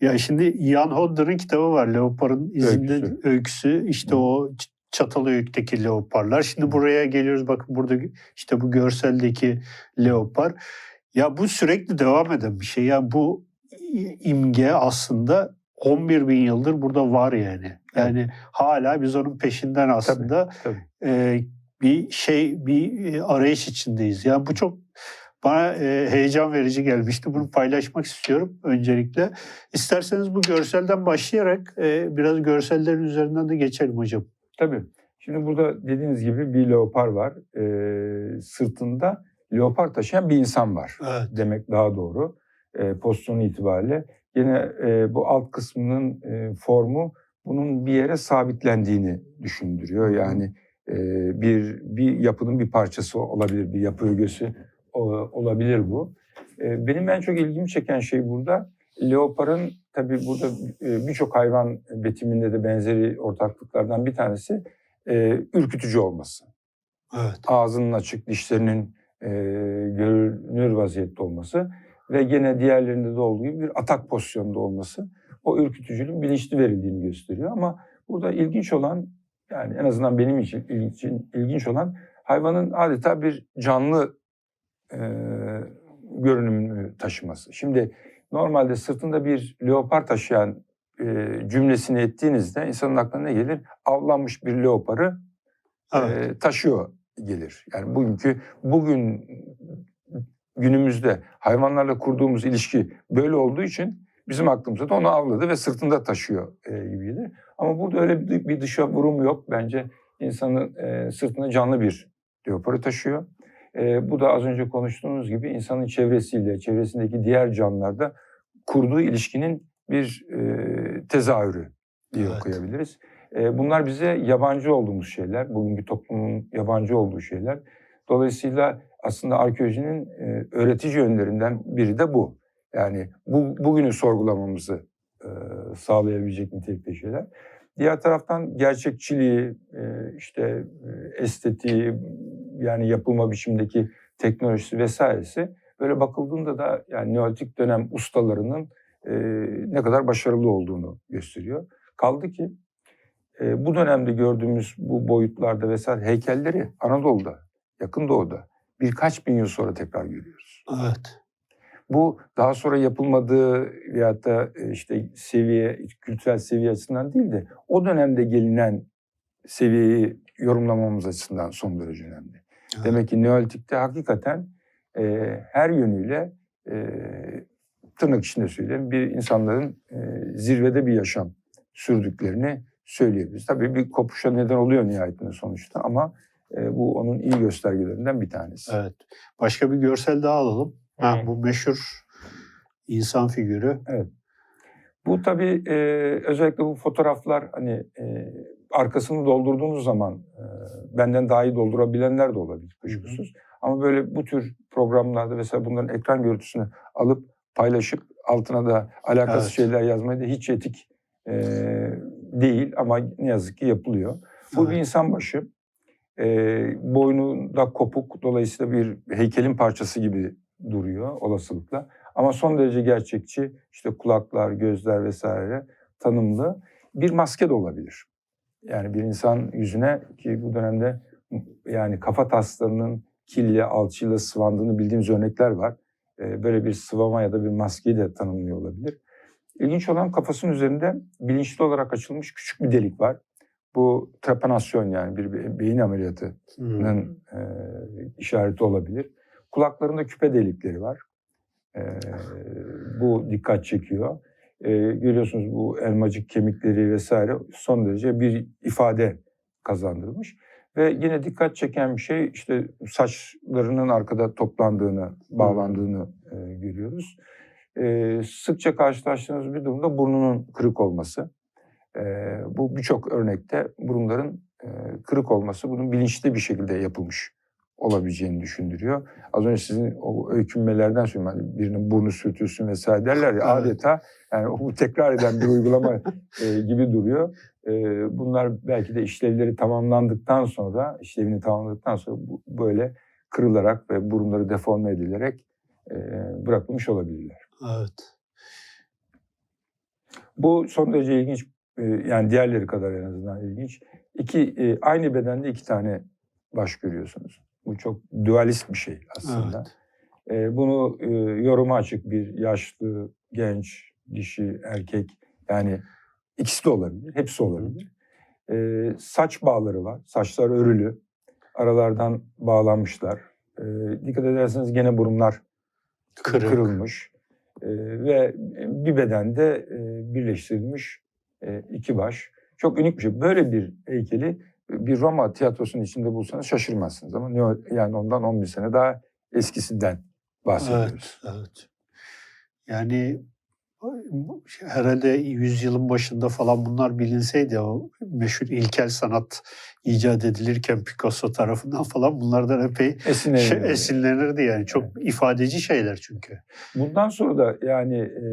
Ya 0.00 0.18
şimdi 0.18 0.44
Ian 0.44 0.90
Hodder'ın 0.90 1.36
kitabı 1.36 1.70
var. 1.72 1.86
Leopar'ın 1.86 2.50
izinde 2.54 2.92
Öyküsü. 2.92 3.28
öyküsü. 3.28 3.84
işte 3.88 4.10
Hı. 4.12 4.16
o 4.16 4.52
Çatalhöyük'teki 4.90 5.84
leoparlar. 5.84 6.42
Şimdi 6.42 6.66
Hı. 6.66 6.72
buraya 6.72 7.04
geliyoruz. 7.04 7.48
Bakın 7.48 7.76
burada 7.76 7.94
işte 8.36 8.60
bu 8.60 8.70
görseldeki 8.70 9.62
leopar. 9.98 10.52
Ya 11.14 11.36
bu 11.36 11.48
sürekli 11.48 11.98
devam 11.98 12.32
eden 12.32 12.60
bir 12.60 12.64
şey. 12.64 12.84
Yani 12.84 13.12
bu 13.12 13.44
imge 14.20 14.70
aslında 14.72 15.54
11 15.76 16.28
bin 16.28 16.40
yıldır 16.40 16.82
burada 16.82 17.10
var 17.12 17.32
yani. 17.32 17.78
Yani 17.96 18.28
hala 18.52 19.02
biz 19.02 19.16
onun 19.16 19.38
peşinden 19.38 19.88
aslında 19.88 20.48
tabii. 20.64 20.84
e, 21.04 21.40
bir 21.82 22.10
şey 22.10 22.66
bir 22.66 23.14
e, 23.14 23.22
arayış 23.22 23.68
içindeyiz. 23.68 24.24
Yani 24.24 24.46
bu 24.46 24.54
çok 24.54 24.78
bana 25.44 25.74
e, 25.74 26.10
heyecan 26.10 26.52
verici 26.52 26.84
gelmişti. 26.84 27.34
Bunu 27.34 27.50
paylaşmak 27.50 28.04
istiyorum 28.04 28.58
öncelikle. 28.64 29.30
İsterseniz 29.72 30.34
bu 30.34 30.40
görselden 30.40 31.06
başlayarak 31.06 31.74
e, 31.78 32.16
biraz 32.16 32.42
görsellerin 32.42 33.02
üzerinden 33.02 33.48
de 33.48 33.56
geçelim 33.56 33.96
hocam. 33.96 34.24
Tabii. 34.58 34.82
Şimdi 35.18 35.46
burada 35.46 35.82
dediğiniz 35.82 36.24
gibi 36.24 36.54
bir 36.54 36.70
leopar 36.70 37.06
var. 37.06 37.32
Ee, 37.56 38.40
sırtında 38.40 39.24
leopar 39.52 39.94
taşıyan 39.94 40.28
bir 40.28 40.36
insan 40.36 40.76
var. 40.76 40.98
Evet. 41.02 41.28
demek 41.36 41.70
daha 41.70 41.96
doğru 41.96 42.36
e, 42.74 42.94
pozisyonu 42.94 43.42
itibariyle. 43.42 44.04
Yine 44.36 44.68
e, 44.86 45.14
bu 45.14 45.26
alt 45.28 45.50
kısmının 45.50 46.20
e, 46.22 46.54
formu 46.54 47.12
bunun 47.44 47.86
bir 47.86 47.92
yere 47.92 48.16
sabitlendiğini 48.16 49.20
düşündürüyor. 49.42 50.10
Yani 50.10 50.54
e, 50.88 50.94
bir 51.40 51.80
bir 51.82 52.18
yapının 52.18 52.58
bir 52.58 52.70
parçası 52.70 53.20
olabilir, 53.20 53.74
bir 53.74 53.80
yapı 53.80 54.06
ögesi 54.06 54.54
olabilir 55.32 55.90
bu. 55.90 56.12
E, 56.60 56.86
benim 56.86 57.08
en 57.08 57.20
çok 57.20 57.40
ilgimi 57.40 57.68
çeken 57.68 58.00
şey 58.00 58.28
burada 58.28 58.70
leoparın 59.02 59.70
tabii 59.92 60.26
burada 60.26 60.46
e, 60.82 61.06
birçok 61.06 61.36
hayvan 61.36 61.78
betiminde 61.90 62.52
de 62.52 62.64
benzeri 62.64 63.20
ortaklıklardan 63.20 64.06
bir 64.06 64.14
tanesi 64.14 64.64
e, 65.08 65.40
ürkütücü 65.54 65.98
olması 65.98 66.44
Evet. 67.14 67.38
ağzının 67.46 67.92
açık, 67.92 68.26
dişlerinin 68.26 68.94
e, 69.22 69.28
görünür 69.96 70.70
vaziyette 70.70 71.22
olması 71.22 71.70
ve 72.10 72.22
gene 72.22 72.58
diğerlerinde 72.58 73.14
de 73.14 73.20
olduğu 73.20 73.44
gibi 73.44 73.60
bir 73.60 73.80
atak 73.80 74.08
pozisyonunda 74.08 74.58
olması 74.58 75.10
o 75.42 75.58
ürkütücülüğün 75.58 76.22
bilinçli 76.22 76.58
verildiğini 76.58 77.02
gösteriyor. 77.02 77.50
Ama 77.50 77.84
burada 78.08 78.32
ilginç 78.32 78.72
olan 78.72 79.06
yani 79.50 79.74
en 79.74 79.84
azından 79.84 80.18
benim 80.18 80.38
için 80.38 80.66
ilginç, 80.68 81.04
ilginç 81.34 81.68
olan 81.68 81.96
hayvanın 82.22 82.72
adeta 82.72 83.22
bir 83.22 83.46
canlı 83.58 84.16
e, 84.92 84.98
görünümünü 86.02 86.96
taşıması. 86.98 87.52
Şimdi 87.52 87.90
normalde 88.32 88.76
sırtında 88.76 89.24
bir 89.24 89.56
leopar 89.62 90.06
taşıyan 90.06 90.64
e, 91.00 91.28
cümlesini 91.46 92.00
ettiğinizde 92.00 92.66
insanın 92.68 92.96
aklına 92.96 93.22
ne 93.22 93.32
gelir? 93.32 93.60
Avlanmış 93.84 94.44
bir 94.44 94.54
leoparı 94.54 95.16
Evet. 95.94 96.30
e, 96.30 96.38
taşıyor 96.38 96.92
gelir. 97.24 97.66
Yani 97.72 97.94
bugünkü 97.94 98.40
bugün 98.64 99.28
günümüzde 100.56 101.22
hayvanlarla 101.38 101.98
kurduğumuz 101.98 102.44
ilişki 102.44 102.92
böyle 103.10 103.36
olduğu 103.36 103.62
için 103.62 104.06
bizim 104.30 104.48
aklımıza 104.48 104.88
da 104.88 104.94
onu 104.94 105.08
avladı 105.08 105.48
ve 105.48 105.56
sırtında 105.56 106.02
taşıyor 106.02 106.52
e, 106.66 106.88
gibi 106.88 107.04
gelir. 107.04 107.32
Ama 107.58 107.78
burada 107.78 108.00
öyle 108.00 108.28
bir, 108.28 108.48
bir 108.48 108.60
dışa 108.60 108.88
vurum 108.88 109.24
yok. 109.24 109.50
Bence 109.50 109.86
insanın 110.20 110.74
e, 110.76 111.10
sırtında 111.10 111.50
canlı 111.50 111.80
bir 111.80 112.10
leoparı 112.48 112.80
taşıyor. 112.80 113.26
E, 113.76 114.10
bu 114.10 114.20
da 114.20 114.28
az 114.28 114.44
önce 114.44 114.68
konuştuğumuz 114.68 115.28
gibi 115.28 115.50
insanın 115.50 115.86
çevresiyle, 115.86 116.58
çevresindeki 116.58 117.24
diğer 117.24 117.52
canlılarda 117.52 118.12
kurduğu 118.66 119.00
ilişkinin 119.00 119.70
bir 119.90 120.26
e, 120.32 121.06
tezahürü 121.08 121.72
diye 122.14 122.26
Evet. 122.26 122.36
okuyabiliriz. 122.36 122.98
E, 123.36 123.58
bunlar 123.58 123.86
bize 123.86 124.06
yabancı 124.06 124.74
olduğumuz 124.74 125.08
şeyler, 125.08 125.54
bugünkü 125.54 125.84
toplumun 125.84 126.48
yabancı 126.52 126.98
olduğu 126.98 127.20
şeyler. 127.20 127.58
Dolayısıyla 128.08 128.82
aslında 129.02 129.38
arkeolojinin 129.38 130.06
e, 130.06 130.46
öğretici 130.52 130.96
yönlerinden 130.96 131.62
biri 131.64 131.98
de 131.98 132.14
bu. 132.14 132.39
Yani 132.74 133.10
bu 133.26 133.64
bugünü 133.64 133.92
sorgulamamızı 133.92 134.86
e, 135.24 135.28
sağlayabilecek 135.76 136.52
nitelikte 136.52 136.94
şeyler. 136.94 137.26
Diğer 137.78 138.00
taraftan 138.00 138.56
gerçekçiliği, 138.56 139.56
e, 139.74 140.14
işte 140.16 140.64
e, 140.86 141.22
estetiği, 141.22 141.94
yani 142.58 142.88
yapılma 142.88 143.30
biçimdeki 143.30 143.90
teknolojisi 144.18 144.78
vesairesi 144.78 145.48
böyle 145.80 146.00
bakıldığında 146.00 146.58
da 146.58 146.84
yani 146.88 147.14
Neolitik 147.14 147.58
dönem 147.58 147.88
ustalarının 147.92 148.68
e, 149.06 149.12
ne 149.72 149.82
kadar 149.82 150.06
başarılı 150.06 150.50
olduğunu 150.50 150.98
gösteriyor. 151.08 151.66
Kaldı 151.96 152.32
ki 152.32 152.52
e, 153.40 153.66
bu 153.66 153.74
dönemde 153.74 154.12
gördüğümüz 154.12 154.74
bu 154.78 155.08
boyutlarda 155.08 155.68
vesaire 155.68 156.04
heykelleri 156.04 156.72
Anadolu'da, 156.80 157.38
Yakın 157.80 158.08
Doğu'da 158.08 158.48
birkaç 158.80 159.26
bin 159.26 159.36
yıl 159.36 159.46
sonra 159.46 159.74
tekrar 159.74 160.04
görüyoruz. 160.04 160.64
Evet. 160.82 161.20
Bu 161.90 162.18
daha 162.36 162.54
sonra 162.54 162.76
yapılmadığı 162.76 163.72
veyahut 163.94 164.24
da 164.24 164.50
e, 164.56 164.70
işte 164.70 165.10
seviye, 165.14 165.86
kültürel 166.00 166.38
seviye 166.38 166.70
açısından 166.70 167.12
değil 167.12 167.32
de 167.32 167.46
o 167.68 167.84
dönemde 167.84 168.24
gelinen 168.24 168.84
seviyeyi 169.46 170.20
yorumlamamız 170.38 171.06
açısından 171.06 171.50
son 171.50 171.80
derece 171.80 172.04
önemli. 172.04 172.42
Evet. 172.76 172.84
Demek 172.84 173.08
ki 173.08 173.22
Neolitik'te 173.22 173.76
hakikaten 173.76 174.48
e, 174.98 175.36
her 175.52 175.70
yönüyle 175.70 176.32
e, 176.70 176.86
tırnak 177.98 178.24
içinde 178.24 178.48
söyleyeyim 178.48 178.90
bir 178.90 179.10
insanların 179.10 179.82
e, 179.90 179.98
zirvede 180.34 180.86
bir 180.86 180.92
yaşam 180.92 181.34
sürdüklerini 181.74 182.64
söyleyebiliriz. 182.84 183.46
Tabii 183.46 183.74
bir 183.74 183.90
kopuşa 183.90 184.30
neden 184.30 184.56
oluyor 184.56 184.88
nihayetinde 184.88 185.32
sonuçta 185.32 185.80
ama 185.80 186.14
e, 186.56 186.76
bu 186.76 186.98
onun 186.98 187.18
iyi 187.18 187.38
göstergelerinden 187.38 188.20
bir 188.20 188.30
tanesi. 188.30 188.72
Evet. 188.74 188.94
Başka 189.40 189.72
bir 189.72 189.76
görsel 189.76 190.22
daha 190.22 190.34
alalım. 190.34 190.76
Ha, 191.00 191.22
Hı. 191.22 191.26
bu 191.26 191.36
meşhur 191.36 192.04
insan 192.88 193.28
figürü. 193.28 193.80
Bu 195.06 195.22
tabii 195.22 195.62
e, 195.66 195.74
özellikle 196.26 196.64
bu 196.64 196.74
fotoğraflar 196.74 197.48
hani 197.52 197.70
e, 198.00 198.34
arkasını 198.70 199.26
doldurduğunuz 199.26 199.84
zaman 199.84 200.14
e, 200.14 200.42
benden 200.98 201.28
daha 201.28 201.44
iyi 201.44 201.54
doldurabilenler 201.54 202.34
de 202.34 202.38
olabilir 202.38 202.76
kuşkusuz. 202.82 203.32
Ama 203.62 203.80
böyle 203.82 204.14
bu 204.14 204.24
tür 204.24 204.54
programlarda 204.70 205.34
mesela 205.34 205.64
bunların 205.64 205.96
ekran 205.98 206.22
görüntüsünü 206.22 206.68
alıp 206.94 207.28
paylaşıp 207.54 208.02
altına 208.28 208.66
da 208.66 208.90
alakasız 209.04 209.42
Evet. 209.42 209.50
şeyler 209.56 209.82
yazmayı 209.82 210.20
da 210.20 210.24
hiç 210.24 210.50
etik 210.50 210.88
e, 211.28 211.32
değil 212.32 212.72
ama 212.76 212.98
ne 213.18 213.28
yazık 213.28 213.58
ki 213.58 213.66
yapılıyor. 213.66 214.18
Bu 214.56 214.66
bir 214.66 214.70
Evet. 214.70 214.80
insan 214.80 215.12
başı. 215.12 215.48
E, 216.18 216.24
boynu 216.94 217.56
da 217.56 217.64
kopuk 217.64 218.22
dolayısıyla 218.22 218.72
bir 218.72 218.98
heykelin 219.16 219.56
parçası 219.56 220.00
gibi 220.00 220.34
duruyor 220.70 221.08
olasılıkla. 221.20 221.88
Ama 222.14 222.32
son 222.32 222.58
derece 222.58 222.80
gerçekçi 222.82 223.52
işte 223.72 223.90
kulaklar, 223.98 224.50
gözler 224.52 225.04
vesaire 225.04 225.66
tanımlı 225.98 226.60
bir 226.94 227.10
maske 227.10 227.48
de 227.48 227.52
olabilir. 227.52 228.04
Yani 228.62 228.94
bir 228.94 229.02
insan 229.02 229.50
yüzüne 229.52 230.00
ki 230.18 230.42
bu 230.42 230.54
dönemde 230.54 231.00
yani 231.66 232.00
kafa 232.00 232.28
taslarının 232.28 233.04
kille, 233.26 233.64
alçıyla 233.64 234.18
sıvandığını 234.18 234.78
bildiğimiz 234.78 235.10
örnekler 235.10 235.50
var. 235.50 235.76
Ee, 236.20 236.42
Böyle 236.42 236.64
bir 236.64 236.72
sıvama 236.72 237.22
ya 237.22 237.32
da 237.32 237.44
bir 237.44 237.48
maskeyi 237.48 237.96
de 237.96 238.14
tanımlıyor 238.14 238.56
olabilir. 238.56 238.98
İlginç 239.60 239.88
olan 239.88 240.12
kafasının 240.12 240.52
üzerinde 240.52 240.94
bilinçli 241.20 241.64
olarak 241.64 241.92
açılmış 241.92 242.34
küçük 242.34 242.60
bir 242.62 242.72
delik 242.72 243.00
var. 243.00 243.16
Bu 243.74 244.10
trepanasyon 244.22 244.84
yani 244.90 245.16
bir 245.16 245.32
be- 245.32 245.58
beyin 245.58 245.78
ameliyatının 245.78 246.36
Hmm. 246.56 247.40
e, 247.40 247.40
işareti 248.18 248.64
olabilir. 248.64 249.10
Kulaklarında 249.52 250.06
küpe 250.06 250.34
delikleri 250.34 250.80
var. 250.80 251.00
E, 251.76 251.82
bu 253.00 253.30
dikkat 253.30 253.64
çekiyor. 253.64 254.18
E, 254.60 254.70
görüyorsunuz 254.76 255.52
bu 255.52 255.80
elmacık 255.80 256.28
kemikleri 256.28 256.92
vesaire 256.92 257.32
son 257.52 257.86
derece 257.86 258.20
bir 258.20 258.46
ifade 258.62 259.18
kazandırmış. 259.62 260.36
Ve 260.76 260.90
yine 260.90 261.22
dikkat 261.22 261.56
çeken 261.56 261.96
bir 261.96 262.00
şey 262.00 262.30
işte 262.34 262.68
saçlarının 262.86 263.88
arkada 263.88 264.34
toplandığını, 264.34 265.10
bağlandığını 265.30 266.08
e, 266.32 266.54
görüyoruz. 266.54 267.16
E, 267.76 268.20
sıkça 268.24 268.76
karşılaştığımız 268.76 269.54
bir 269.54 269.64
durumda 269.64 269.98
burnunun 269.98 270.46
kırık 270.54 270.80
olması. 270.80 271.30
E, 271.96 272.02
bu 272.46 272.76
birçok 272.76 273.12
örnekte 273.12 273.68
burunların 273.78 274.40
e, 274.64 274.68
kırık 275.06 275.30
olması 275.30 275.70
bunun 275.70 275.92
bilinçli 275.92 276.34
bir 276.34 276.40
şekilde 276.40 276.74
yapılmış 276.74 277.39
olabileceğini 277.80 278.40
düşündürüyor. 278.40 279.08
Az 279.32 279.46
önce 279.46 279.62
sizin 279.62 279.94
o 280.00 280.32
öykünmelerden 280.32 281.04
söylüyorum. 281.04 281.40
Hani 281.40 281.58
birinin 281.58 281.90
burnu 281.90 282.10
sürtülsün 282.10 282.68
vesaire 282.68 283.04
derler 283.04 283.34
ya 283.34 283.54
Evet. 283.54 283.66
adeta 283.66 284.00
yani 284.32 284.48
o 284.48 284.74
tekrar 284.74 285.12
eden 285.12 285.40
bir 285.40 285.46
uygulama 285.46 285.94
e, 286.44 286.60
gibi 286.60 286.92
duruyor. 286.92 287.36
E, 287.66 287.72
bunlar 288.18 288.66
belki 288.66 288.94
de 288.94 289.02
işlevleri 289.02 289.56
tamamlandıktan 289.56 290.44
sonra, 290.44 290.98
işlevini 291.00 291.40
tamamladıktan 291.40 291.96
sonra 291.96 292.16
bu, 292.20 292.42
böyle 292.46 292.94
kırılarak 293.30 293.90
ve 293.90 294.10
burunları 294.10 294.48
deforme 294.48 294.92
edilerek 294.92 295.44
e, 295.90 295.96
bırakılmış 296.46 296.88
olabilirler. 296.88 297.38
Evet. 297.78 298.14
Bu 300.36 300.66
son 300.68 300.92
derece 300.92 301.20
ilginç, 301.20 301.46
e, 301.78 301.84
yani 301.84 302.30
diğerleri 302.30 302.66
kadar 302.66 302.92
en 302.92 303.04
azından 303.04 303.40
ilginç. 303.40 303.80
İki, 304.14 304.54
e, 304.58 304.78
aynı 304.82 305.14
bedende 305.14 305.50
iki 305.50 305.64
tane 305.64 306.02
baş 306.54 306.76
görüyorsunuz. 306.76 307.49
Bu 307.70 307.78
çok 307.78 308.00
dualist 308.24 308.72
bir 308.72 308.78
şey 308.78 309.00
aslında. 309.16 309.64
E, 310.30 310.56
bunu 310.56 310.98
e, 311.00 311.06
yoruma 311.42 311.76
açık 311.76 312.10
bir 312.10 312.38
yaşlı, 312.38 313.12
genç, 313.32 313.92
dişi, 314.14 314.60
erkek 314.64 315.10
yani 315.48 315.80
ikisi 316.38 316.64
de 316.64 316.70
olabilir, 316.70 317.14
hepsi 317.14 317.42
olabilir. 317.42 317.92
E, 318.52 318.86
saç 318.98 319.42
bağları 319.42 319.84
var, 319.84 320.00
saçlar 320.06 320.50
örülü, 320.50 320.98
aralardan 321.54 322.22
bağlanmışlar. 322.38 323.20
E, 323.58 323.64
dikkat 324.06 324.24
ederseniz 324.24 324.72
gene 324.72 324.98
burunlar 324.98 325.42
Kırık. 326.14 326.50
kırılmış 326.50 327.10
E, 327.62 327.68
ve 328.04 328.34
bir 328.84 328.96
bedende 328.96 329.66
e, 329.70 329.78
birleştirilmiş 330.14 331.02
e, 331.42 331.62
iki 331.70 331.96
baş. 331.96 332.30
Çok 332.56 332.78
unik 332.78 332.96
bir 332.96 333.02
şey. 333.02 333.20
Böyle 333.20 333.52
bir 333.52 333.72
heykeli 333.86 334.42
bir 334.70 335.00
Roma 335.00 335.32
tiyatrosunun 335.32 335.82
içinde 335.82 336.12
bulsanız 336.12 336.46
şaşırmazsınız 336.46 337.14
ama 337.14 337.56
yani 337.70 337.96
ondan 337.96 338.22
11 338.22 338.46
sene 338.46 338.72
daha 338.72 339.00
eskisinden 339.32 340.02
bahsediyoruz. 340.46 341.20
Evet, 341.24 341.34
evet. 341.36 341.68
Yani 342.68 343.20
herhalde 344.66 345.08
yüzyılın 345.08 345.88
başında 345.88 346.28
falan 346.28 346.66
bunlar 346.66 346.98
bilinseydi 346.98 347.58
o 347.58 347.90
meşhur 348.00 348.46
ilkel 348.46 348.88
sanat 348.88 349.42
icat 349.84 350.24
edilirken 350.24 350.84
Picasso 350.84 351.32
tarafından 351.32 351.82
falan 351.82 352.20
bunlardan 352.20 352.68
epey 352.68 352.96
Esinlenir. 353.06 353.42
şey, 353.42 353.70
esinlenirdi 353.72 354.42
yani. 354.42 354.66
Çok 354.66 354.84
ifadeci 355.06 355.60
şeyler 355.60 355.96
çünkü. 355.96 356.38
Bundan 356.74 357.08
sonra 357.08 357.38
da 357.38 357.66
yani 357.66 357.98
e, 357.98 358.24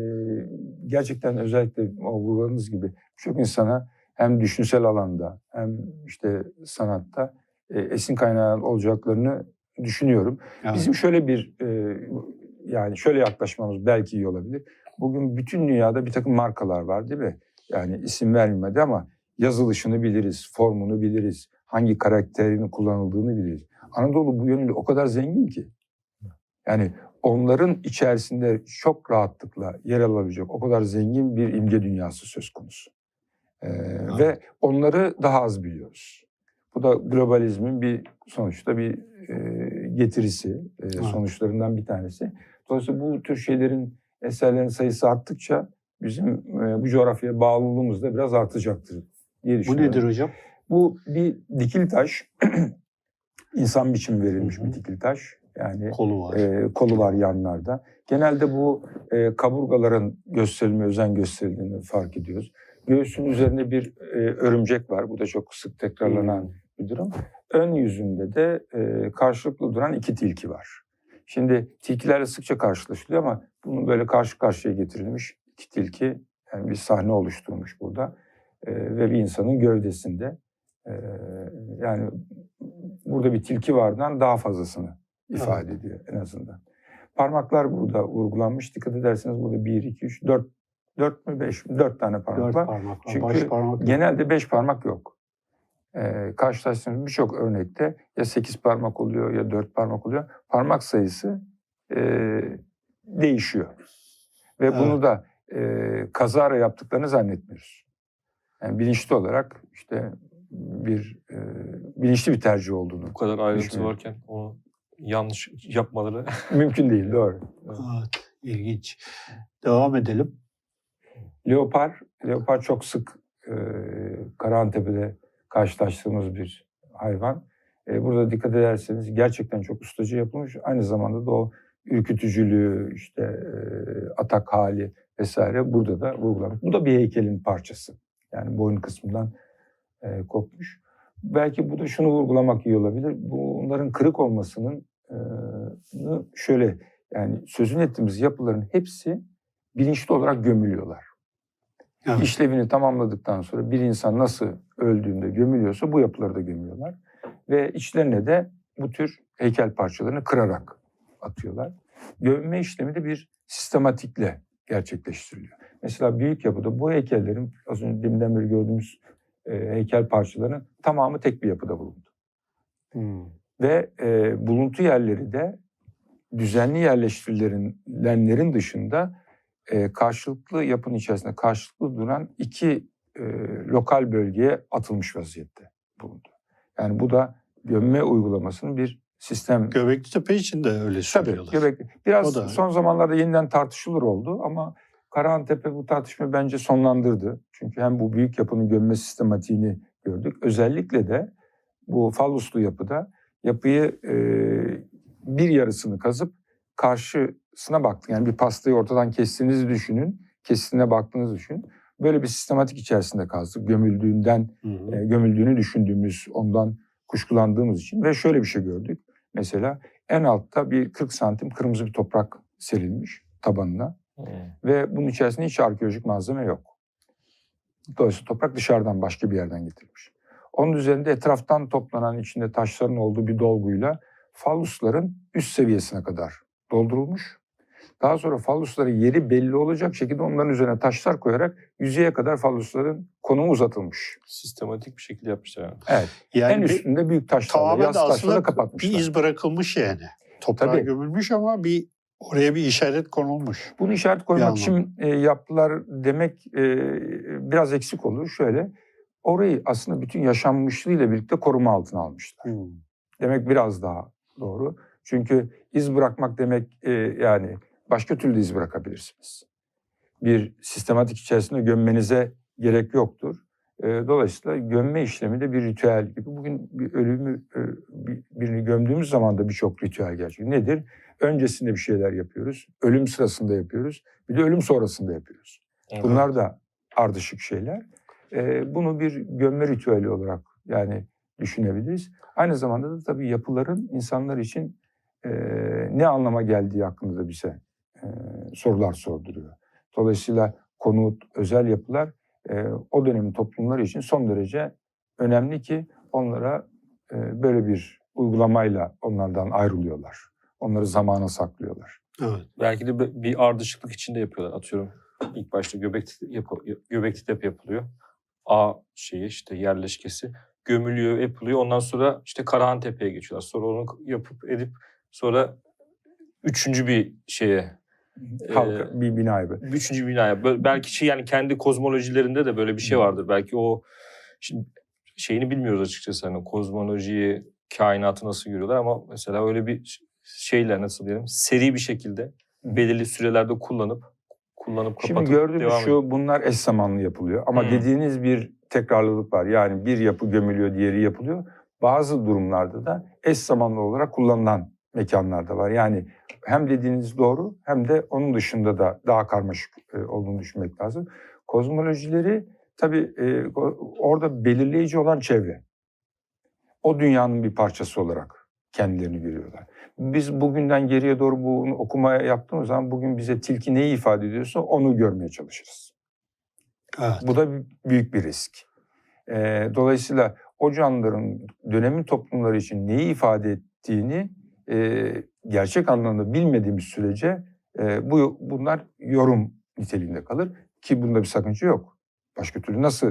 gerçekten 0.85 1.37
özellikle 1.37 1.83
o 2.01 2.19
vurguladığınız 2.19 2.71
gibi 2.71 2.93
çok 3.17 3.39
insana 3.39 3.89
hem 4.17 4.41
düşünsel 4.41 4.83
alanda 4.83 5.41
hem 5.49 5.77
işte 6.05 6.43
sanatta 6.65 7.33
e, 7.69 7.79
esin 7.81 8.15
kaynağı 8.15 8.61
olacaklarını 8.61 9.45
düşünüyorum. 9.83 10.39
Yani, 10.63 10.75
Bizim 10.75 10.95
şöyle 10.95 11.27
bir 11.27 11.55
e, 11.61 11.97
yani 12.65 12.97
şöyle 12.97 13.19
yaklaşmamız 13.19 13.85
belki 13.85 14.15
iyi 14.15 14.27
olabilir. 14.27 14.63
Bugün 14.99 15.37
bütün 15.37 15.67
dünyada 15.67 16.05
bir 16.05 16.11
takım 16.11 16.35
markalar 16.35 16.81
var 16.81 17.09
değil 17.09 17.21
mi? 17.21 17.37
Yani 17.69 17.97
isim 17.97 18.33
vermedi 18.33 18.81
ama 18.81 19.07
yazılışını 19.37 20.03
biliriz, 20.03 20.51
formunu 20.53 21.01
biliriz, 21.01 21.49
hangi 21.65 21.97
karakterin 21.97 22.69
kullanıldığını 22.69 23.37
biliriz. 23.37 23.63
Anadolu 23.91 24.39
bu 24.39 24.47
yönüyle 24.47 24.71
o 24.71 24.83
kadar 24.83 25.05
zengin 25.05 25.47
ki. 25.47 25.67
Yani 26.67 26.91
onların 27.23 27.79
içerisinde 27.83 28.61
çok 28.65 29.11
rahatlıkla 29.11 29.79
yer 29.83 29.99
alabilecek 29.99 30.51
o 30.51 30.59
kadar 30.59 30.81
zengin 30.81 31.35
bir 31.35 31.53
imge 31.53 31.81
dünyası 31.81 32.25
söz 32.25 32.49
konusu. 32.49 32.91
Ee, 33.63 33.69
Ve 34.19 34.39
onları 34.61 35.13
daha 35.23 35.41
az 35.41 35.63
biliyoruz. 35.63 36.25
Bu 36.75 36.83
da 36.83 36.93
globalizmin 36.93 37.81
bir 37.81 38.03
sonuçta 38.27 38.77
bir 38.77 38.99
e, 39.29 39.87
getirisi, 39.95 40.61
e, 40.83 40.89
sonuçlarından 40.89 41.77
bir 41.77 41.85
tanesi. 41.85 42.31
Dolayısıyla 42.69 43.01
bu 43.01 43.23
tür 43.23 43.35
şeylerin 43.35 43.97
eserlerin 44.21 44.67
sayısı 44.67 45.09
arttıkça 45.09 45.69
bizim 46.01 46.27
e, 46.63 46.81
bu 46.81 46.87
coğrafyaya 46.87 47.39
bağlılığımız 47.39 48.03
da 48.03 48.13
biraz 48.13 48.33
artacaktır 48.33 49.03
diye 49.43 49.55
bu 49.55 49.59
düşünüyorum. 49.59 49.91
nedir 49.91 50.03
hocam? 50.03 50.29
Bu 50.69 50.97
bir 51.07 51.37
dikil 51.59 51.89
taş. 51.89 52.29
insan 53.55 53.93
biçimi 53.93 54.23
verilmiş 54.23 54.57
Hı 54.57 54.61
hı. 54.61 54.67
bir 54.67 54.73
dikil 54.73 54.99
taş. 54.99 55.37
Yani 55.57 55.91
Kolu 55.91 56.21
var. 56.23 56.37
e, 56.37 56.73
kolu 56.73 56.97
var 56.97 57.13
yanlarda. 57.13 57.83
Genelde 58.07 58.51
bu 58.53 58.89
e, 59.11 59.35
kaburgaların 59.35 60.17
gösterilme, 60.25 60.85
özen 60.85 61.15
gösterildiğini 61.15 61.81
fark 61.81 62.17
ediyoruz. 62.17 62.51
Göğsün 62.87 63.25
üzerinde 63.25 63.71
bir 63.71 63.93
e, 63.97 64.33
örümcek 64.33 64.89
var. 64.89 65.09
Bu 65.09 65.19
da 65.19 65.25
çok 65.25 65.55
sık 65.55 65.79
tekrarlanan 65.79 66.41
Hmm. 66.41 66.49
bir 66.79 66.89
durum. 66.89 67.11
Ön 67.51 67.73
yüzünde 67.73 68.33
de 68.33 68.65
e, 68.73 69.11
karşılıklı 69.11 69.75
duran 69.75 69.93
iki 69.93 70.15
tilki 70.15 70.49
var. 70.49 70.81
Şimdi 71.25 71.71
tilkilerle 71.81 72.25
sıkça 72.25 72.57
karşılaşılıyor 72.57 73.23
ama 73.23 73.43
bunun 73.65 73.87
böyle 73.87 74.05
karşı 74.05 74.37
karşıya 74.37 74.73
getirilmiş 74.73 75.37
iki 75.53 75.69
tilki 75.69 76.21
yani 76.53 76.69
bir 76.69 76.75
sahne 76.75 77.11
oluşturmuş 77.11 77.81
burada. 77.81 78.15
E, 78.65 78.75
ve 78.75 79.11
bir 79.11 79.17
insanın 79.17 79.59
gövdesinde. 79.59 80.37
E, 80.87 80.91
yani 81.79 82.09
burada 83.05 83.33
bir 83.33 83.43
tilki 83.43 83.75
vardan 83.75 84.19
daha 84.19 84.37
fazlasını 84.37 84.97
ifade 85.29 85.73
ediyor 85.73 85.99
en 86.07 86.15
azından. 86.15 86.61
Parmaklar 87.15 87.71
burada 87.71 88.07
vurgulanmış. 88.07 88.75
Dikkat 88.75 88.95
ederseniz 88.95 89.41
burada 89.43 89.65
1, 89.65 89.83
2, 89.83 90.05
3, 90.05 90.23
4, 90.23 90.47
4 90.97 91.27
mü 91.27 91.39
5 91.39 91.65
mi? 91.65 91.79
4 91.79 91.99
tane 91.99 92.21
parmak 92.21 92.47
Dört 92.47 92.55
var. 92.55 92.65
parmak 92.65 92.97
var. 92.97 93.05
Çünkü 93.07 93.23
Baş 93.23 93.43
parmak 93.43 93.79
yok. 93.79 93.87
Genelde 93.87 94.29
5 94.29 94.49
parmak 94.49 94.85
yok. 94.85 95.17
Ee, 95.95 96.33
karşılaştığımız 96.37 97.05
birçok 97.05 97.33
örnekte 97.35 97.97
ya 98.17 98.25
8 98.25 98.61
parmak 98.61 98.99
oluyor 98.99 99.33
ya 99.33 99.51
4 99.51 99.75
parmak 99.75 100.05
oluyor. 100.05 100.29
Parmak 100.49 100.83
sayısı 100.83 101.41
e, 101.95 101.99
değişiyor. 103.03 103.67
Ve 104.59 104.65
Evet. 104.65 104.75
bunu 104.79 105.03
da 105.03 105.25
e, 105.55 105.61
kazara 106.13 106.57
yaptıklarını 106.57 107.07
zannetmiyoruz. 107.07 107.85
Yani 108.61 108.79
bilinçli 108.79 109.15
olarak 109.15 109.61
işte 109.73 110.11
bir 110.51 111.17
e, 111.31 111.37
bilinçli 111.95 112.31
bir 112.31 112.41
tercih 112.41 112.73
olduğunu 112.73 113.07
Bu 113.07 113.13
kadar 113.13 113.39
ayrıntı 113.39 113.83
varken 113.83 114.15
onu 114.27 114.57
yanlış 114.97 115.49
yapmaları 115.63 116.25
mümkün 116.51 116.89
değil 116.89 117.11
doğru. 117.11 117.39
Evet, 117.65 118.31
ilginç. 118.41 118.97
Devam 119.63 119.95
edelim. 119.95 120.39
Leopar, 121.47 121.99
leopar 122.27 122.61
çok 122.61 122.85
sık 122.85 123.19
e, 123.47 123.53
Karahantepe'de 124.37 125.15
karşılaştığımız 125.49 126.35
bir 126.35 126.67
hayvan. 126.93 127.43
E, 127.87 128.03
burada 128.03 128.31
dikkat 128.31 128.55
ederseniz 128.55 129.13
gerçekten 129.13 129.61
çok 129.61 129.81
ustacı 129.81 130.17
yapılmış. 130.17 130.57
Aynı 130.63 130.83
zamanda 130.83 131.25
da 131.25 131.31
o 131.31 131.51
ürkütücülüğü, 131.85 132.95
işte 132.95 133.21
e, 133.21 133.49
atak 134.17 134.53
hali 134.53 134.91
vesaire 135.19 135.73
burada 135.73 136.01
da 136.01 136.17
vurgulanmış. 136.17 136.63
Bu 136.63 136.73
da 136.73 136.85
bir 136.85 136.91
heykelin 136.91 137.39
parçası. 137.39 137.97
Yani 138.33 138.57
boyun 138.57 138.77
kısmından 138.77 139.31
e, 140.01 140.27
kopmuş. 140.27 140.81
Belki 141.23 141.69
bu 141.69 141.79
da 141.79 141.87
şunu 141.87 142.07
vurgulamak 142.07 142.65
iyi 142.65 142.77
olabilir. 142.77 143.15
Bunların 143.17 143.91
kırık 143.91 144.19
olmasının 144.19 144.85
e, 145.09 145.17
şöyle 146.35 146.77
yani 147.13 147.39
sözünü 147.47 147.83
ettiğimiz 147.83 148.19
yapıların 148.19 148.67
hepsi 148.71 149.21
bilinçli 149.75 150.13
olarak 150.13 150.43
gömülüyorlar. 150.43 151.06
Evet. 152.05 152.23
İşlevini 152.23 152.67
tamamladıktan 152.67 153.41
sonra 153.41 153.71
bir 153.71 153.79
insan 153.79 154.19
nasıl 154.19 154.47
öldüğünde 154.77 155.29
gömülüyorsa 155.29 155.91
bu 155.91 155.99
yapıları 155.99 156.35
da 156.35 156.41
gömüyorlar. 156.41 156.95
ve 157.49 157.71
içlerine 157.71 158.25
de 158.25 158.49
bu 158.77 158.89
tür 158.89 159.19
heykel 159.35 159.73
parçalarını 159.73 160.23
kırarak 160.23 160.77
atıyorlar. 161.21 161.73
Gömme 162.19 162.59
işlemi 162.59 162.95
de 162.95 163.03
bir 163.03 163.29
sistematikle 163.47 164.41
gerçekleştiriliyor. 164.67 165.57
Mesela 165.83 166.19
büyük 166.19 166.45
yapıda 166.45 166.79
bu 166.79 166.91
heykellerin 166.91 167.53
az 167.67 167.83
önce 167.83 168.03
deminden 168.03 168.35
beri 168.35 168.49
gördüğümüz 168.49 168.99
e, 169.45 169.51
heykel 169.53 170.07
parçalarının 170.07 170.67
tamamı 170.83 171.19
tek 171.19 171.43
bir 171.43 171.47
yapıda 171.47 171.79
bulundu. 171.79 172.09
Hmm. 172.91 173.25
Ve 173.61 173.89
e, 174.01 174.35
buluntu 174.47 174.83
yerleri 174.83 175.31
de 175.33 175.59
düzenli 176.37 176.79
yerleştirilenlerin 176.79 178.53
dışında 178.53 179.21
e, 179.71 179.93
karşılıklı 179.93 180.63
yapının 180.63 180.95
içerisinde 180.95 181.35
karşılıklı 181.35 181.97
duran 181.97 182.29
iki 182.37 182.87
e, 183.15 183.23
lokal 183.67 184.11
bölgeye 184.11 184.65
atılmış 184.71 185.15
vaziyette 185.15 185.69
bulundu. 186.01 186.29
Yani 186.79 186.99
bu 186.99 187.09
da 187.09 187.35
gömme 187.63 188.03
uygulamasının 188.03 188.77
bir 188.77 189.01
sistem. 189.19 189.69
Göbekli 189.69 190.11
Tepe 190.11 190.35
için 190.35 190.63
de 190.63 190.69
öyle 190.69 191.01
Tabii 191.13 191.25
söylüyorlar. 191.25 191.51
Göbekli. 191.51 191.87
Biraz 192.05 192.37
O 192.37 192.41
da- 192.41 192.47
son 192.47 192.69
zamanlarda 192.69 193.15
yeniden 193.15 193.49
tartışılır 193.49 194.01
oldu 194.01 194.41
ama 194.43 194.75
Karahantepe 195.09 195.73
bu 195.73 195.85
tartışmayı 195.85 196.33
bence 196.33 196.57
sonlandırdı. 196.57 197.41
Çünkü 197.51 197.81
hem 197.81 197.99
bu 197.99 198.13
büyük 198.13 198.39
yapının 198.39 198.69
gömme 198.69 198.95
sistematiğini 198.95 199.79
gördük. 200.03 200.37
Özellikle 200.41 201.07
de 201.07 201.33
bu 201.87 202.11
falluslu 202.11 202.59
yapıda 202.59 203.11
yapıyı 203.43 203.99
e, 204.03 204.13
bir 205.23 205.49
yarısını 205.49 205.99
kazıp 205.99 206.33
karşısına 206.77 207.83
baktık. 207.83 208.09
Yani 208.09 208.25
bir 208.25 208.37
pastayı 208.37 208.75
ortadan 208.75 209.11
kestiğinizi 209.11 209.67
düşünün. 209.69 210.21
Kesitine 210.43 210.91
baktığınızı 210.91 211.35
düşünün. 211.35 211.65
Böyle 211.99 212.21
bir 212.21 212.27
sistematik 212.27 212.77
içerisinde 212.77 213.27
kazdık. 213.27 213.67
Gömüldüğünden 213.67 214.49
Hı 214.61 214.67
hı. 214.67 214.95
e, 214.95 215.05
gömüldüğünü 215.05 215.57
düşündüğümüz, 215.57 216.27
ondan 216.33 216.77
kuşkulandığımız 217.07 217.79
için 217.79 218.03
ve 218.03 218.13
şöyle 218.13 218.37
bir 218.41 218.47
şey 218.47 218.63
gördük. 218.63 219.01
Mesela 219.33 219.79
en 220.09 220.23
altta 220.23 220.71
bir 220.71 220.93
40 220.93 221.13
santim 221.13 221.49
kırmızı 221.49 221.85
bir 221.85 221.93
toprak 221.93 222.37
serilmiş 222.57 223.23
tabanına 223.41 223.97
Hmm. 224.17 224.25
ve 224.63 224.95
bunun 224.95 225.07
içerisinde 225.07 225.45
hiç 225.45 225.59
arkeolojik 225.59 226.05
malzeme 226.05 226.43
yok. 226.43 226.77
Dolayısıyla 227.97 228.25
toprak 228.25 228.55
dışarıdan 228.55 229.01
başka 229.01 229.31
bir 229.31 229.35
yerden 229.35 229.65
getirilmiş. 229.65 230.11
Onun 230.53 230.73
üzerinde 230.73 231.11
etraftan 231.11 231.69
toplanan 231.69 232.17
içinde 232.17 232.51
taşların 232.51 232.97
olduğu 232.97 233.27
bir 233.27 233.39
dolguyla 233.39 233.99
fallusların 234.33 235.15
üst 235.33 235.51
seviyesine 235.53 236.03
kadar 236.03 236.33
doldurulmuş. 236.71 237.37
Daha 238.01 238.17
sonra 238.17 238.37
fallusların 238.37 238.95
yeri 238.99 239.29
belli 239.29 239.55
olacak 239.55 239.95
şekilde 239.95 240.23
onların 240.23 240.51
üzerine 240.51 240.79
taşlar 240.79 241.19
koyarak 241.19 241.71
yüzeye 241.79 242.13
kadar 242.13 242.37
fallusların 242.37 243.07
konumu 243.23 243.51
uzatılmış. 243.51 244.17
Sistematik 244.25 244.97
bir 244.97 245.01
şekilde 245.01 245.29
yapmışlar. 245.29 245.63
Yani. 245.63 245.75
Evet. 245.87 246.09
Yani 246.33 246.53
en 246.53 246.61
bir- 246.61 246.69
üstünde 246.69 247.09
büyük 247.09 247.29
taşlarla, 247.29 247.65
tamamen 247.65 247.83
yaz 247.83 247.95
taşlarla 247.95 248.43
kapatmışlar. 248.43 248.91
bir 248.91 248.99
iz 248.99 249.15
bırakılmış 249.15 249.77
yani. 249.77 250.01
Toprağa 250.41 250.71
Tabii. 250.71 250.81
gömülmüş 250.81 251.31
ama 251.31 251.63
bir 251.63 251.87
oraya 252.19 252.55
bir 252.55 252.65
işaret 252.65 253.09
konulmuş. 253.09 253.73
Bunu 253.79 253.93
işaret 253.93 254.25
koymak 254.25 254.57
için 254.57 254.95
e, 254.97 255.07
yaptılar 255.07 255.73
demek 255.87 256.47
e, 256.47 256.61
biraz 257.51 257.73
eksik 257.73 258.05
olur. 258.05 258.27
Şöyle, 258.27 258.71
orayı 259.23 259.61
aslında 259.65 260.01
bütün 260.01 260.21
yaşanmışlığıyla 260.21 261.11
birlikte 261.11 261.35
koruma 261.35 261.71
altına 261.71 261.99
almışlar. 261.99 262.45
Hmm. 262.45 262.69
Demek 263.21 263.49
biraz 263.49 263.81
daha 263.81 264.11
doğru. 264.39 264.75
Çünkü 265.11 265.49
iz 265.73 265.95
bırakmak 265.95 266.37
demek 266.37 266.77
e, 266.83 266.91
yani 267.19 267.57
başka 267.89 268.17
türlü 268.17 268.39
iz 268.39 268.55
bırakabilirsiniz. 268.55 269.43
Bir 270.21 270.53
sistematik 270.61 271.17
içerisinde 271.17 271.61
gömmenize 271.61 272.31
gerek 272.59 272.93
yoktur. 272.93 273.35
E, 273.83 273.87
dolayısıyla 273.87 274.57
gömme 274.57 275.03
işlemi 275.03 275.41
de 275.41 275.51
bir 275.51 275.61
ritüel 275.63 276.07
gibi. 276.09 276.25
Bugün 276.25 276.69
bir 276.71 276.93
ölümü 276.93 277.41
e, 277.55 277.59
bir- 277.89 278.23
birini 278.31 278.63
gömdüğümüz 278.65 279.09
zaman 279.09 279.37
da 279.37 279.49
birçok 279.49 279.83
ritüel 279.83 280.15
gerçekleşiyor. 280.15 280.51
Nedir? 280.51 280.83
Öncesinde 281.19 281.71
bir 281.71 281.77
şeyler 281.79 282.11
yapıyoruz. 282.13 282.67
Ölüm 282.81 283.07
sırasında 283.07 283.55
yapıyoruz. 283.55 284.03
Bir 284.29 284.37
de 284.37 284.43
ölüm 284.43 284.61
sonrasında 284.61 285.13
yapıyoruz. 285.13 285.61
Bunlar 286.03 286.35
da 286.35 286.59
ardışık 286.95 287.39
şeyler. 287.39 287.85
Ee, 288.33 288.75
bunu 288.75 288.99
bir 288.99 289.15
gömme 289.15 289.67
ritüeli 289.67 290.09
olarak 290.09 290.41
yani 290.65 291.05
düşünebiliriz. 291.39 292.11
Aynı 292.35 292.55
zamanda 292.55 292.91
da 292.91 292.99
tabii 293.03 293.27
yapıların 293.27 293.89
insanlar 293.91 294.37
için 294.37 294.77
e, 295.25 295.29
ne 295.91 296.07
anlama 296.07 296.41
geldiği 296.41 296.83
hakkında 296.83 297.19
da 297.19 297.27
bize 297.27 297.59
e, 298.03 298.05
sorular 298.55 298.93
sorduruyor. 298.93 299.53
Dolayısıyla 299.97 300.53
konut, 300.79 301.23
özel 301.35 301.67
yapılar 301.67 302.13
e, 302.49 302.63
o 302.91 303.05
dönemin 303.05 303.33
toplumları 303.33 303.83
için 303.83 303.99
son 303.99 304.29
derece 304.29 304.75
önemli 305.19 305.61
ki 305.61 305.87
onlara 306.11 306.67
e, 307.13 307.43
böyle 307.43 307.67
bir 307.67 307.99
uygulamayla 308.15 308.95
onlardan 309.01 309.51
ayrılıyorlar. 309.51 310.17
Onları 310.59 310.85
zamana 310.85 311.27
saklıyorlar. 311.27 311.99
Evet. 312.21 312.41
Belki 312.59 312.87
de 312.87 313.23
bir- 313.23 313.45
ardışıklık 313.47 313.91
içinde 313.91 314.19
yapıyorlar. 314.19 314.57
Atıyorum 314.57 314.91
ilk 315.35 315.51
başta 315.53 315.77
Göbekli, 315.77 316.33
yapı, 316.33 316.55
Göbekli 316.89 317.25
Tepe 317.25 317.47
yapılıyor. 317.47 317.83
A 318.45 318.73
şeyi 318.95 319.25
işte 319.25 319.55
yerleşkesi 319.55 320.31
gömülüyor, 320.65 321.17
yapılıyor. 321.17 321.59
Ondan 321.59 321.79
sonra 321.79 322.21
işte 322.25 322.45
Karahan 322.45 322.79
Tepe'ye 322.79 323.11
geçiyorlar. 323.11 323.47
Sonra 323.47 323.65
onu 323.65 323.85
yapıp 324.05 324.49
edip 324.49 324.69
sonra 325.17 325.57
üçüncü 326.43 326.87
bir 326.87 327.13
şeye 327.27 327.77
Halka 328.53 328.83
Ee, 328.83 329.01
bir 329.01 329.17
bina 329.17 329.43
gibi. 329.43 329.53
Üçüncü 329.53 330.07
binaya. 330.07 330.43
Belki 330.43 330.93
şey 330.93 331.07
yani 331.07 331.25
kendi 331.25 331.57
kozmolojilerinde 331.57 332.45
de 332.45 332.57
böyle 332.57 332.75
bir 332.75 332.81
şey 332.81 332.99
vardır. 332.99 333.27
Belki 333.27 333.57
o 333.57 333.81
şimdi 334.39 334.65
şeyini 335.15 335.49
bilmiyoruz 335.49 335.81
açıkçası. 335.81 336.27
Hani 336.27 336.43
kozmolojiyi, 336.43 337.43
kainatı 337.77 338.27
nasıl 338.27 338.51
görüyorlar 338.51 338.75
ama 338.75 339.01
mesela 339.09 339.47
öyle 339.47 339.67
bir 339.67 340.01
şeyler 340.23 340.81
nasıl 340.81 341.05
diyelim 341.05 341.27
seri 341.27 341.73
bir 341.73 341.79
şekilde 341.79 342.31
belirli 342.63 343.05
sürelerde 343.05 343.59
kullanıp 343.59 344.03
kullanıp 344.55 345.01
Şimdi 345.01 345.13
kapatıp 345.13 345.35
gördüğümüz 345.35 345.61
devam 345.61 345.81
şu 345.81 346.11
bunlar 346.11 346.41
eş 346.41 346.55
zamanlı 346.55 347.01
yapılıyor. 347.01 347.43
Ama 347.47 347.63
Hmm. 347.63 347.71
dediğiniz 347.71 348.23
bir 348.23 348.51
tekrarlılık 348.69 349.33
var. 349.33 349.45
Yani 349.45 349.85
bir 349.85 349.97
yapı 349.97 350.29
gömülüyor, 350.29 350.75
diğeri 350.75 351.01
yapılıyor. 351.01 351.45
Bazı 351.81 352.25
durumlarda 352.25 352.85
da 352.85 353.05
eş 353.23 353.37
zamanlı 353.37 353.81
olarak 353.81 354.13
kullanılan 354.13 354.76
mekanlar 354.97 355.47
da 355.47 355.57
var. 355.57 355.71
Yani 355.71 356.05
hem 356.45 356.69
dediğiniz 356.69 357.17
doğru 357.17 357.55
hem 357.63 357.87
de 357.87 358.05
onun 358.09 358.33
dışında 358.33 358.77
da 358.77 359.01
daha 359.07 359.27
karmaşık 359.27 359.73
e, 359.93 359.97
olduğunu 359.97 360.39
düşünmek 360.39 360.81
lazım. 360.81 361.07
Kozmolojileri 361.47 362.45
tabii 362.77 363.13
e, 363.17 363.47
orada 363.99 364.45
belirleyici 364.45 364.99
olan 364.99 365.19
çevre. 365.19 365.63
O 366.83 366.99
dünyanın 366.99 367.43
bir 367.43 367.55
parçası 367.55 368.01
olarak 368.01 368.47
kendilerini 368.71 369.21
görüyorlar. 369.21 369.63
Biz 369.99 370.41
bugünden 370.41 370.87
geriye 370.87 371.19
doğru 371.19 371.43
bunu 371.43 371.75
okumaya 371.75 372.21
yaptığımız 372.21 372.67
zaman 372.67 372.91
bugün 372.91 373.17
bize 373.17 373.41
tilki 373.41 373.73
neyi 373.73 373.93
ifade 373.93 374.27
ediyorsa 374.27 374.59
onu 374.59 374.97
görmeye 374.97 375.29
çalışırız. 375.29 375.91
Evet. 376.99 377.15
Bu 377.27 377.35
da 377.35 377.47
büyük 377.85 378.13
bir 378.13 378.23
risk. 378.23 378.51
Ee, 379.29 379.69
dolayısıyla 379.75 380.35
o 380.59 380.71
canlıların 380.71 381.39
dönemin 381.71 382.03
toplumları 382.03 382.57
için 382.57 382.87
neyi 382.87 383.11
ifade 383.11 383.51
ettiğini 383.51 384.29
e, 384.71 385.13
gerçek 385.47 385.89
anlamda 385.89 386.33
bilmediğimiz 386.33 386.83
sürece 386.83 387.43
e, 387.79 388.11
bu 388.11 388.37
bunlar 388.39 388.85
yorum 388.99 389.53
niteliğinde 389.77 390.23
kalır 390.23 390.51
ki 390.81 391.01
bunda 391.01 391.19
bir 391.19 391.27
sakınca 391.27 391.67
yok. 391.67 391.97
Başka 392.37 392.61
türlü 392.61 392.81
nasıl 392.81 393.07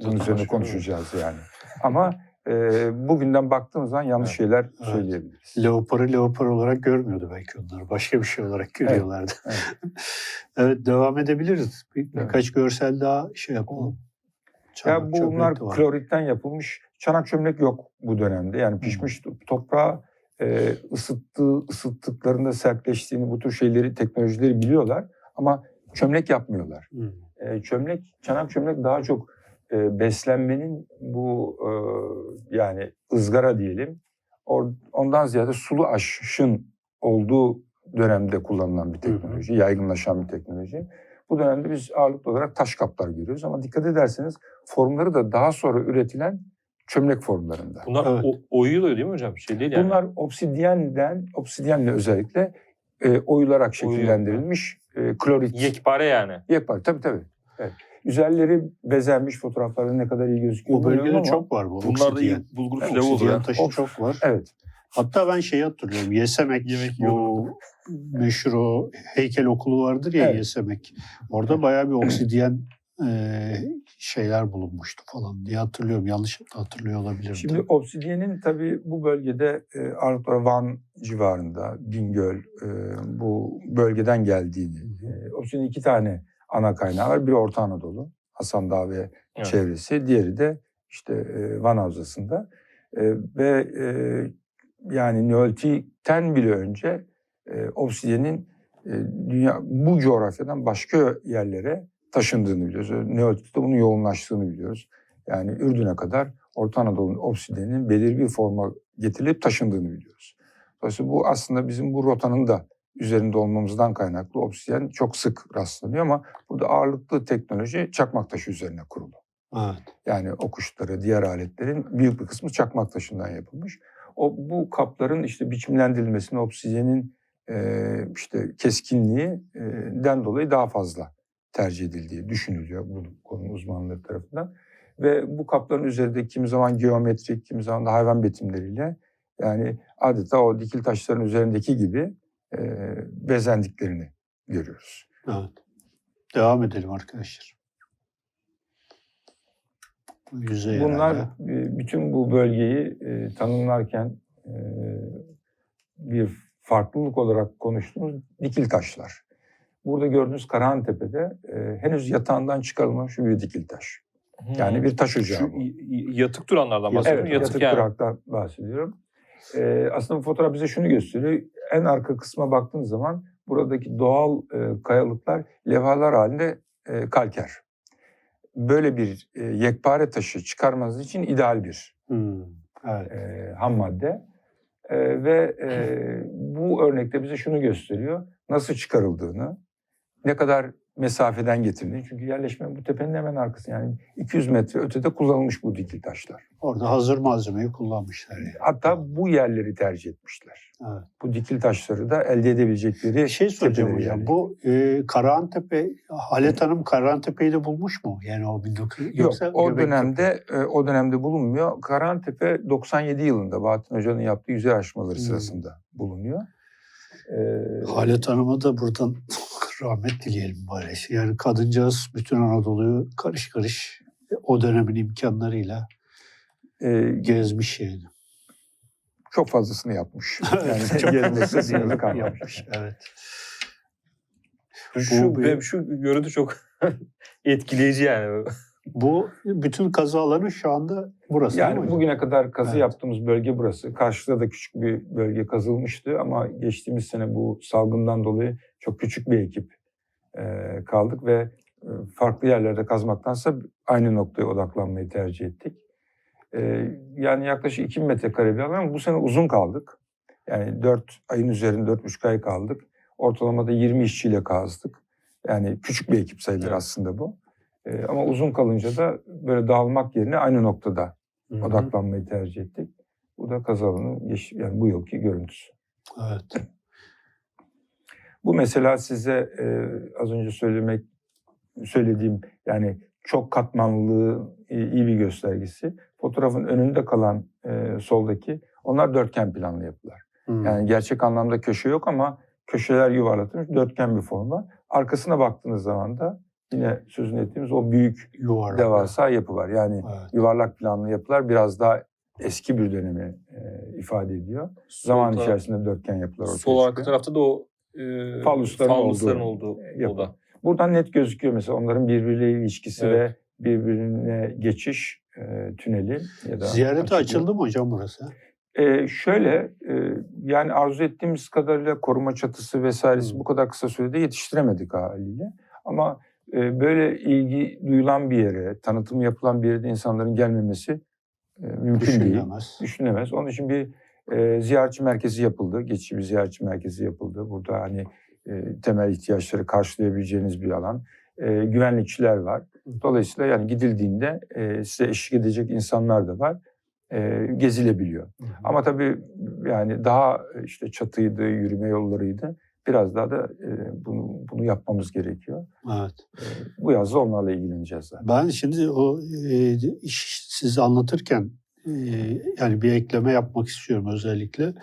bunun 0.00 0.10
Zaten 0.10 0.20
üzerine 0.20 0.46
konuşacağız 0.46 1.14
yani. 1.20 1.36
Ama 1.82 2.14
e, 2.48 3.08
bugünden 3.08 3.50
baktığımız 3.50 3.90
zaman 3.90 4.02
yanlış 4.02 4.30
Evet. 4.30 4.36
şeyler 4.36 4.64
Evet. 4.64 4.92
söyleyebiliriz. 4.92 5.64
Leoparı 5.64 6.12
leopar 6.12 6.46
olarak 6.46 6.82
görmüyordu 6.82 7.30
belki 7.34 7.58
onlar. 7.58 7.90
Başka 7.90 8.18
bir 8.18 8.26
şey 8.26 8.44
olarak 8.44 8.74
görüyorlardı. 8.74 9.32
Evet, 9.46 9.56
evet. 10.56 10.86
devam 10.86 11.18
edebiliriz. 11.18 11.82
Bir, 11.96 12.12
birkaç 12.12 12.52
görsel 12.52 13.00
daha 13.00 13.28
şey 13.34 13.56
yapalım. 13.56 13.86
Ya 13.86 13.98
Çanak 14.74 15.14
çömlek 15.14 15.32
bunlar 15.32 15.54
kloritten 15.54 16.20
yapılmış 16.20 16.80
çanak 16.98 17.26
çömlek 17.26 17.60
yok 17.60 17.86
bu 18.00 18.18
dönemde. 18.18 18.58
Yani 18.58 18.80
pişmiş 18.80 19.22
toprağı 19.46 20.02
e, 20.40 20.72
ısıttığı, 20.92 21.58
ısıttıklarında 21.70 22.52
sertleştiğini 22.52 23.30
bu 23.30 23.38
tür 23.38 23.50
şeyleri, 23.50 23.94
teknolojileri 23.94 24.62
biliyorlar. 24.62 25.04
Ama 25.36 25.62
çömlek 25.94 26.30
yapmıyorlar. 26.30 26.88
E, 27.40 27.62
çömlek, 27.62 28.14
çanak 28.22 28.50
çömlek 28.50 28.84
daha 28.84 29.02
çok 29.02 29.28
e, 29.72 29.98
beslenmenin 29.98 30.88
bu 31.00 31.56
e, 31.62 31.70
yani 32.56 32.92
ızgara 33.12 33.58
diyelim. 33.58 34.00
Or, 34.46 34.72
ondan 34.92 35.26
ziyade 35.26 35.52
sulu 35.52 35.86
aşın 35.86 36.66
olduğu 37.00 37.62
dönemde 37.96 38.42
kullanılan 38.42 38.94
bir 38.94 39.00
teknoloji, 39.00 39.54
yaygınlaşan 39.54 40.22
bir 40.22 40.28
teknoloji. 40.28 40.86
Bu 41.30 41.38
dönemde 41.38 41.70
biz 41.70 41.90
ağırlıklı 41.96 42.30
olarak 42.30 42.56
taş 42.56 42.74
kaplar 42.74 43.08
görüyoruz 43.08 43.44
ama 43.44 43.62
dikkat 43.62 43.86
ederseniz 43.86 44.36
formları 44.66 45.14
da 45.14 45.32
daha 45.32 45.52
sonra 45.52 45.80
üretilen 45.80 46.40
çömlek 46.88 47.22
formlarında. 47.22 47.82
Bunlar 47.86 48.12
Evet. 48.12 48.24
o, 48.24 48.58
oyuluyor 48.58 48.96
değil 48.96 49.06
mi 49.06 49.12
hocam? 49.12 49.38
Şey 49.38 49.60
değil 49.60 49.72
yani. 49.72 49.84
Bunlar 49.84 50.06
obsidiyenden, 50.16 51.26
obsidyenle 51.34 51.90
özellikle 51.92 52.52
e, 53.00 53.18
oyularak 53.20 53.74
şekillendirilmiş 53.74 54.78
e, 54.96 55.14
klorit. 55.18 55.62
yekpare 55.62 56.04
yani. 56.04 56.32
Yekpare 56.48 56.82
tabii 56.82 57.00
tabii. 57.00 57.22
Evet. 57.58 57.72
Üzerleri 58.04 58.62
bezenmiş 58.84 59.38
fotoğraflarda 59.38 59.92
ne 59.92 60.08
kadar 60.08 60.28
iyi 60.28 60.40
gözüküyor 60.40 60.80
O 60.80 60.84
bölgede 60.84 61.10
ama 61.10 61.22
çok 61.22 61.52
var 61.52 61.70
bu. 61.70 61.82
Bunlar 61.82 62.16
da 62.16 62.20
iyi 62.20 62.36
bulgur 62.52 62.80
pilavı 62.88 63.06
oluyor. 63.06 63.42
Taşı 63.44 63.62
Of. 63.62 63.76
çok 63.76 64.00
var. 64.00 64.18
Evet. 64.22 64.48
Hatta 64.90 65.28
ben 65.28 65.40
şeyi 65.40 65.64
hatırlıyorum. 65.64 66.12
Yesemek, 66.12 66.70
Yemek 66.70 66.90
bu 67.00 67.48
meşhur 68.12 68.52
o 68.52 68.90
heykel 69.14 69.46
okulu 69.46 69.82
vardır 69.82 70.12
ya 70.12 70.24
Evet. 70.24 70.36
Yesemek. 70.36 70.94
Orada 71.30 71.62
bayağı 71.62 71.88
bir 71.88 71.94
obsidiyen 71.94 72.60
e, 73.06 73.08
şeyler 73.98 74.52
bulunmuştu 74.52 75.02
falan 75.06 75.46
diye 75.46 75.56
hatırlıyorum. 75.56 76.06
Yanlış 76.06 76.40
da 76.40 76.60
hatırlıyor 76.60 77.00
olabilirim. 77.00 77.34
Şimdi 77.34 77.60
obsidiyenin 77.68 78.40
tabii 78.40 78.80
bu 78.84 79.04
bölgede 79.04 79.64
e, 79.74 79.92
Van 80.26 80.78
civarında, 81.02 81.76
Bingöl 81.80 82.36
e, 82.36 82.68
bu 83.04 83.60
bölgeden 83.66 84.24
geldiğini. 84.24 84.78
E, 84.78 85.32
obsidiyenin 85.34 85.68
iki 85.68 85.80
tane 85.80 86.24
ana 86.48 86.74
kaynağı 86.74 87.08
var. 87.08 87.26
Biri 87.26 87.34
Orta 87.34 87.62
Anadolu, 87.62 88.10
Hasan 88.32 88.70
Dağı 88.70 88.90
ve 88.90 89.10
Evet. 89.36 89.46
çevresi. 89.46 90.06
Diğeri 90.06 90.36
de 90.36 90.60
işte 90.88 91.14
e, 91.14 91.62
Van 91.62 91.76
Havzası'nda. 91.76 92.50
E, 92.96 93.02
ve 93.36 93.68
e, 93.80 93.86
yani 94.94 95.28
Neolitik'ten 95.28 96.36
bile 96.36 96.50
önce 96.50 97.04
e, 97.46 97.68
obsidiyenin 97.74 98.48
e, 98.86 98.90
dünya 99.30 99.58
bu 99.62 100.00
coğrafyadan 100.00 100.66
başka 100.66 101.14
yerlere 101.24 101.86
taşındığını 102.12 102.66
biliyoruz. 102.66 102.90
Neolitik'te 102.90 103.62
bunun 103.62 103.74
yoğunlaştığını 103.74 104.50
biliyoruz. 104.50 104.88
Yani 105.26 105.50
Ürdün'e 105.50 105.96
kadar 105.96 106.28
Orta 106.54 106.80
Anadolu'nun 106.80 107.18
obsidiyenin 107.18 107.88
belirli 107.88 108.18
bir 108.18 108.28
forma 108.28 108.72
getirilip 108.98 109.42
taşındığını 109.42 109.92
biliyoruz. 109.92 110.36
Dolayısıyla 110.82 111.12
bu 111.12 111.26
aslında 111.26 111.68
bizim 111.68 111.94
bu 111.94 112.04
rotanın 112.04 112.46
da 112.46 112.66
üzerinde 112.96 113.38
olmamızdan 113.38 113.94
kaynaklı 113.94 114.40
obsidiyen 114.40 114.88
çok 114.88 115.16
sık 115.16 115.56
rastlanıyor 115.56 116.02
ama 116.02 116.22
burada 116.48 116.66
ağırlıklı 116.66 117.24
teknoloji 117.24 117.88
çakmak 117.92 118.30
taşı 118.30 118.50
üzerine 118.50 118.80
kurulu. 118.90 119.14
Evet. 119.56 119.82
Yani 120.06 120.32
o 120.32 120.50
kuşları, 120.50 121.02
diğer 121.02 121.22
aletlerin 121.22 121.98
büyük 121.98 122.20
bir 122.20 122.26
kısmı 122.26 122.50
çakmak 122.50 122.92
taşından 122.92 123.28
yapılmış. 123.28 123.78
O 124.16 124.34
bu 124.38 124.70
kapların 124.70 125.22
işte 125.22 125.50
biçimlendirilmesine 125.50 126.38
obsidyenin 126.38 127.16
e, 127.50 127.56
işte 128.16 128.54
keskinliğinden 128.58 130.24
dolayı 130.24 130.50
daha 130.50 130.66
fazla 130.66 131.12
tercih 131.58 131.86
edildiği 131.86 132.28
düşünülüyor 132.28 132.84
bu 132.88 133.02
konu 133.24 133.52
uzmanları 133.52 134.02
tarafından. 134.02 134.54
Ve 134.98 135.38
bu 135.38 135.46
kapların 135.46 135.84
üzerinde 135.84 136.26
kimi 136.26 136.48
zaman 136.48 136.78
geometrik, 136.78 137.46
kimi 137.46 137.62
zaman 137.62 137.86
da 137.86 137.92
hayvan 137.92 138.22
betimleriyle 138.22 138.96
yani 139.40 139.78
adeta 139.98 140.42
o 140.42 140.60
dikil 140.60 140.82
taşların 140.82 141.24
üzerindeki 141.24 141.76
gibi 141.76 142.14
e, 142.58 142.60
bezendiklerini 143.28 144.10
görüyoruz. 144.48 145.08
Evet. 145.28 145.50
Devam 146.34 146.62
edelim 146.62 146.92
arkadaşlar. 146.92 147.58
Yüzey 150.32 150.80
Bunlar 150.80 151.16
herhalde. 151.16 151.52
e, 151.52 151.78
bütün 151.78 152.12
bu 152.12 152.30
bölgeyi 152.30 152.98
e, 153.00 153.28
tanımlarken 153.34 154.16
e, 154.46 154.54
bir 155.98 156.30
farklılık 156.62 157.18
olarak 157.18 157.60
konuştuğumuz 157.60 158.14
dikil 158.40 158.68
taşlar. 158.68 159.27
Burada 159.88 160.06
gördüğünüz 160.06 160.46
Karahantepe'de 160.46 161.32
e, 161.52 161.78
henüz 161.80 162.10
yatağından 162.10 162.60
çıkarılmamış 162.60 163.18
bir 163.18 163.40
dikil 163.40 163.68
taş. 163.68 164.00
Yani 164.58 164.76
Hmm. 164.76 164.84
bir 164.84 164.96
taş 164.96 165.10
Şu 165.10 165.20
ocağı 165.20 165.52
bu. 165.52 165.60
y- 165.60 165.74
yatık 166.22 166.48
duranlardan 166.48 166.94
bahsediyorum. 166.94 167.26
Evet, 167.26 167.34
yatık, 167.34 167.48
yatık 167.48 167.62
yani. 167.62 167.72
duraktan 167.76 168.20
bahsediyorum. 168.26 168.98
E, 169.56 169.88
aslında 169.92 170.20
bu 170.20 170.24
fotoğraf 170.24 170.54
bize 170.54 170.66
şunu 170.66 170.88
gösteriyor. 170.88 171.42
En 171.72 171.84
arka 171.84 172.16
kısma 172.16 172.50
baktığınız 172.50 172.88
zaman 172.88 173.24
buradaki 173.48 173.98
doğal 173.98 174.42
e, 174.54 174.82
kayalıklar 174.84 175.44
levhalar 175.68 176.14
halinde 176.14 176.58
e, 176.88 177.10
kalker. 177.10 177.50
Böyle 178.56 178.96
bir 178.96 179.28
e, 179.34 179.42
yekpare 179.44 180.10
taşı 180.10 180.40
çıkarmanız 180.44 181.00
için 181.00 181.22
ideal 181.22 181.64
bir 181.64 181.96
Hmm, 182.08 182.42
Evet. 182.88 183.12
e, 183.12 183.52
ham 183.58 183.76
madde. 183.76 184.22
E, 184.88 185.24
ve 185.24 185.56
e, 185.62 185.68
bu 186.32 186.82
örnekte 186.82 187.22
bize 187.22 187.36
şunu 187.36 187.60
gösteriyor. 187.60 188.26
Nasıl 188.50 188.74
çıkarıldığını, 188.74 189.58
ne 190.28 190.36
kadar 190.36 190.70
mesafeden 190.96 191.62
getirildiğini. 191.62 192.06
Çünkü 192.08 192.24
yerleşme 192.24 192.76
bu 192.76 192.84
tepenin 192.84 193.14
hemen 193.14 193.36
arkası. 193.36 193.70
Yani 193.70 193.94
200 194.16 194.48
metre 194.48 194.80
ötede 194.80 195.10
kullanılmış 195.14 195.62
bu 195.62 195.74
dikil 195.76 196.02
taşlar. 196.02 196.42
Orada 196.60 196.90
hazır 196.90 197.18
malzemeyi 197.18 197.72
kullanmışlar. 197.72 198.36
Yani. 198.38 198.52
Hatta 198.60 199.16
bu 199.16 199.28
yerleri 199.28 199.74
tercih 199.74 200.10
etmişler. 200.10 200.72
Evet. 200.80 201.02
Bu 201.22 201.32
dikil 201.32 201.60
taşları 201.60 202.10
da 202.10 202.22
elde 202.22 202.50
edebilecekleri 202.50 203.30
şey 203.30 203.50
soracağım 203.50 203.94
hocam. 203.96 204.18
yani. 204.18 204.26
Bu 204.26 204.56
e, 204.64 205.02
Karahantepe, 205.08 205.90
Halet 206.08 206.60
Hanım 206.62 206.84
Karahantepe'yi 206.84 207.52
de 207.52 207.64
bulmuş 207.64 208.04
mu? 208.04 208.20
Yani 208.26 208.48
o 208.48 208.64
1900 208.64 209.08
Yok, 209.08 209.18
yoksa 209.18 209.50
o 209.54 209.64
Göbektepe. 209.68 209.90
dönemde 209.90 210.44
e, 210.52 210.56
o 210.56 210.86
dönemde 210.86 211.22
bulunmuyor. 211.22 211.80
Karahantepe 211.80 212.68
97 212.68 213.22
yılında 213.22 213.62
Bahattin 213.62 213.94
Hoca'nın 213.96 214.20
yaptığı 214.20 214.52
yüzey 214.52 214.72
araştırmaları 214.72 215.14
Hmm. 215.18 215.24
sırasında 215.24 215.80
bulunuyor. 215.92 216.42
Ee, 217.30 217.84
Halet 217.94 218.28
Hanım'a 218.28 218.60
da 218.60 218.78
buradan 218.78 219.16
rahmet 219.82 220.24
dileyelim 220.24 220.66
bari. 220.70 220.94
Yani 221.08 221.36
kadıncağız 221.36 222.06
bütün 222.14 222.36
Anadolu'yu 222.36 223.10
karış 223.16 223.48
karış 223.48 224.02
o 224.42 224.60
dönemin 224.60 224.94
imkanlarıyla 224.94 225.88
e, 226.80 227.00
gezmiş 227.20 227.80
yani. 227.80 228.02
çok 229.30 229.48
fazlasını 229.50 229.94
yapmış. 229.94 230.40
Yani 231.12 231.40
Çok 231.50 231.64
sınırlı 231.64 231.98
kalmamış. 231.98 232.18
yapmış. 232.20 232.64
Evet. 232.72 232.96
Şu, 234.98 235.22
Bu 235.24 235.38
bir- 235.38 235.44
benim 235.44 235.62
şu 235.62 236.00
görüntü 236.00 236.30
çok 236.30 236.56
etkileyici 237.44 238.02
yani. 238.04 238.44
Bu 238.94 239.30
bütün 239.44 239.92
kazı 239.92 240.18
alanı 240.18 240.50
şu 240.50 240.70
anda 240.70 241.12
burası 241.30 241.58
değil 241.58 241.68
mi 241.68 241.74
Yani 241.74 241.90
bugüne 241.90 242.16
kadar 242.16 242.52
kazı 242.52 242.70
Evet. 242.70 242.80
yaptığımız 242.80 243.26
bölge 243.26 243.58
burası. 243.58 243.94
Karşıda 243.94 244.40
da 244.40 244.48
küçük 244.48 244.74
bir 244.74 245.16
bölge 245.16 245.46
kazılmıştı 245.46 246.20
ama 246.20 246.46
geçtiğimiz 246.46 247.06
sene 247.06 247.34
bu 247.34 247.60
salgından 247.62 248.24
dolayı 248.24 248.58
çok 248.80 249.00
küçük 249.00 249.30
bir 249.30 249.38
ekip 249.38 249.74
e, 250.38 250.44
kaldık 250.86 251.24
ve 251.24 251.50
e, 251.82 251.88
farklı 252.14 252.48
yerlerde 252.48 252.86
kazmaktansa 252.86 253.54
aynı 253.86 254.14
noktaya 254.14 254.44
odaklanmayı 254.44 255.08
tercih 255.08 255.46
ettik. 255.46 255.76
E, 256.54 256.88
yani 257.16 257.46
yaklaşık 257.46 257.86
2 257.86 258.00
metrekare 258.00 258.54
bir 258.54 258.60
alan 258.60 258.78
ama 258.78 258.94
bu 258.94 258.98
sene 258.98 259.16
uzun 259.16 259.48
kaldık. 259.48 259.98
Yani 260.48 260.82
4 260.82 261.18
ayın 261.28 261.48
üzerinde 261.48 261.90
4,5 261.90 262.28
ay 262.28 262.40
kaldık. 262.40 262.80
Ortalamada 263.18 263.70
20 263.72 264.04
işçiyle 264.04 264.44
kazdık. 264.44 264.98
Yani 265.48 265.80
küçük 265.80 266.10
bir 266.12 266.18
ekip 266.18 266.42
sayılır 266.42 266.64
Evet. 266.66 266.76
aslında 266.76 267.18
bu. 267.18 267.36
E, 267.88 268.04
ama 268.04 268.24
uzun 268.24 268.52
kalınca 268.52 268.96
da 268.96 269.18
böyle 269.26 269.68
dağılmak 269.68 270.16
yerine 270.16 270.36
aynı 270.36 270.62
noktada 270.62 271.16
Hı 271.50 271.54
hı. 271.54 271.64
odaklanmayı 271.64 272.26
tercih 272.26 272.62
ettik. 272.62 272.90
Bu 273.38 273.50
da 273.50 273.62
kazalının 273.62 274.36
yani 274.52 274.80
bu 274.80 274.88
yılki 274.88 275.18
görüntüsü. 275.18 275.72
Evet. 276.30 276.68
Bu 278.44 278.54
mesela 278.54 278.98
size 278.98 279.50
e, 279.58 279.64
az 280.22 280.32
önce 280.32 280.50
söylemek 280.50 281.04
söylediğim 281.84 282.40
yani 282.66 282.98
çok 283.24 283.50
katmanlılığı 283.50 284.56
e, 284.68 284.90
iyi 284.90 285.06
bir 285.06 285.14
göstergesi. 285.14 285.96
Fotoğrafın 286.20 286.64
önünde 286.64 287.04
kalan 287.04 287.44
e, 287.64 287.98
soldaki 288.00 288.60
onlar 288.84 289.14
dörtgen 289.14 289.52
planlı 289.52 289.84
yapılar. 289.84 290.20
Hmm. 290.44 290.64
Yani 290.64 290.86
gerçek 290.86 291.24
anlamda 291.24 291.60
köşe 291.60 291.88
yok 291.88 292.08
ama 292.08 292.38
köşeler 292.66 293.10
yuvarlatılmış 293.10 293.68
dörtgen 293.68 294.16
bir 294.16 294.22
form 294.22 294.50
var. 294.50 294.64
Arkasına 294.90 295.38
baktığınız 295.38 295.82
zaman 295.82 296.18
da 296.18 296.40
yine 296.72 297.00
sözünü 297.08 297.40
ettiğimiz 297.40 297.72
o 297.72 297.92
büyük 297.92 298.30
yuvarlak. 298.38 298.78
devasa 298.78 299.28
yapı 299.28 299.54
var. 299.54 299.68
Yani 299.68 299.94
Evet. 300.08 300.32
yuvarlak 300.32 300.78
planlı 300.78 301.10
yapılar 301.10 301.48
biraz 301.48 301.80
daha 301.80 302.02
eski 302.40 302.78
bir 302.78 302.92
dönemi 302.92 303.38
e, 303.50 303.98
ifade 303.98 304.34
ediyor. 304.34 304.68
Zaman 304.88 305.32
Sol 305.32 305.42
içerisinde 305.42 305.84
dörtgen 305.84 306.14
yapılar 306.16 306.46
ortaya 306.46 306.58
Sol 306.58 306.78
arka 306.78 306.90
çıkıyor. 306.90 307.04
tarafta 307.06 307.34
da 307.34 307.38
o 307.40 307.66
e, 307.94 308.40
Fallusların 308.42 308.92
fallusların 308.94 309.40
olduğu 309.40 309.66
olduğu 309.66 309.80
yapı. 309.96 310.14
oda. 310.14 310.34
Buradan 310.64 310.92
net 310.92 311.12
gözüküyor 311.12 311.54
mesela 311.54 311.78
onların 311.78 312.08
birbiriyle 312.08 312.52
ilişkisi 312.60 313.06
Evet. 313.06 313.30
ve 313.60 313.64
birbirine 313.64 314.54
geçiş 314.58 315.22
e, 315.38 315.74
tüneli 315.78 316.20
ya 316.48 316.60
da 316.60 316.64
Ziyarete 316.66 317.00
açılıyor. 317.02 317.22
açıldı 317.22 317.54
mı 317.54 317.60
hocam 317.60 317.90
burası? 317.90 318.24
E, 318.74 319.08
şöyle 319.08 319.54
e, 319.88 320.14
yani 320.44 320.72
arzu 320.72 321.04
ettiğimiz 321.04 321.48
kadarıyla 321.48 322.00
koruma 322.00 322.34
çatısı 322.34 322.82
vesairesi 322.82 323.32
Hmm. 323.32 323.40
bu 323.40 323.44
kadar 323.44 323.68
kısa 323.68 323.88
sürede 323.88 324.18
yetiştiremedik 324.18 324.94
haliyle. 324.94 325.52
Ama 325.84 326.12
e, 326.12 326.27
böyle 326.52 327.18
ilgi 327.18 327.80
duyulan 327.86 328.30
bir 328.30 328.38
yere, 328.38 328.78
tanıtımı 328.78 329.24
yapılan 329.24 329.62
bir 329.62 329.68
yere 329.68 329.88
insanların 329.88 330.34
gelmemesi 330.34 331.00
e, 331.62 331.66
mümkün 331.66 332.06
değil. 332.06 332.20
Düşünülemez. 332.20 332.78
düşünülemez. 332.82 333.32
Onun 333.32 333.48
için 333.48 333.68
bir 333.68 333.88
e, 334.32 334.60
ziyaretçi 334.60 335.02
merkezi 335.02 335.42
yapıldı. 335.42 335.80
Geçici 335.80 336.16
bir 336.16 336.22
ziyaretçi 336.22 336.64
merkezi 336.64 337.04
yapıldı. 337.04 337.50
Burada 337.50 337.80
hani 337.80 338.04
e, 338.46 338.80
temel 338.82 339.10
ihtiyaçları 339.10 339.66
karşılayabileceğiniz 339.66 340.62
bir 340.62 340.70
alan. 340.70 341.02
E, 341.38 341.64
güvenlikçiler 341.64 342.36
var. 342.36 342.62
Dolayısıyla 343.02 343.50
yani 343.50 343.66
gidildiğinde 343.66 344.40
e, 344.54 344.84
size 344.84 345.10
eşlik 345.10 345.40
edecek 345.40 345.70
insanlar 345.70 346.28
da 346.28 346.38
var. 346.38 346.56
E, 347.12 347.48
gezilebiliyor. 347.56 348.26
Hı 348.40 348.44
hı. 348.44 348.48
Ama 348.64 348.82
tabii 348.82 349.18
yani 349.66 350.04
daha 350.04 350.40
işte 350.64 350.90
çatıydı, 350.90 351.42
yürüme 351.42 351.88
yollarıydı. 351.88 352.56
Biraz 352.88 353.14
daha 353.14 353.30
da 353.30 353.48
e, 353.64 353.68
bunu, 354.06 354.46
bunu 354.50 354.64
yapmamız 354.64 355.12
gerekiyor. 355.12 355.66
Evet. 355.86 356.14
E, 356.38 356.44
bu 356.78 356.92
yaz 356.92 357.14
da 357.14 357.18
onlarla 357.18 357.52
ilgileneceğiz 357.52 358.04
zaten. 358.04 358.28
Ben 358.28 358.48
şimdi 358.48 358.90
o 358.90 359.20
e, 359.50 359.76
iş 360.02 360.46
siz 360.48 360.78
anlatırken 360.78 361.50
e, 361.86 361.90
yani 362.58 362.82
bir 362.82 362.92
ekleme 362.92 363.32
yapmak 363.32 363.68
istiyorum 363.68 364.06
özellikle. 364.12 364.74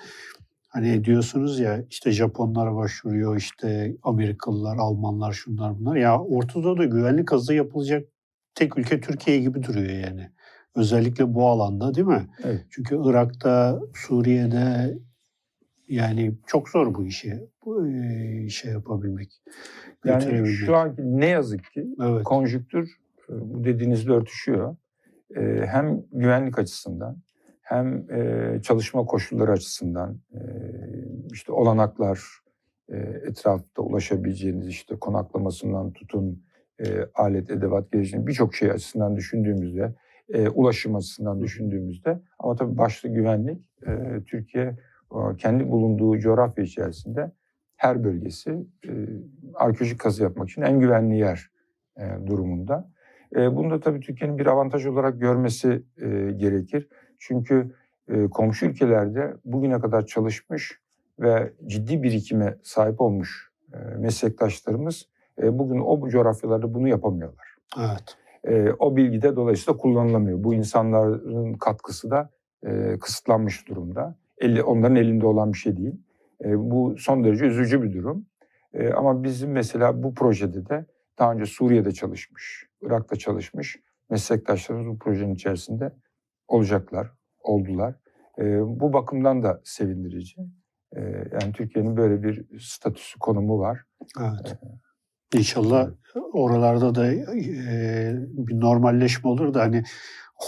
Hani 0.67 1.05
diyorsunuz 1.05 1.59
ya 1.59 1.83
işte 1.89 2.11
Japonlar 2.11 2.75
başvuruyor, 2.75 3.37
işte 3.37 3.97
Amerikalılar, 4.03 4.77
Almanlar, 4.77 5.33
şunlar 5.33 5.79
bunlar. 5.79 5.95
Ya 5.95 6.21
Orta 6.21 6.63
Doğu'da 6.63 6.85
güvenlik 6.85 7.33
azı 7.33 7.53
yapılacak 7.53 8.07
tek 8.55 8.77
ülke 8.77 9.01
Türkiye 9.01 9.39
gibi 9.39 9.63
duruyor 9.63 9.89
yani. 9.89 10.29
Özellikle 10.75 11.33
bu 11.33 11.47
alanda 11.47 11.95
değil 11.95 12.07
mi? 12.07 12.27
Evet. 12.43 12.65
Çünkü 12.69 12.99
Irak'ta, 13.03 13.79
Suriye'de 13.93 14.97
yani 15.87 16.33
çok 16.47 16.69
zor 16.69 16.93
bu 16.93 17.05
işi 17.05 17.49
bu 17.65 17.87
e, 17.87 18.49
şey 18.49 18.71
yapabilmek. 18.71 19.41
Yani 20.05 20.47
şu 20.47 20.75
anki 20.75 21.01
ne 21.19 21.27
yazık 21.27 21.63
ki 21.63 21.87
evet. 22.01 22.23
konjüktür 22.23 22.89
e, 23.29 23.33
bu 23.33 23.63
dediğinizle 23.63 24.11
örtüşüyor. 24.11 24.75
E, 25.35 25.65
Hem 25.65 26.03
güvenlik 26.11 26.59
açısından 26.59 27.17
hem 27.65 28.11
e, 28.11 28.61
çalışma 28.61 29.05
koşulları 29.05 29.51
açısından 29.51 30.19
e, 30.33 30.39
işte 31.33 31.51
olanaklar, 31.51 32.19
e, 32.89 32.97
etrafta 32.97 33.81
ulaşabileceğiniz 33.81 34.67
işte 34.67 34.95
konaklamasından 34.95 35.91
tutun 35.93 36.43
e, 36.79 36.85
alet, 37.13 37.49
edevat 37.49 37.91
gelişimi 37.91 38.27
birçok 38.27 38.55
şey 38.55 38.71
açısından 38.71 39.15
düşündüğümüzde, 39.15 39.95
e, 40.33 40.49
ulaşım 40.49 40.95
açısından 40.95 41.41
düşündüğümüzde 41.41 42.19
ama 42.39 42.55
tabii 42.55 42.77
başta 42.77 43.07
güvenlik 43.07 43.61
e, 43.87 44.23
Türkiye 44.27 44.77
kendi 45.37 45.71
bulunduğu 45.71 46.19
coğrafya 46.19 46.63
içerisinde 46.63 47.31
her 47.75 48.03
bölgesi 48.03 48.65
e, 48.85 48.91
arkeolojik 49.53 49.99
kazı 49.99 50.23
yapmak 50.23 50.49
için 50.49 50.61
en 50.61 50.79
güvenli 50.79 51.17
yer 51.17 51.49
e, 51.97 52.27
durumunda. 52.27 52.89
E, 53.35 53.55
bunu 53.55 53.71
da 53.71 53.79
tabii 53.79 53.99
Türkiye'nin 53.99 54.37
bir 54.37 54.45
avantaj 54.45 54.85
olarak 54.85 55.21
görmesi 55.21 55.83
e, 55.97 56.31
gerekir. 56.31 56.87
Çünkü 57.19 57.75
e, 58.07 58.27
komşu 58.27 58.65
ülkelerde 58.65 59.33
bugüne 59.45 59.79
kadar 59.79 60.05
çalışmış 60.05 60.81
ve 61.19 61.53
ciddi 61.65 62.03
birikime 62.03 62.57
sahip 62.63 63.01
olmuş 63.01 63.51
e, 63.73 63.77
meslektaşlarımız 63.77 65.05
e, 65.41 65.59
bugün 65.59 65.79
o 65.79 66.09
coğrafyalarda 66.09 66.73
bunu 66.73 66.87
yapamıyorlar. 66.87 67.55
Evet. 67.79 68.17
E, 68.43 68.71
o 68.79 68.95
bilgi 68.95 69.21
de 69.21 69.35
dolayısıyla 69.35 69.77
kullanılamıyor. 69.77 70.43
Bu 70.43 70.53
insanların 70.53 71.53
katkısı 71.53 72.11
da 72.11 72.29
e, 72.65 72.99
kısıtlanmış 72.99 73.67
durumda. 73.67 74.15
Eli, 74.37 74.63
onların 74.63 74.95
elinde 74.95 75.25
olan 75.25 75.53
bir 75.53 75.57
şey 75.57 75.77
değil. 75.77 76.01
E, 76.43 76.59
bu 76.59 76.95
son 76.97 77.23
derece 77.23 77.45
üzücü 77.45 77.83
bir 77.83 77.93
durum. 77.93 78.25
E, 78.73 78.89
ama 78.89 79.23
bizim 79.23 79.51
mesela 79.51 80.03
bu 80.03 80.13
projede 80.13 80.69
de 80.69 80.85
daha 81.19 81.33
önce 81.33 81.45
Suriye'de 81.45 81.91
çalışmış, 81.91 82.67
Irak'ta 82.81 83.15
çalışmış 83.15 83.79
meslektaşlarımız 84.09 84.87
bu 84.87 84.99
projenin 84.99 85.35
içerisinde 85.35 85.93
olacaklar, 86.47 87.11
oldular. 87.43 87.95
E, 88.39 88.59
bu 88.61 88.93
bakımdan 88.93 89.43
da 89.43 89.61
sevindirici. 89.63 90.41
E, 90.95 91.01
yani 91.31 91.51
Türkiye'nin 91.53 91.97
böyle 91.97 92.23
bir 92.23 92.59
statüsü, 92.59 93.19
konumu 93.19 93.59
var. 93.59 93.83
Evet. 94.19 94.59
İnşallah 95.33 95.89
oralarda 96.33 96.95
da 96.95 97.13
e, 97.13 98.15
bir 98.19 98.59
normalleşme 98.59 99.29
olur 99.29 99.53
da 99.53 99.61
hani 99.61 99.83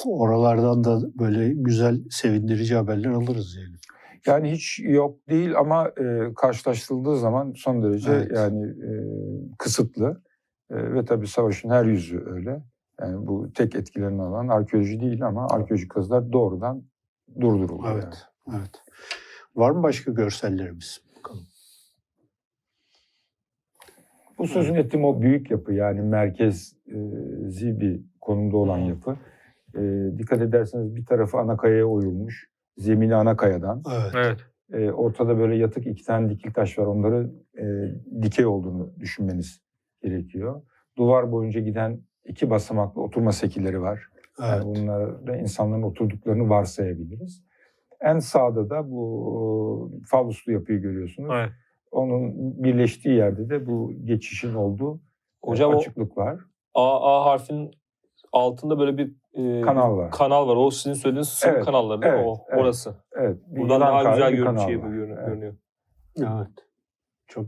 oralardan 0.06 0.84
da 0.84 1.00
böyle 1.20 1.54
güzel 1.54 2.00
sevindirici 2.10 2.76
haberler 2.76 3.10
alırız 3.10 3.56
yani. 3.56 3.76
Yani 4.26 4.52
hiç 4.52 4.80
yok 4.80 5.30
değil 5.30 5.58
ama 5.58 5.88
e, 5.88 6.34
karşılaştırıldığı 6.36 7.18
zaman 7.18 7.54
son 7.58 7.84
derece 7.84 8.12
Evet. 8.12 8.32
yani 8.36 8.66
e, 8.66 8.90
kısıtlı 9.58 10.22
E, 10.70 10.94
ve 10.94 11.06
tabii 11.06 11.28
savaşın 11.28 11.70
her 11.70 11.86
yüzü 11.86 12.24
öyle. 12.26 12.64
Yani 13.02 13.28
bu 13.28 13.54
tek 13.54 13.76
etkilenen 13.76 14.20
alan 14.20 14.48
arkeoloji 14.48 15.00
değil 15.00 15.26
ama 15.26 15.48
arkeolojik 15.48 15.92
kazılar 15.92 16.32
doğrudan 16.32 16.84
durduruldu. 17.42 17.88
yani. 17.88 18.04
Evet. 18.04 18.26
Evet. 18.50 18.72
Var 19.56 19.72
mı 19.72 19.84
başka 19.84 20.12
görsellerimiz? 20.12 21.02
Bakalım. 21.18 21.44
Bu 24.38 24.48
sözün 24.48 24.76
ettiğim 24.76 25.06
o 25.06 25.22
büyük 25.22 25.52
yapı 25.52 25.74
yani 25.74 26.02
merkezi 26.02 26.76
bir 27.80 28.02
konumda 28.22 28.58
olan 28.58 28.78
yapı. 28.78 29.18
E, 29.76 30.12
dikkat 30.18 30.42
ederseniz 30.42 30.96
bir 30.96 31.06
tarafı 31.06 31.38
ana 31.38 31.58
kayaya 31.58 31.86
oyulmuş. 31.86 32.50
Zemini 32.78 33.16
ana 33.16 33.38
kayadan. 33.38 33.84
Evet. 33.94 34.12
Evet. 34.16 34.40
E, 34.74 34.92
ortada 34.92 35.38
böyle 35.40 35.56
yatık 35.56 35.88
iki 35.88 36.04
tane 36.04 36.30
dikil 36.30 36.54
taş 36.54 36.80
var. 36.80 36.86
Onları 36.86 37.32
e, 37.60 37.66
dikey 38.22 38.46
olduğunu 38.46 38.94
düşünmeniz 39.00 39.62
gerekiyor. 40.02 40.62
Duvar 40.98 41.32
boyunca 41.32 41.62
giden 41.62 42.00
iki 42.26 42.50
basamaklı 42.50 43.02
oturma 43.02 43.32
sekilleri 43.32 43.82
var. 43.82 44.08
Yani 44.40 44.54
Evet. 44.56 44.66
bunlarda 44.66 45.36
insanların 45.38 45.82
oturduklarını 45.84 46.50
varsayabiliriz. 46.50 47.44
En 48.02 48.20
sağda 48.20 48.70
da 48.70 48.92
bu 48.92 49.92
faluslu 50.06 50.52
yapıyı 50.52 50.80
görüyorsunuz. 50.82 51.30
Evet. 51.34 51.50
Onun 51.92 52.34
birleştiği 52.64 53.16
yerde 53.16 53.50
de 53.50 53.66
bu 53.66 53.92
geçişin 54.04 54.54
olduğu 54.54 55.02
Hocam 55.44 55.74
o 55.74 55.78
açıklık 55.78 56.18
var. 56.18 56.40
A, 56.74 57.18
A 57.18 57.26
harfinin 57.26 57.72
altında 58.38 58.80
böyle 58.80 58.98
bir 58.98 59.12
e, 59.34 59.62
Kanal 59.62 59.98
var. 59.98 60.12
kanal 60.12 60.48
var. 60.48 60.56
O 60.56 60.72
sizin 60.72 60.94
söylediğiniz 60.94 61.28
sıvı 61.30 61.52
Evet, 61.52 61.66
kanalları 61.66 62.02
değil 62.02 62.14
mi? 62.14 62.18
evet, 62.20 62.28
O, 62.30 62.46
evet. 62.50 62.62
Orası. 62.62 62.96
Evet. 63.20 63.38
bir 63.48 63.60
Buradan 63.62 63.82
daha 63.82 64.14
güzel 64.14 64.32
bir 64.32 64.38
görün, 64.38 64.46
kanal 64.48 64.66
şey 64.68 64.76
görünüyor. 64.76 65.08
Evet. 65.18 65.28
görünüyor. 65.28 65.54
Evet. 66.20 66.48
Çok 67.30 67.46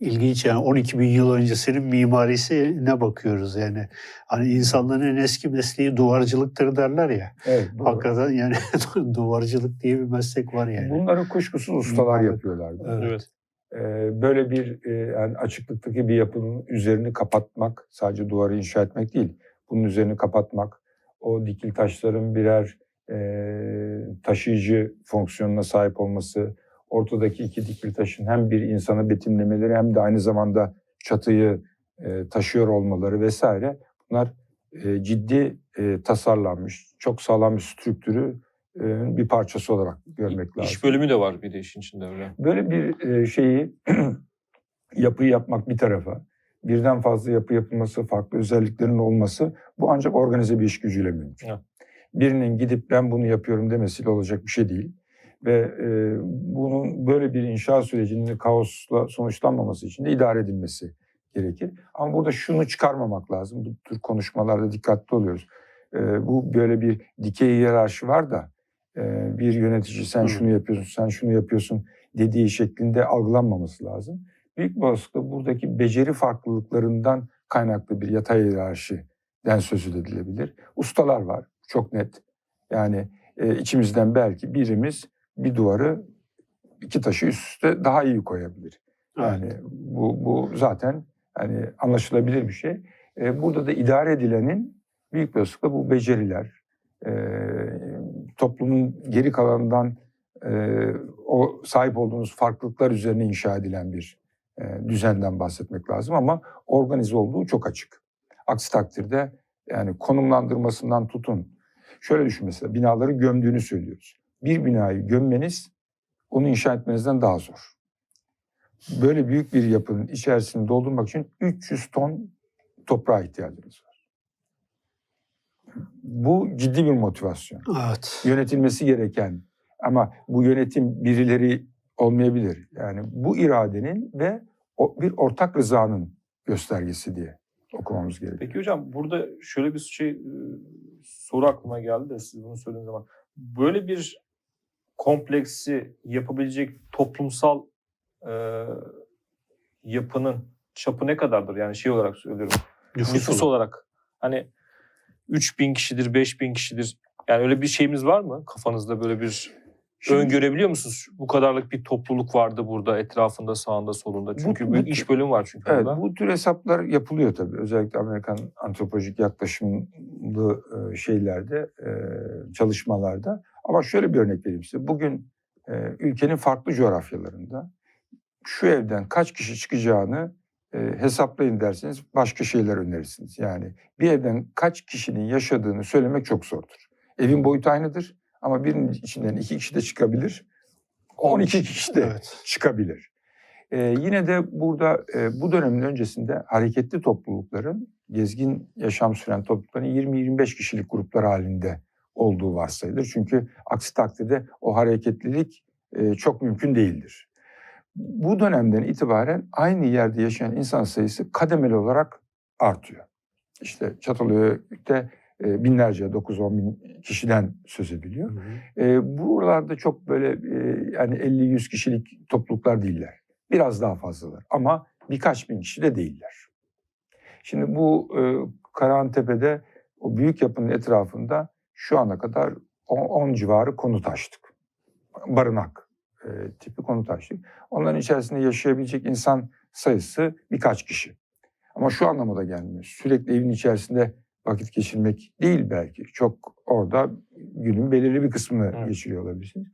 ilginç 0.00 0.44
yani 0.44 0.58
12 0.58 0.98
bin 0.98 1.08
yıl 1.08 1.32
öncesinin 1.32 1.82
mimarisine 1.82 3.00
bakıyoruz 3.00 3.56
yani. 3.56 3.88
Hani 4.26 4.48
insanların 4.48 5.16
en 5.16 5.22
eski 5.22 5.48
mesleği 5.48 5.96
duvarcılıktır 5.96 6.76
derler 6.76 7.10
ya. 7.10 7.32
Evet, 7.46 7.68
doğru. 7.78 7.88
Hakikaten 7.88 8.30
yani 8.30 8.54
duvarcılık 9.14 9.80
diye 9.80 9.98
bir 9.98 10.04
meslek 10.04 10.54
var 10.54 10.68
yani. 10.68 10.90
Bunları 10.90 11.28
kuşkusuz 11.28 11.74
ustalar 11.76 12.20
Evet. 12.20 12.32
yapıyorlardı. 12.32 12.84
Evet. 12.88 13.04
Evet. 13.10 13.28
Ee, 13.74 14.22
böyle 14.22 14.50
bir 14.50 14.86
e, 14.86 14.92
yani 15.12 15.36
açıklıktaki 15.36 16.08
bir 16.08 16.14
yapının 16.14 16.64
üzerini 16.68 17.12
kapatmak, 17.12 17.88
sadece 17.90 18.28
duvarı 18.28 18.56
inşa 18.56 18.82
etmek 18.82 19.14
değil, 19.14 19.36
bunun 19.72 19.84
üzerini 19.84 20.16
kapatmak, 20.16 20.82
o 21.20 21.46
dikil 21.46 21.74
taşların 21.74 22.34
birer 22.34 22.78
e, 23.10 23.16
taşıyıcı 24.22 24.94
fonksiyonuna 25.04 25.62
sahip 25.62 26.00
olması, 26.00 26.56
ortadaki 26.90 27.42
iki 27.42 27.66
dikil 27.66 27.94
taşın 27.94 28.26
hem 28.26 28.50
bir 28.50 28.60
insanı 28.60 29.10
betimlemeleri 29.10 29.74
hem 29.74 29.94
de 29.94 30.00
aynı 30.00 30.20
zamanda 30.20 30.74
çatıyı 31.04 31.62
e, 31.98 32.28
taşıyor 32.28 32.68
olmaları 32.68 33.20
vesaire 33.20 33.78
bunlar 34.10 34.32
e, 34.72 35.02
ciddi 35.02 35.56
e, 35.78 36.02
tasarlanmış, 36.02 36.86
çok 36.98 37.22
sağlam 37.22 37.56
bir 37.56 37.60
strüktürü 37.60 38.40
e, 38.80 39.16
bir 39.16 39.28
parçası 39.28 39.74
olarak 39.74 39.98
görmek 40.06 40.58
lazım. 40.58 40.62
İş 40.62 40.84
bölümü 40.84 41.08
de 41.08 41.20
var 41.20 41.42
bir 41.42 41.52
de 41.52 41.58
işin 41.58 41.80
içinde 41.80 42.04
öyle. 42.04 42.34
Böyle 42.38 42.70
bir 42.70 43.08
e, 43.08 43.26
şeyi 43.26 43.76
yapıyı 44.96 45.30
yapmak 45.30 45.68
bir 45.68 45.78
tarafa, 45.78 46.24
birden 46.64 47.00
fazla 47.00 47.30
yapı 47.30 47.54
yapılması, 47.54 48.06
farklı 48.06 48.38
özelliklerin 48.38 48.98
olması 48.98 49.54
bu 49.78 49.90
ancak 49.90 50.14
organize 50.14 50.58
bir 50.58 50.64
iş 50.64 50.80
gücüyle 50.80 51.10
mümkün. 51.10 51.48
Evet. 51.48 51.60
Birinin 52.14 52.58
gidip 52.58 52.90
ben 52.90 53.10
bunu 53.10 53.26
yapıyorum 53.26 53.70
demesiyle 53.70 54.10
olacak 54.10 54.44
bir 54.44 54.50
şey 54.50 54.68
değil. 54.68 54.92
Ve 55.44 55.58
e, 55.58 56.18
bunun 56.54 57.06
böyle 57.06 57.34
bir 57.34 57.42
inşa 57.42 57.82
sürecinin 57.82 58.38
kaosla 58.38 59.08
sonuçlanmaması 59.08 59.86
için 59.86 60.04
de 60.04 60.10
idare 60.10 60.40
edilmesi 60.40 60.94
gerekir. 61.34 61.70
Ama 61.94 62.12
burada 62.12 62.32
şunu 62.32 62.66
çıkarmamak 62.66 63.32
lazım. 63.32 63.64
Bu 63.64 63.74
tür 63.84 64.00
konuşmalarda 64.00 64.72
dikkatli 64.72 65.16
oluyoruz. 65.16 65.48
E, 65.94 66.26
bu 66.26 66.54
böyle 66.54 66.80
bir 66.80 67.02
dikey 67.22 67.48
hiyerarşi 67.48 68.08
var 68.08 68.30
da 68.30 68.50
e, 68.96 69.02
bir 69.38 69.52
yönetici 69.52 70.04
sen 70.04 70.26
şunu 70.26 70.50
yapıyorsun, 70.50 71.02
sen 71.02 71.08
şunu 71.08 71.32
yapıyorsun 71.32 71.84
dediği 72.18 72.50
şeklinde 72.50 73.04
algılanmaması 73.04 73.84
lazım. 73.84 74.24
Büyük 74.56 74.76
bir 74.76 74.82
olasılıkla 74.82 75.30
buradaki 75.30 75.78
beceri 75.78 76.12
farklılıklarından 76.12 77.28
kaynaklı 77.48 78.00
bir 78.00 78.08
yatay 78.08 78.42
hiyerarşiden 78.42 79.58
söz 79.58 79.86
edilebilir. 79.86 80.54
Ustalar 80.76 81.20
var, 81.20 81.44
çok 81.68 81.92
net. 81.92 82.22
Yani 82.70 83.08
e, 83.36 83.56
içimizden 83.56 84.14
belki 84.14 84.54
birimiz 84.54 85.04
bir 85.36 85.54
duvarı 85.54 86.02
iki 86.80 87.00
taşı 87.00 87.26
üst 87.26 87.48
üste 87.48 87.84
daha 87.84 88.02
iyi 88.02 88.24
koyabilir. 88.24 88.80
Yani 89.18 89.52
bu, 89.70 90.24
bu 90.24 90.56
zaten 90.56 91.04
hani 91.34 91.66
anlaşılabilir 91.78 92.48
bir 92.48 92.52
şey. 92.52 92.80
E, 93.16 93.42
burada 93.42 93.66
da 93.66 93.72
idare 93.72 94.12
edilenin 94.12 94.82
büyük 95.12 95.34
bir 95.34 95.40
olasılıkla 95.40 95.72
bu 95.72 95.90
beceriler, 95.90 96.62
e, 97.06 97.10
toplumun 98.36 99.02
geri 99.08 99.32
kalanından 99.32 99.96
e, 100.46 100.50
o 101.26 101.62
sahip 101.64 101.98
olduğunuz 101.98 102.36
farklılıklar 102.36 102.90
üzerine 102.90 103.24
inşa 103.24 103.56
edilen 103.56 103.92
bir 103.92 104.21
düzenden 104.88 105.40
bahsetmek 105.40 105.90
lazım 105.90 106.14
ama 106.14 106.40
organize 106.66 107.16
olduğu 107.16 107.46
çok 107.46 107.66
açık. 107.66 108.02
Aksi 108.46 108.72
takdirde 108.72 109.32
yani 109.68 109.98
konumlandırmasından 109.98 111.08
tutun. 111.08 111.58
Şöyle 112.00 112.24
düşün 112.24 112.46
mesela 112.46 112.74
binaları 112.74 113.12
gömdüğünü 113.12 113.60
söylüyoruz. 113.60 114.20
Bir 114.42 114.64
binayı 114.64 115.06
gömmeniz 115.06 115.72
onu 116.30 116.48
inşa 116.48 116.74
etmenizden 116.74 117.20
daha 117.20 117.38
zor. 117.38 117.72
böyle 119.02 119.28
büyük 119.28 119.54
bir 119.54 119.64
yapının 119.64 120.06
içerisini 120.06 120.68
doldurmak 120.68 121.08
için 121.08 121.30
300 121.40 121.90
ton 121.90 122.30
toprağa 122.86 123.22
ihtiyacınız 123.22 123.82
var. 123.86 124.08
Bu 126.02 126.48
ciddi 126.56 126.84
bir 126.84 126.90
motivasyon. 126.90 127.62
Evet. 127.88 128.22
Yönetilmesi 128.24 128.86
gereken 128.86 129.42
ama 129.82 130.12
bu 130.28 130.42
yönetim 130.42 131.04
birileri 131.04 131.66
olmayabilir. 131.96 132.68
Yani 132.72 133.00
bu 133.06 133.36
iradenin 133.36 134.10
ve 134.14 134.42
bir 134.78 135.12
ortak 135.16 135.56
rızanın 135.56 136.16
göstergesi 136.44 137.16
diye 137.16 137.38
okumamız 137.72 138.20
gerekiyor. 138.20 138.40
Peki 138.40 138.58
hocam 138.58 138.92
burada 138.92 139.26
şöyle 139.40 139.74
bir 139.74 139.78
şey 139.78 140.10
e, 140.10 140.16
soru 141.04 141.46
aklıma 141.46 141.80
geldi 141.80 142.10
de 142.10 142.18
siz 142.18 142.44
bunu 142.44 142.56
söylediğiniz 142.56 142.86
zaman. 142.86 143.06
Böyle 143.36 143.86
bir 143.86 144.18
kompleksi 144.98 145.96
yapabilecek 146.04 146.92
toplumsal 146.92 147.64
e, 148.28 148.64
yapının 149.84 150.48
çapı 150.74 151.06
ne 151.06 151.16
kadardır? 151.16 151.56
Yani 151.56 151.76
şey 151.76 151.92
olarak 151.92 152.16
söylüyorum. 152.16 152.60
Nüfus, 152.96 153.14
Nüfus 153.14 153.42
olarak. 153.42 153.74
olarak 153.74 153.86
hani 154.18 154.48
3000 155.28 155.74
kişidir, 155.74 156.14
5000 156.14 156.52
kişidir. 156.52 156.98
Yani 157.28 157.42
öyle 157.42 157.60
bir 157.62 157.66
şeyimiz 157.66 158.04
var 158.06 158.20
mı 158.20 158.44
kafanızda 158.46 159.00
böyle 159.00 159.20
bir 159.20 159.61
Şimdi- 160.04 160.20
öngörebiliyor 160.20 160.68
musunuz? 160.68 161.06
Bu 161.18 161.26
kadarlık 161.26 161.72
bir 161.72 161.84
topluluk 161.84 162.34
vardı 162.34 162.66
burada 162.66 162.98
etrafında, 162.98 163.54
sağında, 163.54 163.92
solunda. 163.92 164.36
Çünkü 164.36 164.68
bu- 164.68 164.72
büyük 164.72 164.88
iş 164.88 165.08
bölümü 165.08 165.30
var 165.30 165.48
çünkü 165.52 165.70
Evet, 165.72 165.84
burada. 165.86 166.00
bu 166.02 166.14
tür 166.14 166.28
hesaplar 166.28 166.80
yapılıyor 166.80 167.34
tabii. 167.34 167.58
Özellikle 167.60 167.98
Amerikan 167.98 168.38
antropolojik 168.56 169.18
yaklaşımlı 169.18 170.62
e, 170.92 170.96
şeylerde, 170.96 171.70
e, 171.86 171.90
çalışmalarda. 172.52 173.42
Ama 173.64 173.82
şöyle 173.82 174.14
bir 174.14 174.18
örnek 174.18 174.46
vereyim 174.46 174.64
size. 174.64 174.88
Bugün 174.88 175.28
e, 175.68 175.72
ülkenin 175.98 176.36
farklı 176.36 176.72
coğrafyalarında 176.72 177.70
şu 178.46 178.66
evden 178.66 179.08
kaç 179.08 179.32
kişi 179.32 179.56
çıkacağını 179.56 180.34
hesaplayın 180.98 181.60
derseniz 181.60 182.02
başka 182.14 182.44
şeyler 182.44 182.76
önerirsiniz. 182.76 183.38
Yani 183.38 183.74
bir 184.00 184.10
evden 184.12 184.46
kaç 184.54 184.82
kişinin 184.82 185.24
yaşadığını 185.24 185.84
söylemek 185.84 186.26
çok 186.26 186.44
zordur. 186.44 186.86
Evin 187.18 187.44
boyutu 187.44 187.70
aynıdır 187.70 188.16
ama 188.42 188.64
birinin 188.64 188.92
içinden 188.92 189.36
iki 189.36 189.56
kişi 189.56 189.74
de 189.74 189.80
çıkabilir. 189.80 190.46
12 191.16 191.62
kişi 191.62 191.94
de 191.94 192.00
Evet. 192.00 192.42
çıkabilir. 192.44 193.12
Ee, 193.70 193.94
yine 193.98 194.26
de 194.26 194.60
burada 194.60 195.04
e, 195.14 195.40
bu 195.40 195.52
dönemin 195.52 195.82
öncesinde 195.82 196.42
hareketli 196.46 197.00
toplulukların, 197.00 197.88
gezgin 198.10 198.70
yaşam 198.76 199.14
süren 199.14 199.42
toplulukların 199.42 199.86
20-25 199.86 200.56
kişilik 200.56 200.90
gruplar 200.90 201.24
halinde 201.24 201.80
olduğu 202.14 202.54
varsayılır. 202.54 203.10
Çünkü 203.14 203.48
aksi 203.66 203.94
takdirde 203.94 204.46
o 204.60 204.76
hareketlilik 204.76 205.64
e, 205.96 206.14
çok 206.14 206.42
mümkün 206.42 206.74
değildir. 206.74 207.28
Bu 207.96 208.40
dönemden 208.40 208.82
itibaren 208.82 209.48
aynı 209.52 209.86
yerde 209.86 210.22
yaşayan 210.22 210.56
insan 210.56 210.84
sayısı 210.84 211.32
kademeli 211.32 211.74
olarak 211.74 212.20
artıyor. 212.58 213.04
İşte 213.60 213.92
Çatalhöyük'te 214.00 215.10
e, 215.44 215.64
binlerce, 215.64 216.04
9-10 216.04 216.58
bin 216.58 217.00
kişiden 217.02 217.54
söz 217.66 217.92
ediliyor. 217.92 218.30
Hı 218.30 218.40
hı. 218.80 218.84
E, 218.84 219.18
buralarda 219.18 219.76
çok 219.76 220.08
böyle 220.08 220.28
e, 220.28 220.90
yani 220.92 221.14
50-100 221.14 221.70
kişilik 221.70 222.28
topluluklar 222.28 222.82
değiller. 222.82 223.14
Biraz 223.50 223.82
daha 223.82 223.94
fazlalar 223.94 224.44
ama 224.50 224.86
birkaç 225.10 225.50
bin 225.50 225.60
kişi 225.60 225.82
de 225.82 225.96
değiller. 225.96 226.34
Şimdi 227.42 227.74
bu 227.74 228.08
e, 228.18 228.20
Karahantepe'de 228.72 229.62
o 230.00 230.16
büyük 230.16 230.42
yapının 230.42 230.70
etrafında 230.70 231.48
şu 231.74 231.98
ana 231.98 232.18
kadar 232.18 232.54
10 232.86 233.32
civarı 233.32 233.76
konut 233.76 234.08
açtık. 234.08 234.54
Barınak 235.26 235.88
e, 236.24 236.28
tipi 236.60 236.82
konut 236.82 237.10
açtık. 237.10 237.46
Onların 237.70 238.00
içerisinde 238.00 238.40
yaşayabilecek 238.40 239.06
insan 239.06 239.50
sayısı 239.72 240.36
birkaç 240.50 240.82
kişi. 240.82 241.16
Ama 241.74 241.90
şu 241.90 242.08
anlamda 242.08 242.44
gelmiyor. 242.44 242.84
Sürekli 242.84 243.36
evin 243.36 243.50
içerisinde 243.50 244.14
vakit 244.46 244.72
geçirmek 244.72 245.32
değil 245.42 245.70
belki. 245.70 246.04
Çok 246.04 246.54
orada 246.66 247.10
günün 247.36 247.92
belirli 247.92 248.22
bir 248.22 248.30
kısmını 248.30 248.72
Evet. 248.76 248.88
geçiriyor 248.88 249.22
olabilirsiniz. 249.22 249.68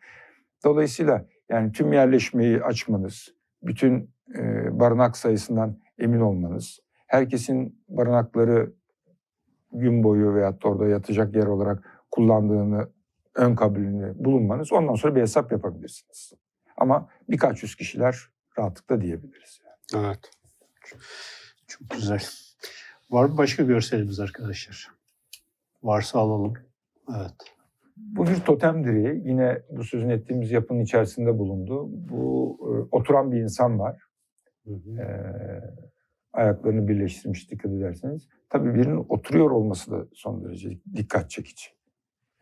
Dolayısıyla 0.65 1.25
yani 1.49 1.73
tüm 1.73 1.93
yerleşmeyi 1.93 2.63
açmanız, 2.63 3.35
bütün 3.63 4.11
e, 4.35 4.69
barınak 4.81 5.17
sayısından 5.17 5.79
emin 5.99 6.21
olmanız, 6.21 6.81
herkesin 7.07 7.83
barınakları 7.89 8.73
gün 9.73 10.03
boyu 10.03 10.35
veyahut 10.35 10.65
da 10.65 10.69
orada 10.69 10.89
yatacak 10.89 11.37
yer 11.37 11.47
olarak 11.47 12.01
kullandığını 12.11 12.89
ön 13.35 13.55
kabulünü 13.55 14.15
bulunmanız 14.17 14.73
ondan 14.73 14.95
sonra 14.95 15.15
bir 15.15 15.21
hesap 15.21 15.53
yapabilirsiniz. 15.53 16.33
Ama 16.77 17.09
birkaç 17.29 17.63
yüz 17.63 17.77
kişiler 17.77 18.29
rahatlıkla 18.59 19.01
diyebiliriz. 19.01 19.61
Evet. 19.97 20.31
Çok 21.67 21.91
güzel. 21.91 22.23
Var 23.11 23.25
mı 23.25 23.39
başka 23.39 23.63
görselimiz 23.63 24.21
arkadaşlar? 24.21 24.89
Varsa 25.83 26.19
alalım. 26.19 26.55
Evet. 27.17 27.35
Bu 27.97 28.27
bir 28.27 28.37
totem 28.37 28.85
direği. 28.85 29.23
Yine 29.29 29.63
bu 29.71 29.85
sözün 29.85 30.09
ettiğimiz 30.09 30.51
yapının 30.51 30.81
içerisinde 30.81 31.39
bulundu. 31.39 31.87
Bu 31.91 32.59
e, 32.61 32.97
oturan 32.97 33.33
bir 33.33 33.41
insan 33.41 33.79
var. 33.79 34.03
Hı 34.67 34.75
hı. 34.75 35.01
Ee, 35.01 35.75
ayaklarını 36.33 36.89
birleştirmiş 36.89 37.51
dikkat 37.51 37.73
ederseniz. 37.73 38.29
Tabii 38.49 38.75
birinin 38.75 39.07
oturuyor 39.09 39.51
olması 39.51 39.91
da 39.91 40.07
son 40.13 40.45
derece 40.45 40.79
dikkat 40.97 41.31
çekici. 41.31 41.67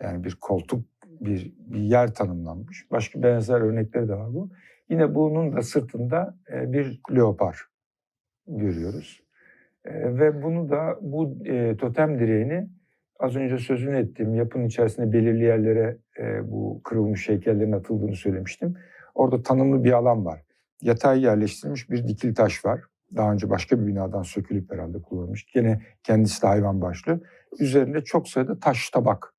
Yani 0.03 0.25
bir 0.25 0.37
koltuk, 0.41 0.87
bir, 1.07 1.55
bir 1.59 1.81
yer 1.81 2.15
tanımlanmış. 2.15 2.91
Başka 2.91 3.23
benzer 3.23 3.61
örnekleri 3.61 4.09
de 4.09 4.15
var 4.15 4.35
bu. 4.35 4.51
Yine 4.89 5.15
bunun 5.15 5.57
da 5.57 5.63
sırtında 5.63 6.39
e, 6.53 6.73
bir 6.73 7.01
leopar 7.15 7.63
görüyoruz. 8.47 9.26
E, 9.87 10.19
ve 10.19 10.43
bunu 10.43 10.71
da 10.71 10.99
bu 11.01 11.39
e, 11.45 11.77
totem 11.77 12.19
direğini 12.19 12.69
az 13.19 13.37
önce 13.37 13.59
sözünü 13.59 13.97
ettiğim 13.97 14.35
yapının 14.35 14.67
içerisinde 14.67 15.13
belirli 15.13 15.45
yerlere 15.45 15.99
e, 16.19 16.51
bu 16.51 16.81
kırılmış 16.85 17.29
heykellerin 17.29 17.73
atıldığını 17.73 18.17
söylemiştim. 18.17 18.75
Orada 19.15 19.43
tanımlı 19.43 19.85
bir 19.85 19.93
alan 19.93 20.25
var. 20.25 20.43
Yatay 20.83 21.23
yerleştirilmiş 21.23 21.91
bir 21.91 22.09
dikil 22.09 22.35
taş 22.35 22.65
var. 22.65 22.81
Daha 23.17 23.33
önce 23.33 23.51
başka 23.51 23.81
bir 23.81 23.87
binadan 23.87 24.23
sökülüp 24.23 24.73
herhalde 24.73 25.03
kullanılmış. 25.03 25.47
Gene 25.47 25.83
kendisi 26.03 26.43
de 26.43 26.47
hayvan 26.47 26.81
başlı. 26.81 27.21
Üzerinde 27.59 28.05
çok 28.05 28.29
sayıda 28.29 28.59
taş 28.59 28.91
tabak 28.91 29.35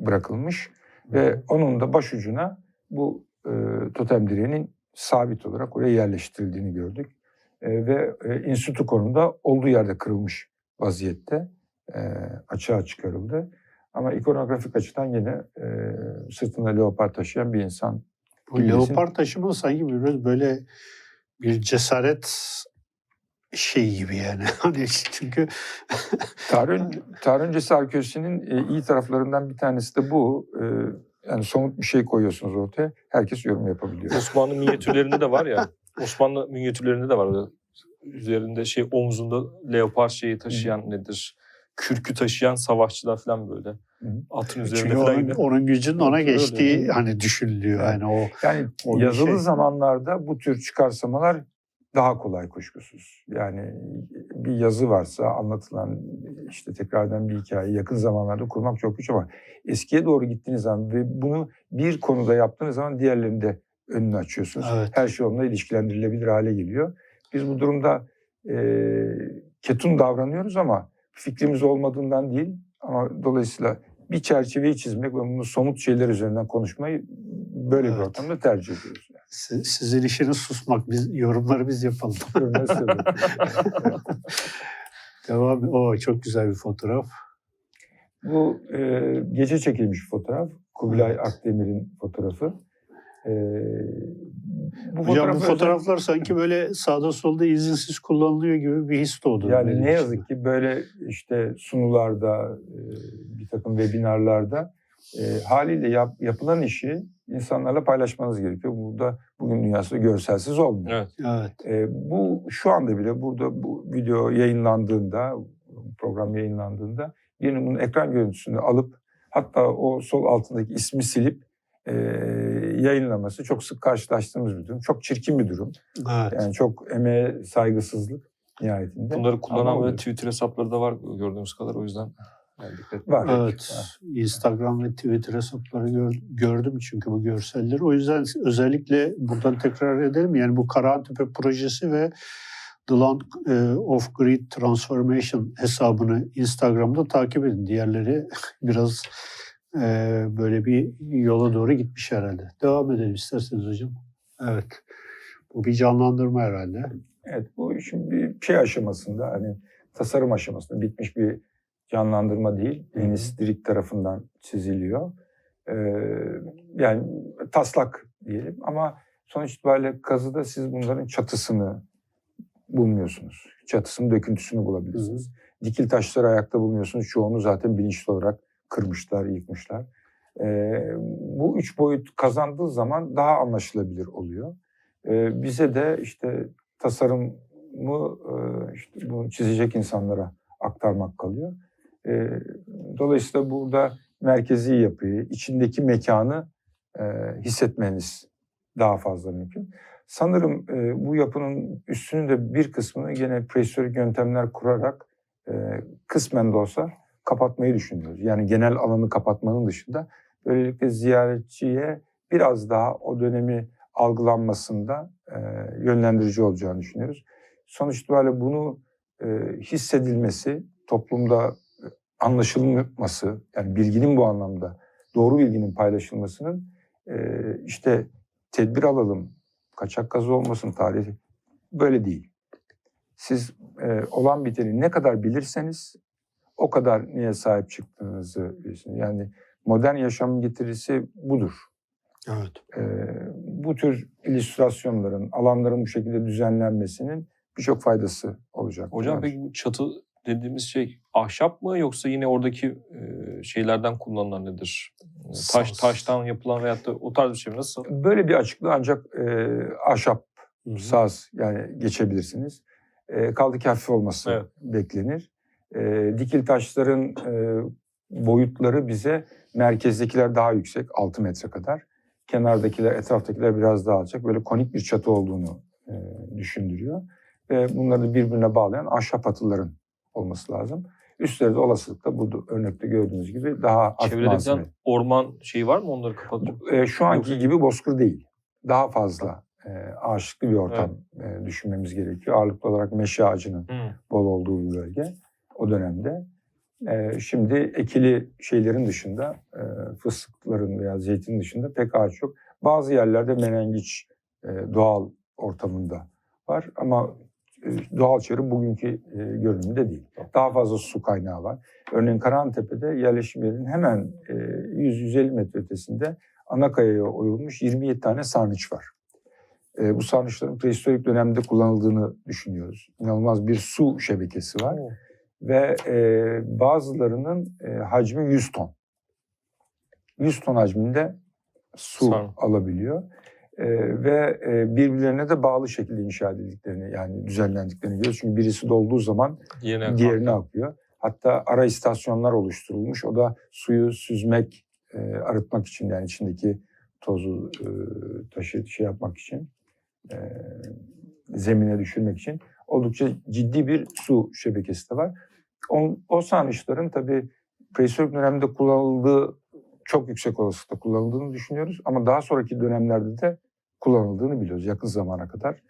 bırakılmış. 0.00 0.70
Ve 1.12 1.42
onun 1.48 1.80
da 1.80 1.92
başucuna 1.92 2.58
bu 2.90 3.26
e, 3.46 3.52
totem 3.94 4.30
direğinin 4.30 4.74
sabit 4.94 5.46
olarak 5.46 5.76
oraya 5.76 5.94
yerleştirildiğini 5.94 6.72
gördük. 6.72 7.12
E, 7.62 7.86
ve 7.86 8.14
e, 8.24 8.32
enstitü 8.34 8.86
konumda 8.86 9.34
olduğu 9.42 9.68
yerde 9.68 9.98
kırılmış 9.98 10.48
vaziyette 10.80 11.48
e, 11.94 12.00
açığa 12.48 12.84
çıkarıldı. 12.84 13.50
Ama 13.94 14.12
ikonografik 14.12 14.76
açıdan 14.76 15.04
yine 15.04 15.42
e, 15.60 15.66
sırtında 16.32 16.70
leopar 16.70 17.12
taşıyan 17.12 17.52
bir 17.52 17.60
insan. 17.60 18.02
Bu 18.50 18.58
Bilirsin. 18.58 18.78
leopar 18.78 19.14
taşıma 19.14 19.54
sanki 19.54 19.88
biraz 19.88 20.24
böyle 20.24 20.60
bir 21.40 21.60
cesaret 21.60 22.54
şey 23.52 23.96
gibi 23.96 24.16
yani. 24.16 24.44
Hani 24.58 24.86
çünkü 24.88 25.48
Tarih, 26.50 26.72
ön- 26.72 27.04
tarih 27.20 27.44
öncesi 27.44 27.74
arkeolojisinin 27.74 28.46
e, 28.46 28.68
iyi 28.68 28.82
taraflarından 28.82 29.50
bir 29.50 29.56
tanesi 29.56 29.96
de 29.96 30.10
bu. 30.10 30.46
E, 30.60 30.64
yani 31.30 31.44
somut 31.44 31.78
bir 31.78 31.86
şey 31.86 32.04
koyuyorsunuz 32.04 32.56
ortaya. 32.56 32.92
Herkes 33.08 33.44
yorum 33.44 33.68
yapabiliyor. 33.68 34.14
Osmanlı 34.14 34.54
minyatürlerinde 34.54 35.20
de 35.20 35.30
var 35.30 35.46
ya. 35.46 35.68
Osmanlı 36.02 36.48
minyatürlerinde 36.48 37.08
de 37.08 37.16
var. 37.16 37.48
Üzerinde 38.02 38.64
şey 38.64 38.88
omzunda 38.92 39.42
leopar 39.72 40.08
şeyi 40.08 40.38
taşıyan 40.38 40.90
nedir? 40.90 41.36
Kürkü 41.76 42.14
taşıyan 42.14 42.54
savaşçılar 42.54 43.18
falan 43.24 43.50
böyle. 43.50 43.68
Hı. 43.68 44.22
Atın 44.30 44.60
üzerinde 44.60 44.82
çünkü 44.82 44.96
falan 44.96 45.14
onun, 45.14 45.22
gibi. 45.22 45.34
onun 45.34 45.66
gücünün 45.66 45.98
ona 45.98 46.20
geçtiği 46.20 46.78
öyle. 46.78 46.92
hani 46.92 47.20
düşünülüyor. 47.20 47.80
Evet. 47.80 47.92
Yani 47.92 48.06
o 48.06 48.28
Yani 48.42 48.66
O 48.84 48.98
yazılı 48.98 49.26
şey. 49.26 49.36
zamanlarda 49.36 50.26
bu 50.26 50.38
tür 50.38 50.60
çıkarsamalar 50.60 51.44
daha 51.94 52.18
kolay 52.18 52.48
kuşkusuz. 52.48 53.24
Yani 53.28 53.74
bir 54.34 54.52
yazı 54.52 54.88
varsa 54.88 55.26
anlatılan 55.26 55.98
işte 56.48 56.72
tekrardan 56.72 57.28
bir 57.28 57.38
hikaye 57.38 57.72
yakın 57.72 57.96
zamanlarda 57.96 58.48
kurmak 58.48 58.78
çok 58.78 58.96
güç 58.96 59.10
ama 59.10 59.28
eskiye 59.64 60.04
doğru 60.04 60.24
gittiğiniz 60.24 60.62
zaman 60.62 60.92
ve 60.92 61.22
bunu 61.22 61.48
bir 61.72 62.00
konuda 62.00 62.34
yaptığınız 62.34 62.74
zaman 62.74 62.98
diğerlerinde 62.98 63.60
önünü 63.90 64.16
açıyorsunuz. 64.16 64.66
Evet. 64.76 64.88
Her 64.92 65.08
şey 65.08 65.26
onunla 65.26 65.44
ilişkilendirilebilir 65.44 66.26
hale 66.26 66.52
geliyor. 66.54 66.92
Biz 67.34 67.48
bu 67.48 67.58
durumda 67.58 68.06
e, 68.50 68.56
ketum 69.62 69.98
davranıyoruz 69.98 70.56
ama 70.56 70.88
fikrimiz 71.12 71.62
olmadığından 71.62 72.30
değil 72.30 72.56
ama 72.80 73.22
dolayısıyla 73.22 73.76
bir 74.10 74.18
çerçeveyi 74.22 74.76
çizmek 74.76 75.10
ve 75.14 75.18
bunu 75.18 75.44
somut 75.44 75.78
şeyler 75.78 76.08
üzerinden 76.08 76.46
konuşmayı 76.46 77.02
böyle 77.70 77.88
bir 77.88 77.92
Evet. 77.94 78.06
ortamda 78.08 78.38
tercih 78.38 78.72
ediyoruz. 78.80 79.08
Yani. 79.14 79.24
si- 79.28 79.64
sizin 79.64 80.02
işiniz 80.02 80.36
susmak. 80.36 80.90
Biz 80.90 81.14
yorumları 81.14 81.68
biz 81.68 81.84
yapalım. 81.84 82.16
Devam. 85.28 85.68
O 85.68 85.96
çok 85.96 86.22
güzel 86.22 86.48
bir 86.48 86.54
fotoğraf. 86.54 87.06
Bu 88.24 88.60
e, 88.72 89.00
gece 89.32 89.58
çekilmiş 89.58 90.08
fotoğraf. 90.10 90.48
Kubilay 90.74 91.10
Evet. 91.10 91.20
Akdemir'in 91.26 91.92
fotoğrafı. 92.00 92.54
E, 93.26 93.32
bu 94.96 95.08
Hocam 95.08 95.08
bu 95.08 95.12
fotoğrafı 95.12 95.38
fotoğraflar 95.40 95.96
sanki 95.96 96.36
böyle 96.36 96.74
sağda 96.74 97.12
solda 97.12 97.44
izinsiz 97.46 97.98
kullanılıyor 97.98 98.54
gibi 98.54 98.88
bir 98.88 98.98
his 98.98 99.24
doğdu. 99.24 99.48
Yani 99.48 99.68
ne 99.68 99.72
içimde. 99.72 99.90
yazık 99.90 100.28
ki 100.28 100.44
böyle 100.44 100.82
işte 101.08 101.54
sunularda, 101.58 102.58
e, 102.68 102.78
bir 103.38 103.48
takım 103.48 103.76
webinarlarda 103.76 104.74
e, 105.18 105.42
haliyle 105.48 105.88
yap- 105.88 106.20
yapılan 106.20 106.62
işi 106.62 107.02
insanlarla 107.28 107.84
paylaşmanız 107.84 108.40
gerekiyor. 108.40 108.74
Burada 108.76 109.18
bugün 109.40 109.62
dünyasında 109.64 110.00
görselsiz 110.00 110.58
olmuyor. 110.58 110.96
Evet. 110.98 111.08
Evet. 111.20 111.66
E, 111.66 111.88
bu 112.10 112.44
şu 112.48 112.70
anda 112.70 112.98
bile 112.98 113.22
burada 113.22 113.62
bu 113.62 113.84
video 113.92 114.30
yayınlandığında, 114.30 115.32
program 115.98 116.36
yayınlandığında 116.36 117.14
birinin 117.40 117.66
bunun 117.66 117.78
ekran 117.78 118.12
görüntüsünü 118.12 118.58
alıp 118.58 118.94
hatta 119.30 119.68
o 119.68 120.00
sol 120.00 120.24
altındaki 120.26 120.74
ismi 120.74 121.02
silip 121.02 121.49
e, 121.86 121.94
yayınlaması 122.78 123.44
çok 123.44 123.64
sık 123.64 123.82
karşılaştığımız 123.82 124.58
bir 124.58 124.66
durum. 124.66 124.80
Çok 124.80 125.02
çirkin 125.02 125.38
bir 125.38 125.48
durum. 125.48 125.72
Evet. 126.10 126.32
Yani 126.40 126.52
çok 126.52 126.92
emeğe 126.94 127.44
saygısızlık 127.44 128.26
nihayetinde. 128.60 129.14
Bunları 129.14 129.40
kullanan 129.40 129.82
böyle. 129.82 129.96
Twitter 129.96 130.26
hesapları 130.26 130.70
da 130.70 130.80
var 130.80 130.94
gördüğümüz 131.18 131.54
kadar 131.54 131.74
o 131.74 131.82
yüzden 131.82 132.12
yani 132.62 132.78
dikkat 132.78 133.08
Var. 133.08 133.28
Evet. 133.40 133.74
Instagram 134.02 134.84
ve 134.84 134.90
Twitter 134.90 135.34
hesapları 135.34 135.88
gör- 135.88 136.20
gördüm 136.30 136.78
çünkü 136.78 137.10
bu 137.10 137.22
görselleri. 137.22 137.84
O 137.84 137.92
yüzden 137.92 138.24
özellikle 138.44 139.14
buradan 139.18 139.58
tekrar 139.58 140.02
edelim. 140.02 140.34
Yani 140.34 140.56
bu 140.56 140.66
Karahantepe 140.66 141.32
projesi 141.32 141.92
ve 141.92 142.10
The 142.86 142.94
Land 142.94 143.20
e, 143.46 143.78
of 143.78 144.14
Grid 144.14 144.50
Transformation 144.50 145.52
hesabını 145.56 146.28
Instagram'da 146.34 147.04
takip 147.04 147.44
edin. 147.44 147.66
Diğerleri 147.66 148.26
biraz 148.62 149.02
e, 149.76 149.80
böyle 150.36 150.64
bir 150.64 150.92
yola 151.00 151.54
doğru 151.54 151.72
gitmiş 151.72 152.12
herhalde. 152.12 152.48
Devam 152.62 152.92
edelim 152.92 153.14
isterseniz 153.14 153.66
hocam. 153.66 153.90
Evet. 154.48 154.82
Bu 155.54 155.64
bir 155.64 155.72
canlandırma 155.72 156.40
herhalde. 156.40 156.92
Evet 157.24 157.46
bu 157.56 157.70
bir 157.94 158.36
şey 158.40 158.58
aşamasında 158.58 159.30
hani 159.30 159.56
tasarım 159.94 160.32
aşamasında 160.32 160.80
bitmiş 160.80 161.16
bir 161.16 161.40
canlandırma 161.88 162.56
değil. 162.56 162.84
Deniz 162.94 163.38
Dirik 163.38 163.64
tarafından 163.64 164.24
çiziliyor. 164.40 165.12
Ee, 165.68 165.74
yani 166.74 167.02
taslak 167.52 168.06
diyelim 168.24 168.56
ama 168.62 168.98
sonuç 169.26 169.54
itibariyle 169.54 170.02
kazıda 170.02 170.44
siz 170.44 170.72
bunların 170.72 171.06
çatısını 171.06 171.82
bulmuyorsunuz. 172.68 173.46
Çatısının 173.66 174.10
döküntüsünü 174.10 174.64
bulabilirsiniz. 174.64 175.30
Dikil 175.64 175.88
taşları 175.88 176.28
ayakta 176.28 176.60
bulmuyorsunuz. 176.60 177.06
Çoğunu 177.08 177.40
zaten 177.40 177.78
bilinçli 177.78 178.12
olarak 178.12 178.40
kırmışlar, 178.70 179.24
yıkmışlar. 179.24 179.86
Ee, 180.40 180.94
bu 181.18 181.58
üç 181.58 181.78
boyut 181.78 182.16
kazandığı 182.16 182.68
zaman 182.68 183.16
daha 183.16 183.36
anlaşılabilir 183.38 184.06
oluyor. 184.06 184.56
Ee, 185.06 185.42
bize 185.42 185.74
de 185.74 185.98
işte 186.02 186.48
tasarımı 186.78 187.32
e, 188.30 188.34
işte 188.74 189.10
bunu 189.10 189.30
çizecek 189.30 189.76
insanlara 189.76 190.32
aktarmak 190.60 191.18
kalıyor. 191.18 191.52
E, 192.06 192.30
Dolayısıyla 192.98 193.50
burada 193.50 193.92
merkezi 194.20 194.74
yapıyı, 194.74 195.26
içindeki 195.30 195.82
mekanı 195.82 196.48
e, 196.98 197.04
hissetmeniz 197.40 198.28
daha 198.78 198.96
fazla 198.96 199.32
mümkün. 199.32 199.70
Sanırım 200.06 200.66
e, 200.70 201.06
bu 201.06 201.16
yapının 201.16 201.82
üstünün 201.88 202.28
de 202.28 202.54
bir 202.54 202.72
kısmını 202.72 203.12
gene 203.12 203.46
prehistorik 203.46 203.96
yöntemler 203.96 204.52
kurarak 204.52 205.06
e, 205.48 205.52
kısmen 206.06 206.52
de 206.52 206.56
olsa 206.56 206.90
kapatmayı 207.24 207.74
düşünüyoruz. 207.74 208.20
Yani 208.20 208.46
genel 208.46 208.76
alanı 208.76 209.08
kapatmanın 209.08 209.66
dışında 209.66 210.08
böylelikle 210.46 210.90
ziyaretçiye 210.90 212.00
biraz 212.32 212.70
daha 212.70 212.94
o 212.94 213.20
dönemi 213.20 213.68
algılanmasında 213.94 215.10
e, 215.28 215.38
yönlendirici 215.78 216.42
olacağını 216.42 216.80
düşünüyoruz. 216.80 217.24
Sonuç 217.66 218.00
itibariyle 218.00 218.40
bunu 218.40 218.80
e, 219.22 219.26
hissedilmesi, 219.60 220.62
toplumda 220.86 221.46
e, 221.48 221.86
anlaşılması, 222.20 223.40
yani 223.56 223.76
bilginin 223.76 224.16
bu 224.16 224.24
anlamda 224.24 224.78
doğru 225.14 225.38
bilginin 225.38 225.74
paylaşılmasının 225.74 226.64
e, 227.06 227.16
işte 227.64 228.06
tedbir 228.52 228.82
alalım, 228.82 229.32
kaçak 229.76 230.10
gazı 230.10 230.34
olmasın 230.34 230.72
tarihi 230.72 231.16
böyle 231.72 232.04
değil. 232.04 232.32
Siz 233.16 233.52
e, 233.82 234.02
olan 234.10 234.44
biteni 234.44 234.80
ne 234.80 234.90
kadar 234.90 235.22
bilirseniz 235.22 235.96
o 236.60 236.70
kadar 236.70 237.16
neye 237.16 237.32
sahip 237.32 237.70
çıktığınızı 237.70 238.56
bilirsiniz. 238.64 238.98
Yani 238.98 239.30
modern 239.66 239.96
yaşamın 239.96 240.40
getirisi 240.40 241.02
budur. 241.14 241.52
Evet. 242.28 242.52
E, 242.76 242.82
bu 243.44 243.74
tür 243.74 244.08
illüstrasyonların, 244.24 245.28
alanların 245.32 245.82
bu 245.82 245.86
şekilde 245.86 246.26
düzenlenmesinin 246.26 247.28
birçok 247.58 247.82
faydası 247.82 248.38
olacak. 248.52 248.88
Hocam 248.92 249.20
peki 249.20 249.40
bu 249.40 249.52
çatı 249.52 249.84
dediğimiz 250.26 250.62
şey 250.62 251.00
ahşap 251.14 251.62
mı 251.62 251.78
yoksa 251.78 252.08
yine 252.08 252.26
oradaki 252.26 252.66
e, 252.68 253.42
şeylerden 253.42 253.98
kullanılan 253.98 254.44
nedir? 254.44 254.94
E, 255.28 255.32
Taş 255.52 255.72
taştan 255.72 256.24
yapılan 256.24 256.62
veyahut 256.64 256.86
da 256.86 256.92
o 256.94 257.12
tarz 257.12 257.32
bir 257.32 257.36
şey 257.38 257.52
mi? 257.52 257.56
Nasıl? 257.56 257.84
Böyle 257.90 258.28
bir 258.28 258.34
açıklığı 258.34 258.72
ancak 258.72 259.06
e, 259.18 259.48
ahşap, 259.92 260.24
Hı 260.64 260.70
hı. 260.70 260.78
saz 260.78 261.30
yani 261.32 261.78
geçebilirsiniz. 261.78 262.62
E, 263.08 263.34
kaldı 263.34 263.58
ki 263.58 263.68
hafif 263.68 263.90
olması 263.90 264.30
Evet. 264.30 264.46
beklenir. 264.60 265.32
E, 265.74 266.14
dikil 266.18 266.46
taşların 266.46 267.02
e, 267.02 267.62
boyutları 268.10 268.88
bize 268.88 269.24
merkezdekiler 269.54 270.34
daha 270.34 270.52
yüksek, 270.52 270.88
6 270.94 271.22
metre 271.22 271.50
kadar. 271.50 271.82
Kenardakiler, 272.26 272.92
etraftakiler 272.92 273.56
biraz 273.56 273.86
daha 273.86 273.96
alçak. 273.96 274.24
Böyle 274.24 274.44
konik 274.44 274.74
bir 274.74 274.80
çatı 274.80 275.10
olduğunu 275.10 275.60
e, 275.88 275.94
düşündürüyor. 276.36 277.02
Ve 277.50 277.76
bunları 277.76 278.14
birbirine 278.14 278.54
bağlayan 278.54 278.86
ahşap 278.86 279.26
atıların 279.26 279.72
olması 280.14 280.52
lazım. 280.52 280.86
Üstleri 281.18 281.54
de 281.54 281.58
olasılıkla 281.58 282.18
bu 282.18 282.44
örnekte 282.48 282.86
gördüğünüz 282.86 283.32
gibi 283.32 283.62
daha 283.62 283.96
Çevrede 284.08 284.38
falan 284.38 284.66
orman 284.84 285.32
şeyi 285.42 285.66
var 285.66 285.78
mı 285.78 285.90
onları 285.92 286.16
kapatacak? 286.16 286.54
E, 286.72 286.86
şu 286.86 287.06
anki 287.06 287.38
gibi 287.38 287.60
bozkır 287.60 287.98
değil. 287.98 288.26
Daha 288.68 288.90
fazla 288.90 289.44
e, 289.66 289.70
ağaçlıklı 290.02 290.50
bir 290.50 290.56
ortam 290.56 290.90
e, 291.20 291.46
düşünmemiz 291.46 291.94
gerekiyor. 291.94 292.36
Ağırlıklı 292.36 292.70
olarak 292.70 292.92
meşe 292.92 293.24
ağacının 293.24 293.62
Hı. 293.62 293.94
bol 294.10 294.26
olduğu 294.26 294.70
bir 294.70 294.76
bölge 294.76 295.14
o 295.60 295.70
dönemde. 295.70 296.26
E, 296.88 297.20
şimdi 297.20 297.54
ekili 297.54 298.30
şeylerin 298.38 298.86
dışında, 298.86 299.36
e, 299.54 299.94
fıstıkların 299.94 300.78
veya 300.78 300.98
zeytin 300.98 301.40
dışında 301.40 301.72
pek 301.72 301.94
ağaç 301.94 302.22
yok. 302.22 302.34
Bazı 302.62 302.94
yerlerde 302.94 303.34
menengiç 303.34 304.08
e, 304.44 304.48
doğal 304.74 305.10
ortamında 305.36 306.06
var 306.48 306.70
ama 306.76 307.16
e, 307.64 307.96
doğal 307.96 308.20
çevre 308.20 308.50
bugünkü 308.50 308.88
e, 308.88 309.16
görünümde 309.16 309.90
değil. 309.90 310.06
Daha 310.34 310.52
fazla 310.52 310.78
su 310.78 311.02
kaynağı 311.02 311.42
var. 311.42 311.58
Örneğin 311.92 312.18
Karahantepe'de 312.18 312.86
yerleşim 312.86 313.44
yerinin 313.44 313.66
hemen 313.66 314.12
e, 314.28 314.32
100-150 314.32 315.30
metre 315.30 315.60
ötesinde 315.60 316.16
Anakaya'ya 316.46 317.04
oyulmuş 317.04 317.62
27 317.62 318.00
tane 318.00 318.24
sarnıç 318.24 318.72
var. 318.72 318.84
E, 319.78 319.96
bu 319.96 320.02
sarnıçların 320.02 320.58
prehistorik 320.58 321.04
dönemde 321.04 321.40
kullanıldığını 321.40 322.14
düşünüyoruz. 322.26 322.90
İnanılmaz 323.00 323.46
bir 323.46 323.54
su 323.54 324.00
şebekesi 324.00 324.64
var 324.64 324.78
Oo. 324.78 324.90
Ve 325.42 325.76
e, 325.86 326.40
bazılarının 326.60 327.56
e, 327.64 327.70
hacmi 327.70 328.32
100 328.32 328.52
ton. 328.52 328.74
100 330.18 330.40
ton 330.40 330.56
hacminde 330.56 331.16
su 331.76 332.06
Sarı. 332.06 332.28
alabiliyor. 332.36 333.02
E, 333.58 333.66
ve 334.04 334.40
e, 334.46 334.76
birbirlerine 334.76 335.28
de 335.28 335.42
bağlı 335.42 335.68
şekilde 335.68 336.02
inşa 336.02 336.30
edildiklerini 336.30 336.94
yani 336.94 337.26
düzenlendiklerini 337.26 337.96
görüyoruz. 337.96 338.18
Çünkü 338.20 338.36
birisi 338.36 338.68
dolduğu 338.68 338.98
zaman 338.98 339.38
Diğerine 339.62 339.96
diğerine 339.96 340.30
akıyor. 340.30 340.74
Hatta 340.98 341.42
ara 341.46 341.64
istasyonlar 341.64 342.32
oluşturulmuş. 342.32 343.04
O 343.04 343.16
da 343.16 343.34
suyu 343.50 343.92
süzmek, 343.92 344.66
e, 344.94 344.98
arıtmak 345.14 345.66
için 345.66 345.88
yani 345.88 346.04
içindeki 346.04 346.58
tozu 347.00 347.50
e, 347.60 347.68
taşı 348.30 348.66
şey 348.66 348.86
yapmak 348.86 349.18
için, 349.18 349.48
e, 350.12 350.16
zemine 351.28 351.78
düşürmek 351.78 352.18
için 352.18 352.40
oldukça 352.66 353.08
ciddi 353.30 353.66
bir 353.66 353.86
su 353.94 354.30
şebekesi 354.34 354.90
de 354.90 354.96
var. 354.96 355.14
O, 355.70 355.96
o 356.08 356.22
sarnıçların 356.22 356.88
tabii 356.88 357.28
prehistorik 357.74 358.12
dönemde 358.12 358.54
kullanıldığı 358.54 359.38
çok 359.84 360.08
yüksek 360.08 360.40
olasılıkla 360.40 360.78
kullanıldığını 360.78 361.32
düşünüyoruz. 361.32 361.80
Ama 361.84 362.06
daha 362.06 362.22
sonraki 362.22 362.60
dönemlerde 362.60 363.20
de 363.20 363.38
kullanıldığını 363.80 364.40
biliyoruz 364.40 364.66
yakın 364.66 364.88
zamana 364.88 365.28
kadar. 365.28 365.62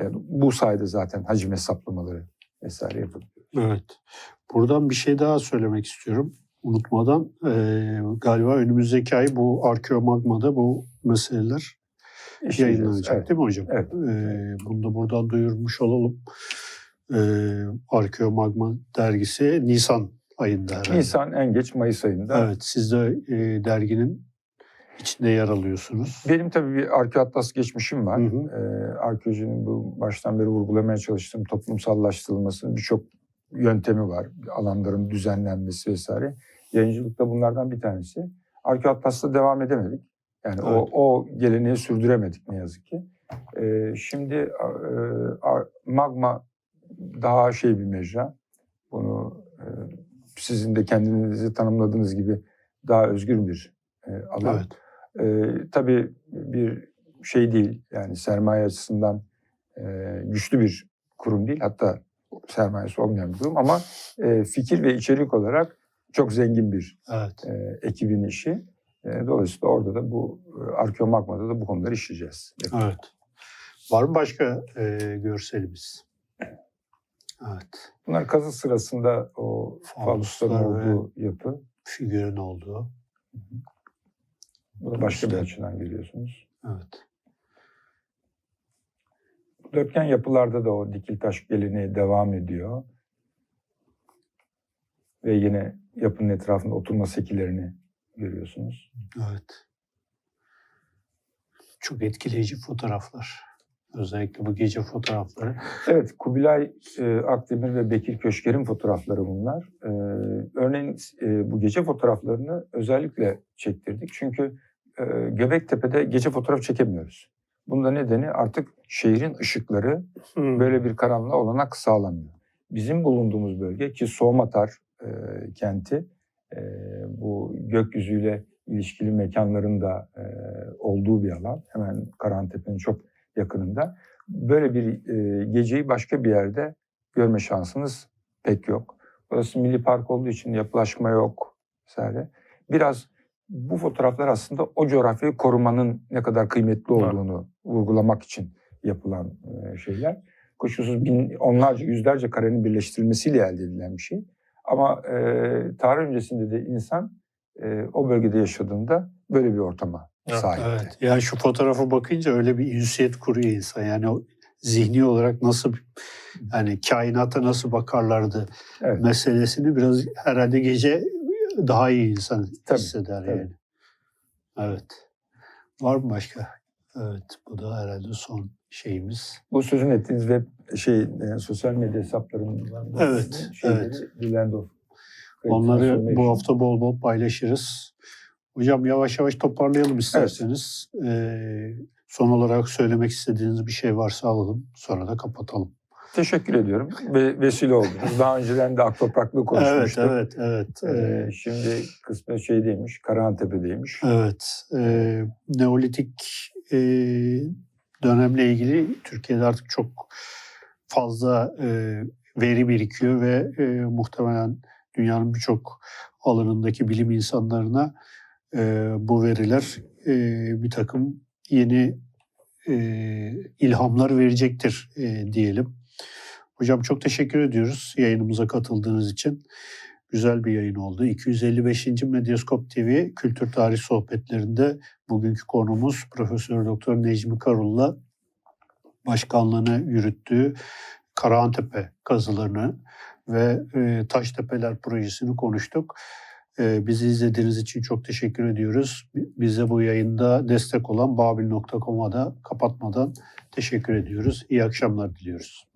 E, 0.00 0.10
bu 0.12 0.52
sayede 0.52 0.86
zaten 0.86 1.22
hacim 1.22 1.52
hesaplamaları 1.52 2.24
vesaire 2.62 3.00
yapılıyor. 3.00 3.30
Evet. 3.56 3.84
Buradan 4.54 4.90
bir 4.90 4.94
şey 4.94 5.18
daha 5.18 5.38
söylemek 5.38 5.86
istiyorum. 5.86 6.34
Unutmadan 6.62 7.32
Ee, 7.46 7.98
galiba 8.18 8.56
önümüzdeki 8.56 9.16
ay 9.16 9.26
bu 9.36 9.66
arkeomagmada 9.66 10.56
bu 10.56 10.84
meseleler 11.04 11.78
İşleyeceğiz, 12.42 12.60
yayınlanacak 12.60 13.16
evet. 13.16 13.28
değil 13.28 13.38
mi 13.38 13.44
hocam? 13.44 13.66
Evet. 13.70 13.88
Ee, 13.94 14.56
bunu 14.64 14.82
da 14.82 14.94
buradan 14.94 15.30
duyurmuş 15.30 15.80
olalım. 15.80 16.20
Ee, 17.14 17.64
Arkeomagma 17.88 18.74
dergisi 18.98 19.66
Nisan 19.66 20.10
ayında 20.38 20.72
herhalde. 20.74 20.98
Nisan 20.98 21.32
en 21.32 21.52
geç 21.52 21.74
Mayıs 21.74 22.04
ayında. 22.04 22.44
Evet 22.46 22.56
siz 22.60 22.92
de 22.92 23.18
e, 23.28 23.64
derginin 23.64 24.26
içinde 25.00 25.28
yer 25.30 25.48
alıyorsunuz. 25.48 26.24
Benim 26.28 26.50
tabii 26.50 26.74
bir 26.74 27.00
arkeoatlas 27.00 27.52
geçmişim 27.52 28.06
var. 28.06 28.20
Hı 28.22 28.26
hı. 28.26 28.50
Ee, 28.50 28.98
arkeolojinin 28.98 29.66
bu 29.66 30.00
baştan 30.00 30.38
beri 30.38 30.48
vurgulamaya 30.48 30.96
çalıştığım 30.96 31.44
toplumsallaştırılmasının 31.44 32.76
birçok 32.76 33.04
yöntemi 33.52 34.08
var. 34.08 34.26
Alanların 34.50 35.10
düzenlenmesi 35.10 35.90
vesaire. 35.90 36.34
Yayıncılıkta 36.72 37.28
bunlardan 37.30 37.70
bir 37.70 37.80
tanesi. 37.80 38.30
Arkeoatlas'ta 38.64 39.34
devam 39.34 39.62
edemedik. 39.62 40.00
Yani 40.44 40.62
o, 40.62 40.72
Evet. 40.72 40.88
o 40.92 41.26
geleneği 41.36 41.76
sürdüremedik 41.76 42.48
ne 42.48 42.56
yazık 42.56 42.86
ki. 42.86 43.06
Ee, 43.60 43.92
şimdi 43.96 44.34
e, 44.34 44.48
magma 45.86 46.46
daha 47.22 47.52
şey 47.52 47.78
bir 47.78 47.84
mecra. 47.84 48.34
Bunu 48.90 49.44
e, 49.58 49.66
sizin 50.36 50.76
de 50.76 50.84
kendinizi 50.84 51.54
tanımladığınız 51.54 52.16
gibi 52.16 52.40
daha 52.88 53.06
özgür 53.06 53.46
bir 53.48 53.74
e, 54.06 54.10
alan. 54.30 54.56
Evet. 54.56 54.66
Ee, 55.20 55.70
tabii 55.72 56.14
bir 56.26 56.88
şey 57.22 57.52
değil 57.52 57.82
yani 57.92 58.16
sermaye 58.16 58.64
açısından 58.64 59.22
e, 59.76 59.82
güçlü 60.24 60.60
bir 60.60 60.86
kurum 61.18 61.46
değil 61.46 61.60
hatta 61.60 61.98
sermayesi 62.48 63.00
olmayan 63.00 63.32
bir 63.32 63.38
kurum 63.38 63.56
ama 63.56 63.80
e, 64.18 64.44
fikir 64.44 64.82
ve 64.82 64.94
içerik 64.94 65.34
olarak 65.34 65.76
çok 66.12 66.32
zengin 66.32 66.72
bir 66.72 66.98
Evet. 67.12 67.44
e, 67.46 67.78
ekibin 67.88 68.24
işi. 68.24 68.64
E, 69.04 69.26
dolayısıyla 69.26 69.68
orada 69.68 69.94
da 69.94 70.10
bu 70.10 70.40
e, 70.60 70.72
arkeomagmada 70.72 71.48
da 71.48 71.60
bu 71.60 71.66
konuları 71.66 71.94
işleyeceğiz. 71.94 72.54
Evet. 72.74 72.98
Var 73.90 74.02
mı 74.02 74.14
başka 74.14 74.64
e, 74.76 75.16
görselimiz? 75.22 76.04
Evet. 77.48 77.92
Bunlar 78.06 78.26
kazı 78.26 78.52
sırasında 78.52 79.32
o 79.36 79.78
ve- 80.50 80.66
olduğu 80.66 81.12
yapı. 81.16 81.62
Figürün 81.84 82.36
olduğu. 82.36 82.90
Bu 84.74 84.94
da 84.94 85.02
başka 85.02 85.30
bir 85.30 85.34
açıdan 85.36 85.78
görüyorsunuz. 85.78 86.48
Evet. 86.66 87.06
Dörtgen 89.74 90.04
yapılarda 90.04 90.64
da 90.64 90.70
o 90.70 90.92
dikil 90.92 91.20
taş 91.20 91.46
geleneği 91.48 91.94
devam 91.94 92.34
ediyor. 92.34 92.84
Ve 95.24 95.34
yine 95.34 95.76
yapının 95.96 96.28
etrafında 96.28 96.74
oturma 96.74 97.06
sekilerini 97.06 97.74
görüyorsunuz. 98.16 98.92
Evet. 99.30 99.66
Çok 101.80 102.02
etkileyici 102.02 102.56
fotoğraflar. 102.56 103.51
Özellikle 103.94 104.46
bu 104.46 104.54
gece 104.54 104.80
fotoğrafları. 104.82 105.54
Evet, 105.88 106.14
Kubilay 106.18 106.72
e, 106.98 107.16
Akdemir 107.16 107.74
ve 107.74 107.90
Bekir 107.90 108.18
Köşker'in 108.18 108.64
fotoğrafları 108.64 109.26
bunlar. 109.26 109.68
E, 109.84 109.88
örneğin 110.56 110.96
e, 111.22 111.50
bu 111.50 111.60
gece 111.60 111.82
fotoğraflarını 111.82 112.66
özellikle 112.72 113.40
çektirdik. 113.56 114.10
Çünkü 114.12 114.56
e, 114.98 115.04
Göbektepe'de 115.30 116.04
gece 116.04 116.30
fotoğraf 116.30 116.62
çekemiyoruz. 116.62 117.30
Bunda 117.66 117.90
nedeni 117.90 118.30
artık 118.30 118.68
şehrin 118.88 119.34
ışıkları 119.40 120.04
böyle 120.36 120.84
bir 120.84 120.96
karanlığa 120.96 121.36
olanak 121.36 121.76
sağlamıyor. 121.76 122.32
Bizim 122.70 123.04
bulunduğumuz 123.04 123.60
bölge 123.60 123.92
ki 123.92 124.06
Soğumatar 124.06 124.70
e, 125.02 125.08
kenti 125.54 126.04
e, 126.56 126.60
bu 127.08 127.56
gökyüzüyle 127.58 128.44
ilişkili 128.66 129.10
mekanların 129.10 129.80
da 129.80 130.08
e, 130.16 130.22
olduğu 130.78 131.24
bir 131.24 131.30
alan. 131.30 131.62
Hemen 131.68 132.06
Karahantepe'nin 132.18 132.78
çok 132.78 133.11
yakınında. 133.36 133.96
Böyle 134.28 134.74
bir 134.74 135.08
e, 135.08 135.44
geceyi 135.44 135.88
başka 135.88 136.24
bir 136.24 136.30
yerde 136.30 136.74
görme 137.12 137.38
şansınız 137.38 138.08
pek 138.42 138.68
yok. 138.68 138.96
Burası 139.30 139.58
milli 139.58 139.82
park 139.82 140.10
olduğu 140.10 140.28
için 140.28 140.52
yapılaşma 140.52 141.10
yok 141.10 141.56
vesaire. 141.86 142.28
Biraz 142.70 143.08
bu 143.48 143.76
fotoğraflar 143.76 144.28
aslında 144.28 144.66
o 144.76 144.86
coğrafyayı 144.86 145.36
korumanın 145.36 146.02
ne 146.10 146.22
kadar 146.22 146.48
kıymetli 146.48 146.80
Evet. 146.80 146.90
olduğunu 146.90 147.48
vurgulamak 147.64 148.22
için 148.22 148.54
yapılan 148.84 149.32
e, 149.72 149.76
şeyler. 149.76 150.22
Kuşkusuz 150.58 151.04
bin, 151.04 151.34
onlarca, 151.34 151.86
yüzlerce 151.86 152.30
karenin 152.30 152.64
birleştirilmesiyle 152.64 153.38
elde 153.38 153.62
edilen 153.62 153.96
bir 153.96 154.02
şey. 154.02 154.24
Ama 154.64 155.02
e, 155.08 155.16
tarih 155.78 156.06
öncesinde 156.06 156.50
de 156.50 156.64
insan 156.64 157.12
e, 157.62 157.84
o 157.92 158.08
bölgede 158.08 158.38
yaşadığında 158.38 159.10
böyle 159.30 159.52
bir 159.52 159.58
ortama 159.58 159.98
Evet, 159.98 160.11
sahipti. 160.30 160.68
Evet. 160.68 160.98
Yani 161.00 161.22
şu 161.22 161.36
fotoğrafa 161.36 161.90
bakınca 161.90 162.32
öyle 162.32 162.58
bir 162.58 162.74
ünsiyet 162.74 163.16
kuruyor 163.18 163.50
insan. 163.50 163.82
Yani 163.82 164.10
o 164.10 164.22
zihni 164.58 165.04
olarak 165.04 165.42
nasıl 165.42 165.74
yani 166.52 166.80
kainata 166.80 167.42
nasıl 167.42 167.72
bakarlardı 167.72 168.48
Evet. 168.82 169.00
meselesini 169.00 169.76
biraz 169.76 170.04
herhalde 170.24 170.60
gece 170.60 171.04
daha 171.56 171.90
iyi 171.90 172.10
insan 172.10 172.48
Tabii, 172.66 172.78
hisseder 172.78 173.20
tabii. 173.24 173.30
yani. 173.30 173.50
Evet. 174.58 175.08
Var 175.80 175.96
mı 175.96 176.10
başka? 176.10 176.48
Evet. 176.96 177.24
Bu 177.48 177.58
da 177.58 177.76
herhalde 177.82 178.08
son 178.12 178.50
şeyimiz. 178.70 179.38
Bu 179.52 179.62
sözün 179.62 179.90
ettiğiniz 179.90 180.22
web 180.22 180.46
şey 180.76 181.00
e, 181.00 181.38
sosyal 181.38 181.72
medya 181.72 182.00
hesaplarından 182.00 182.86
Evet, 183.00 183.50
evet. 183.64 183.94
Dilendorf. 184.20 184.70
Onları 185.44 186.16
bu 186.16 186.28
hafta 186.28 186.60
bol 186.60 186.80
bol 186.80 187.00
paylaşırız. 187.00 187.91
Hocam 188.54 188.86
yavaş 188.86 189.18
yavaş 189.18 189.34
toparlayalım 189.34 189.98
isterseniz. 189.98 190.88
Ee, 191.06 191.74
son 192.08 192.30
olarak 192.30 192.68
söylemek 192.68 193.10
istediğiniz 193.10 193.66
bir 193.66 193.72
şey 193.72 193.96
varsa 193.96 194.28
alalım. 194.28 194.66
Sonra 194.74 195.06
da 195.08 195.16
kapatalım. 195.16 195.74
Teşekkür 196.14 196.54
ediyorum 196.54 196.88
ve 197.14 197.40
vesile 197.40 197.74
oldunuz. 197.74 198.18
Daha 198.18 198.38
önceden 198.38 198.76
de 198.76 198.82
Aktoprak'la 198.82 199.38
Evet, 199.38 199.46
konuşmuştuk. 199.48 200.04
evet, 200.10 200.34
evet. 200.38 200.82
Ee, 200.84 200.88
Ee, 200.88 201.30
şimdi 201.32 201.82
kısmet 202.02 202.40
şeydeymiş, 202.40 202.98
Karahantepe'deymiş. 203.02 204.00
evet. 204.04 204.64
Ee, 204.76 205.24
Neolitik 205.48 206.22
e, 206.72 206.76
dönemle 208.02 208.52
ilgili 208.52 209.02
Türkiye'de 209.04 209.44
artık 209.44 209.68
çok 209.68 210.08
fazla 210.88 211.54
e, 211.62 211.66
veri 212.40 212.68
birikiyor 212.68 213.20
ve 213.20 213.50
e, 213.58 213.64
muhtemelen 213.84 214.56
dünyanın 214.96 215.34
birçok 215.34 215.80
alanındaki 216.24 216.88
bilim 216.88 217.10
insanlarına 217.10 217.94
e, 218.56 218.92
bu 218.98 219.22
veriler 219.22 219.76
e, 220.06 220.12
bir 220.62 220.70
takım 220.70 221.20
yeni 221.50 221.98
e, 222.68 222.74
ilhamlar 223.58 224.18
verecektir 224.18 224.90
e, 224.96 225.32
diyelim. 225.32 225.76
Hocam 226.54 226.82
çok 226.82 227.00
teşekkür 227.00 227.38
ediyoruz 227.38 227.94
yayınımıza 227.98 228.46
katıldığınız 228.46 229.12
için. 229.12 229.44
Güzel 230.10 230.44
bir 230.44 230.52
yayın 230.52 230.74
oldu. 230.74 231.06
255. 231.06 231.86
Medyaskop 232.02 232.70
TV 232.70 233.14
Kültür 233.16 233.52
Tarih 233.52 233.78
Sohbetlerinde 233.78 234.78
bugünkü 235.08 235.46
konumuz 235.46 236.04
Profesör 236.10 236.66
Doktor 236.66 236.96
Necmi 236.96 237.38
Karul'la 237.38 237.96
başkanlığını 239.06 239.90
yürüttüğü 239.90 240.54
Karahantepe 241.14 241.92
kazılarını 242.04 242.78
ve 243.28 243.58
Taştepeler 244.08 244.80
projesini 244.80 245.36
konuştuk. 245.36 245.94
E, 246.58 246.86
bizi 246.86 247.06
izlediğiniz 247.06 247.58
için 247.58 247.82
çok 247.82 248.04
teşekkür 248.04 248.44
ediyoruz. 248.44 249.08
Bize 249.14 249.68
bu 249.68 249.82
yayında 249.82 250.48
destek 250.48 250.90
olan 250.90 251.18
babil.com'a 251.18 252.12
da 252.12 252.34
kapatmadan 252.44 253.14
teşekkür 253.50 253.94
ediyoruz. 253.94 254.46
İyi 254.48 254.64
akşamlar 254.64 255.16
diliyoruz. 255.16 255.71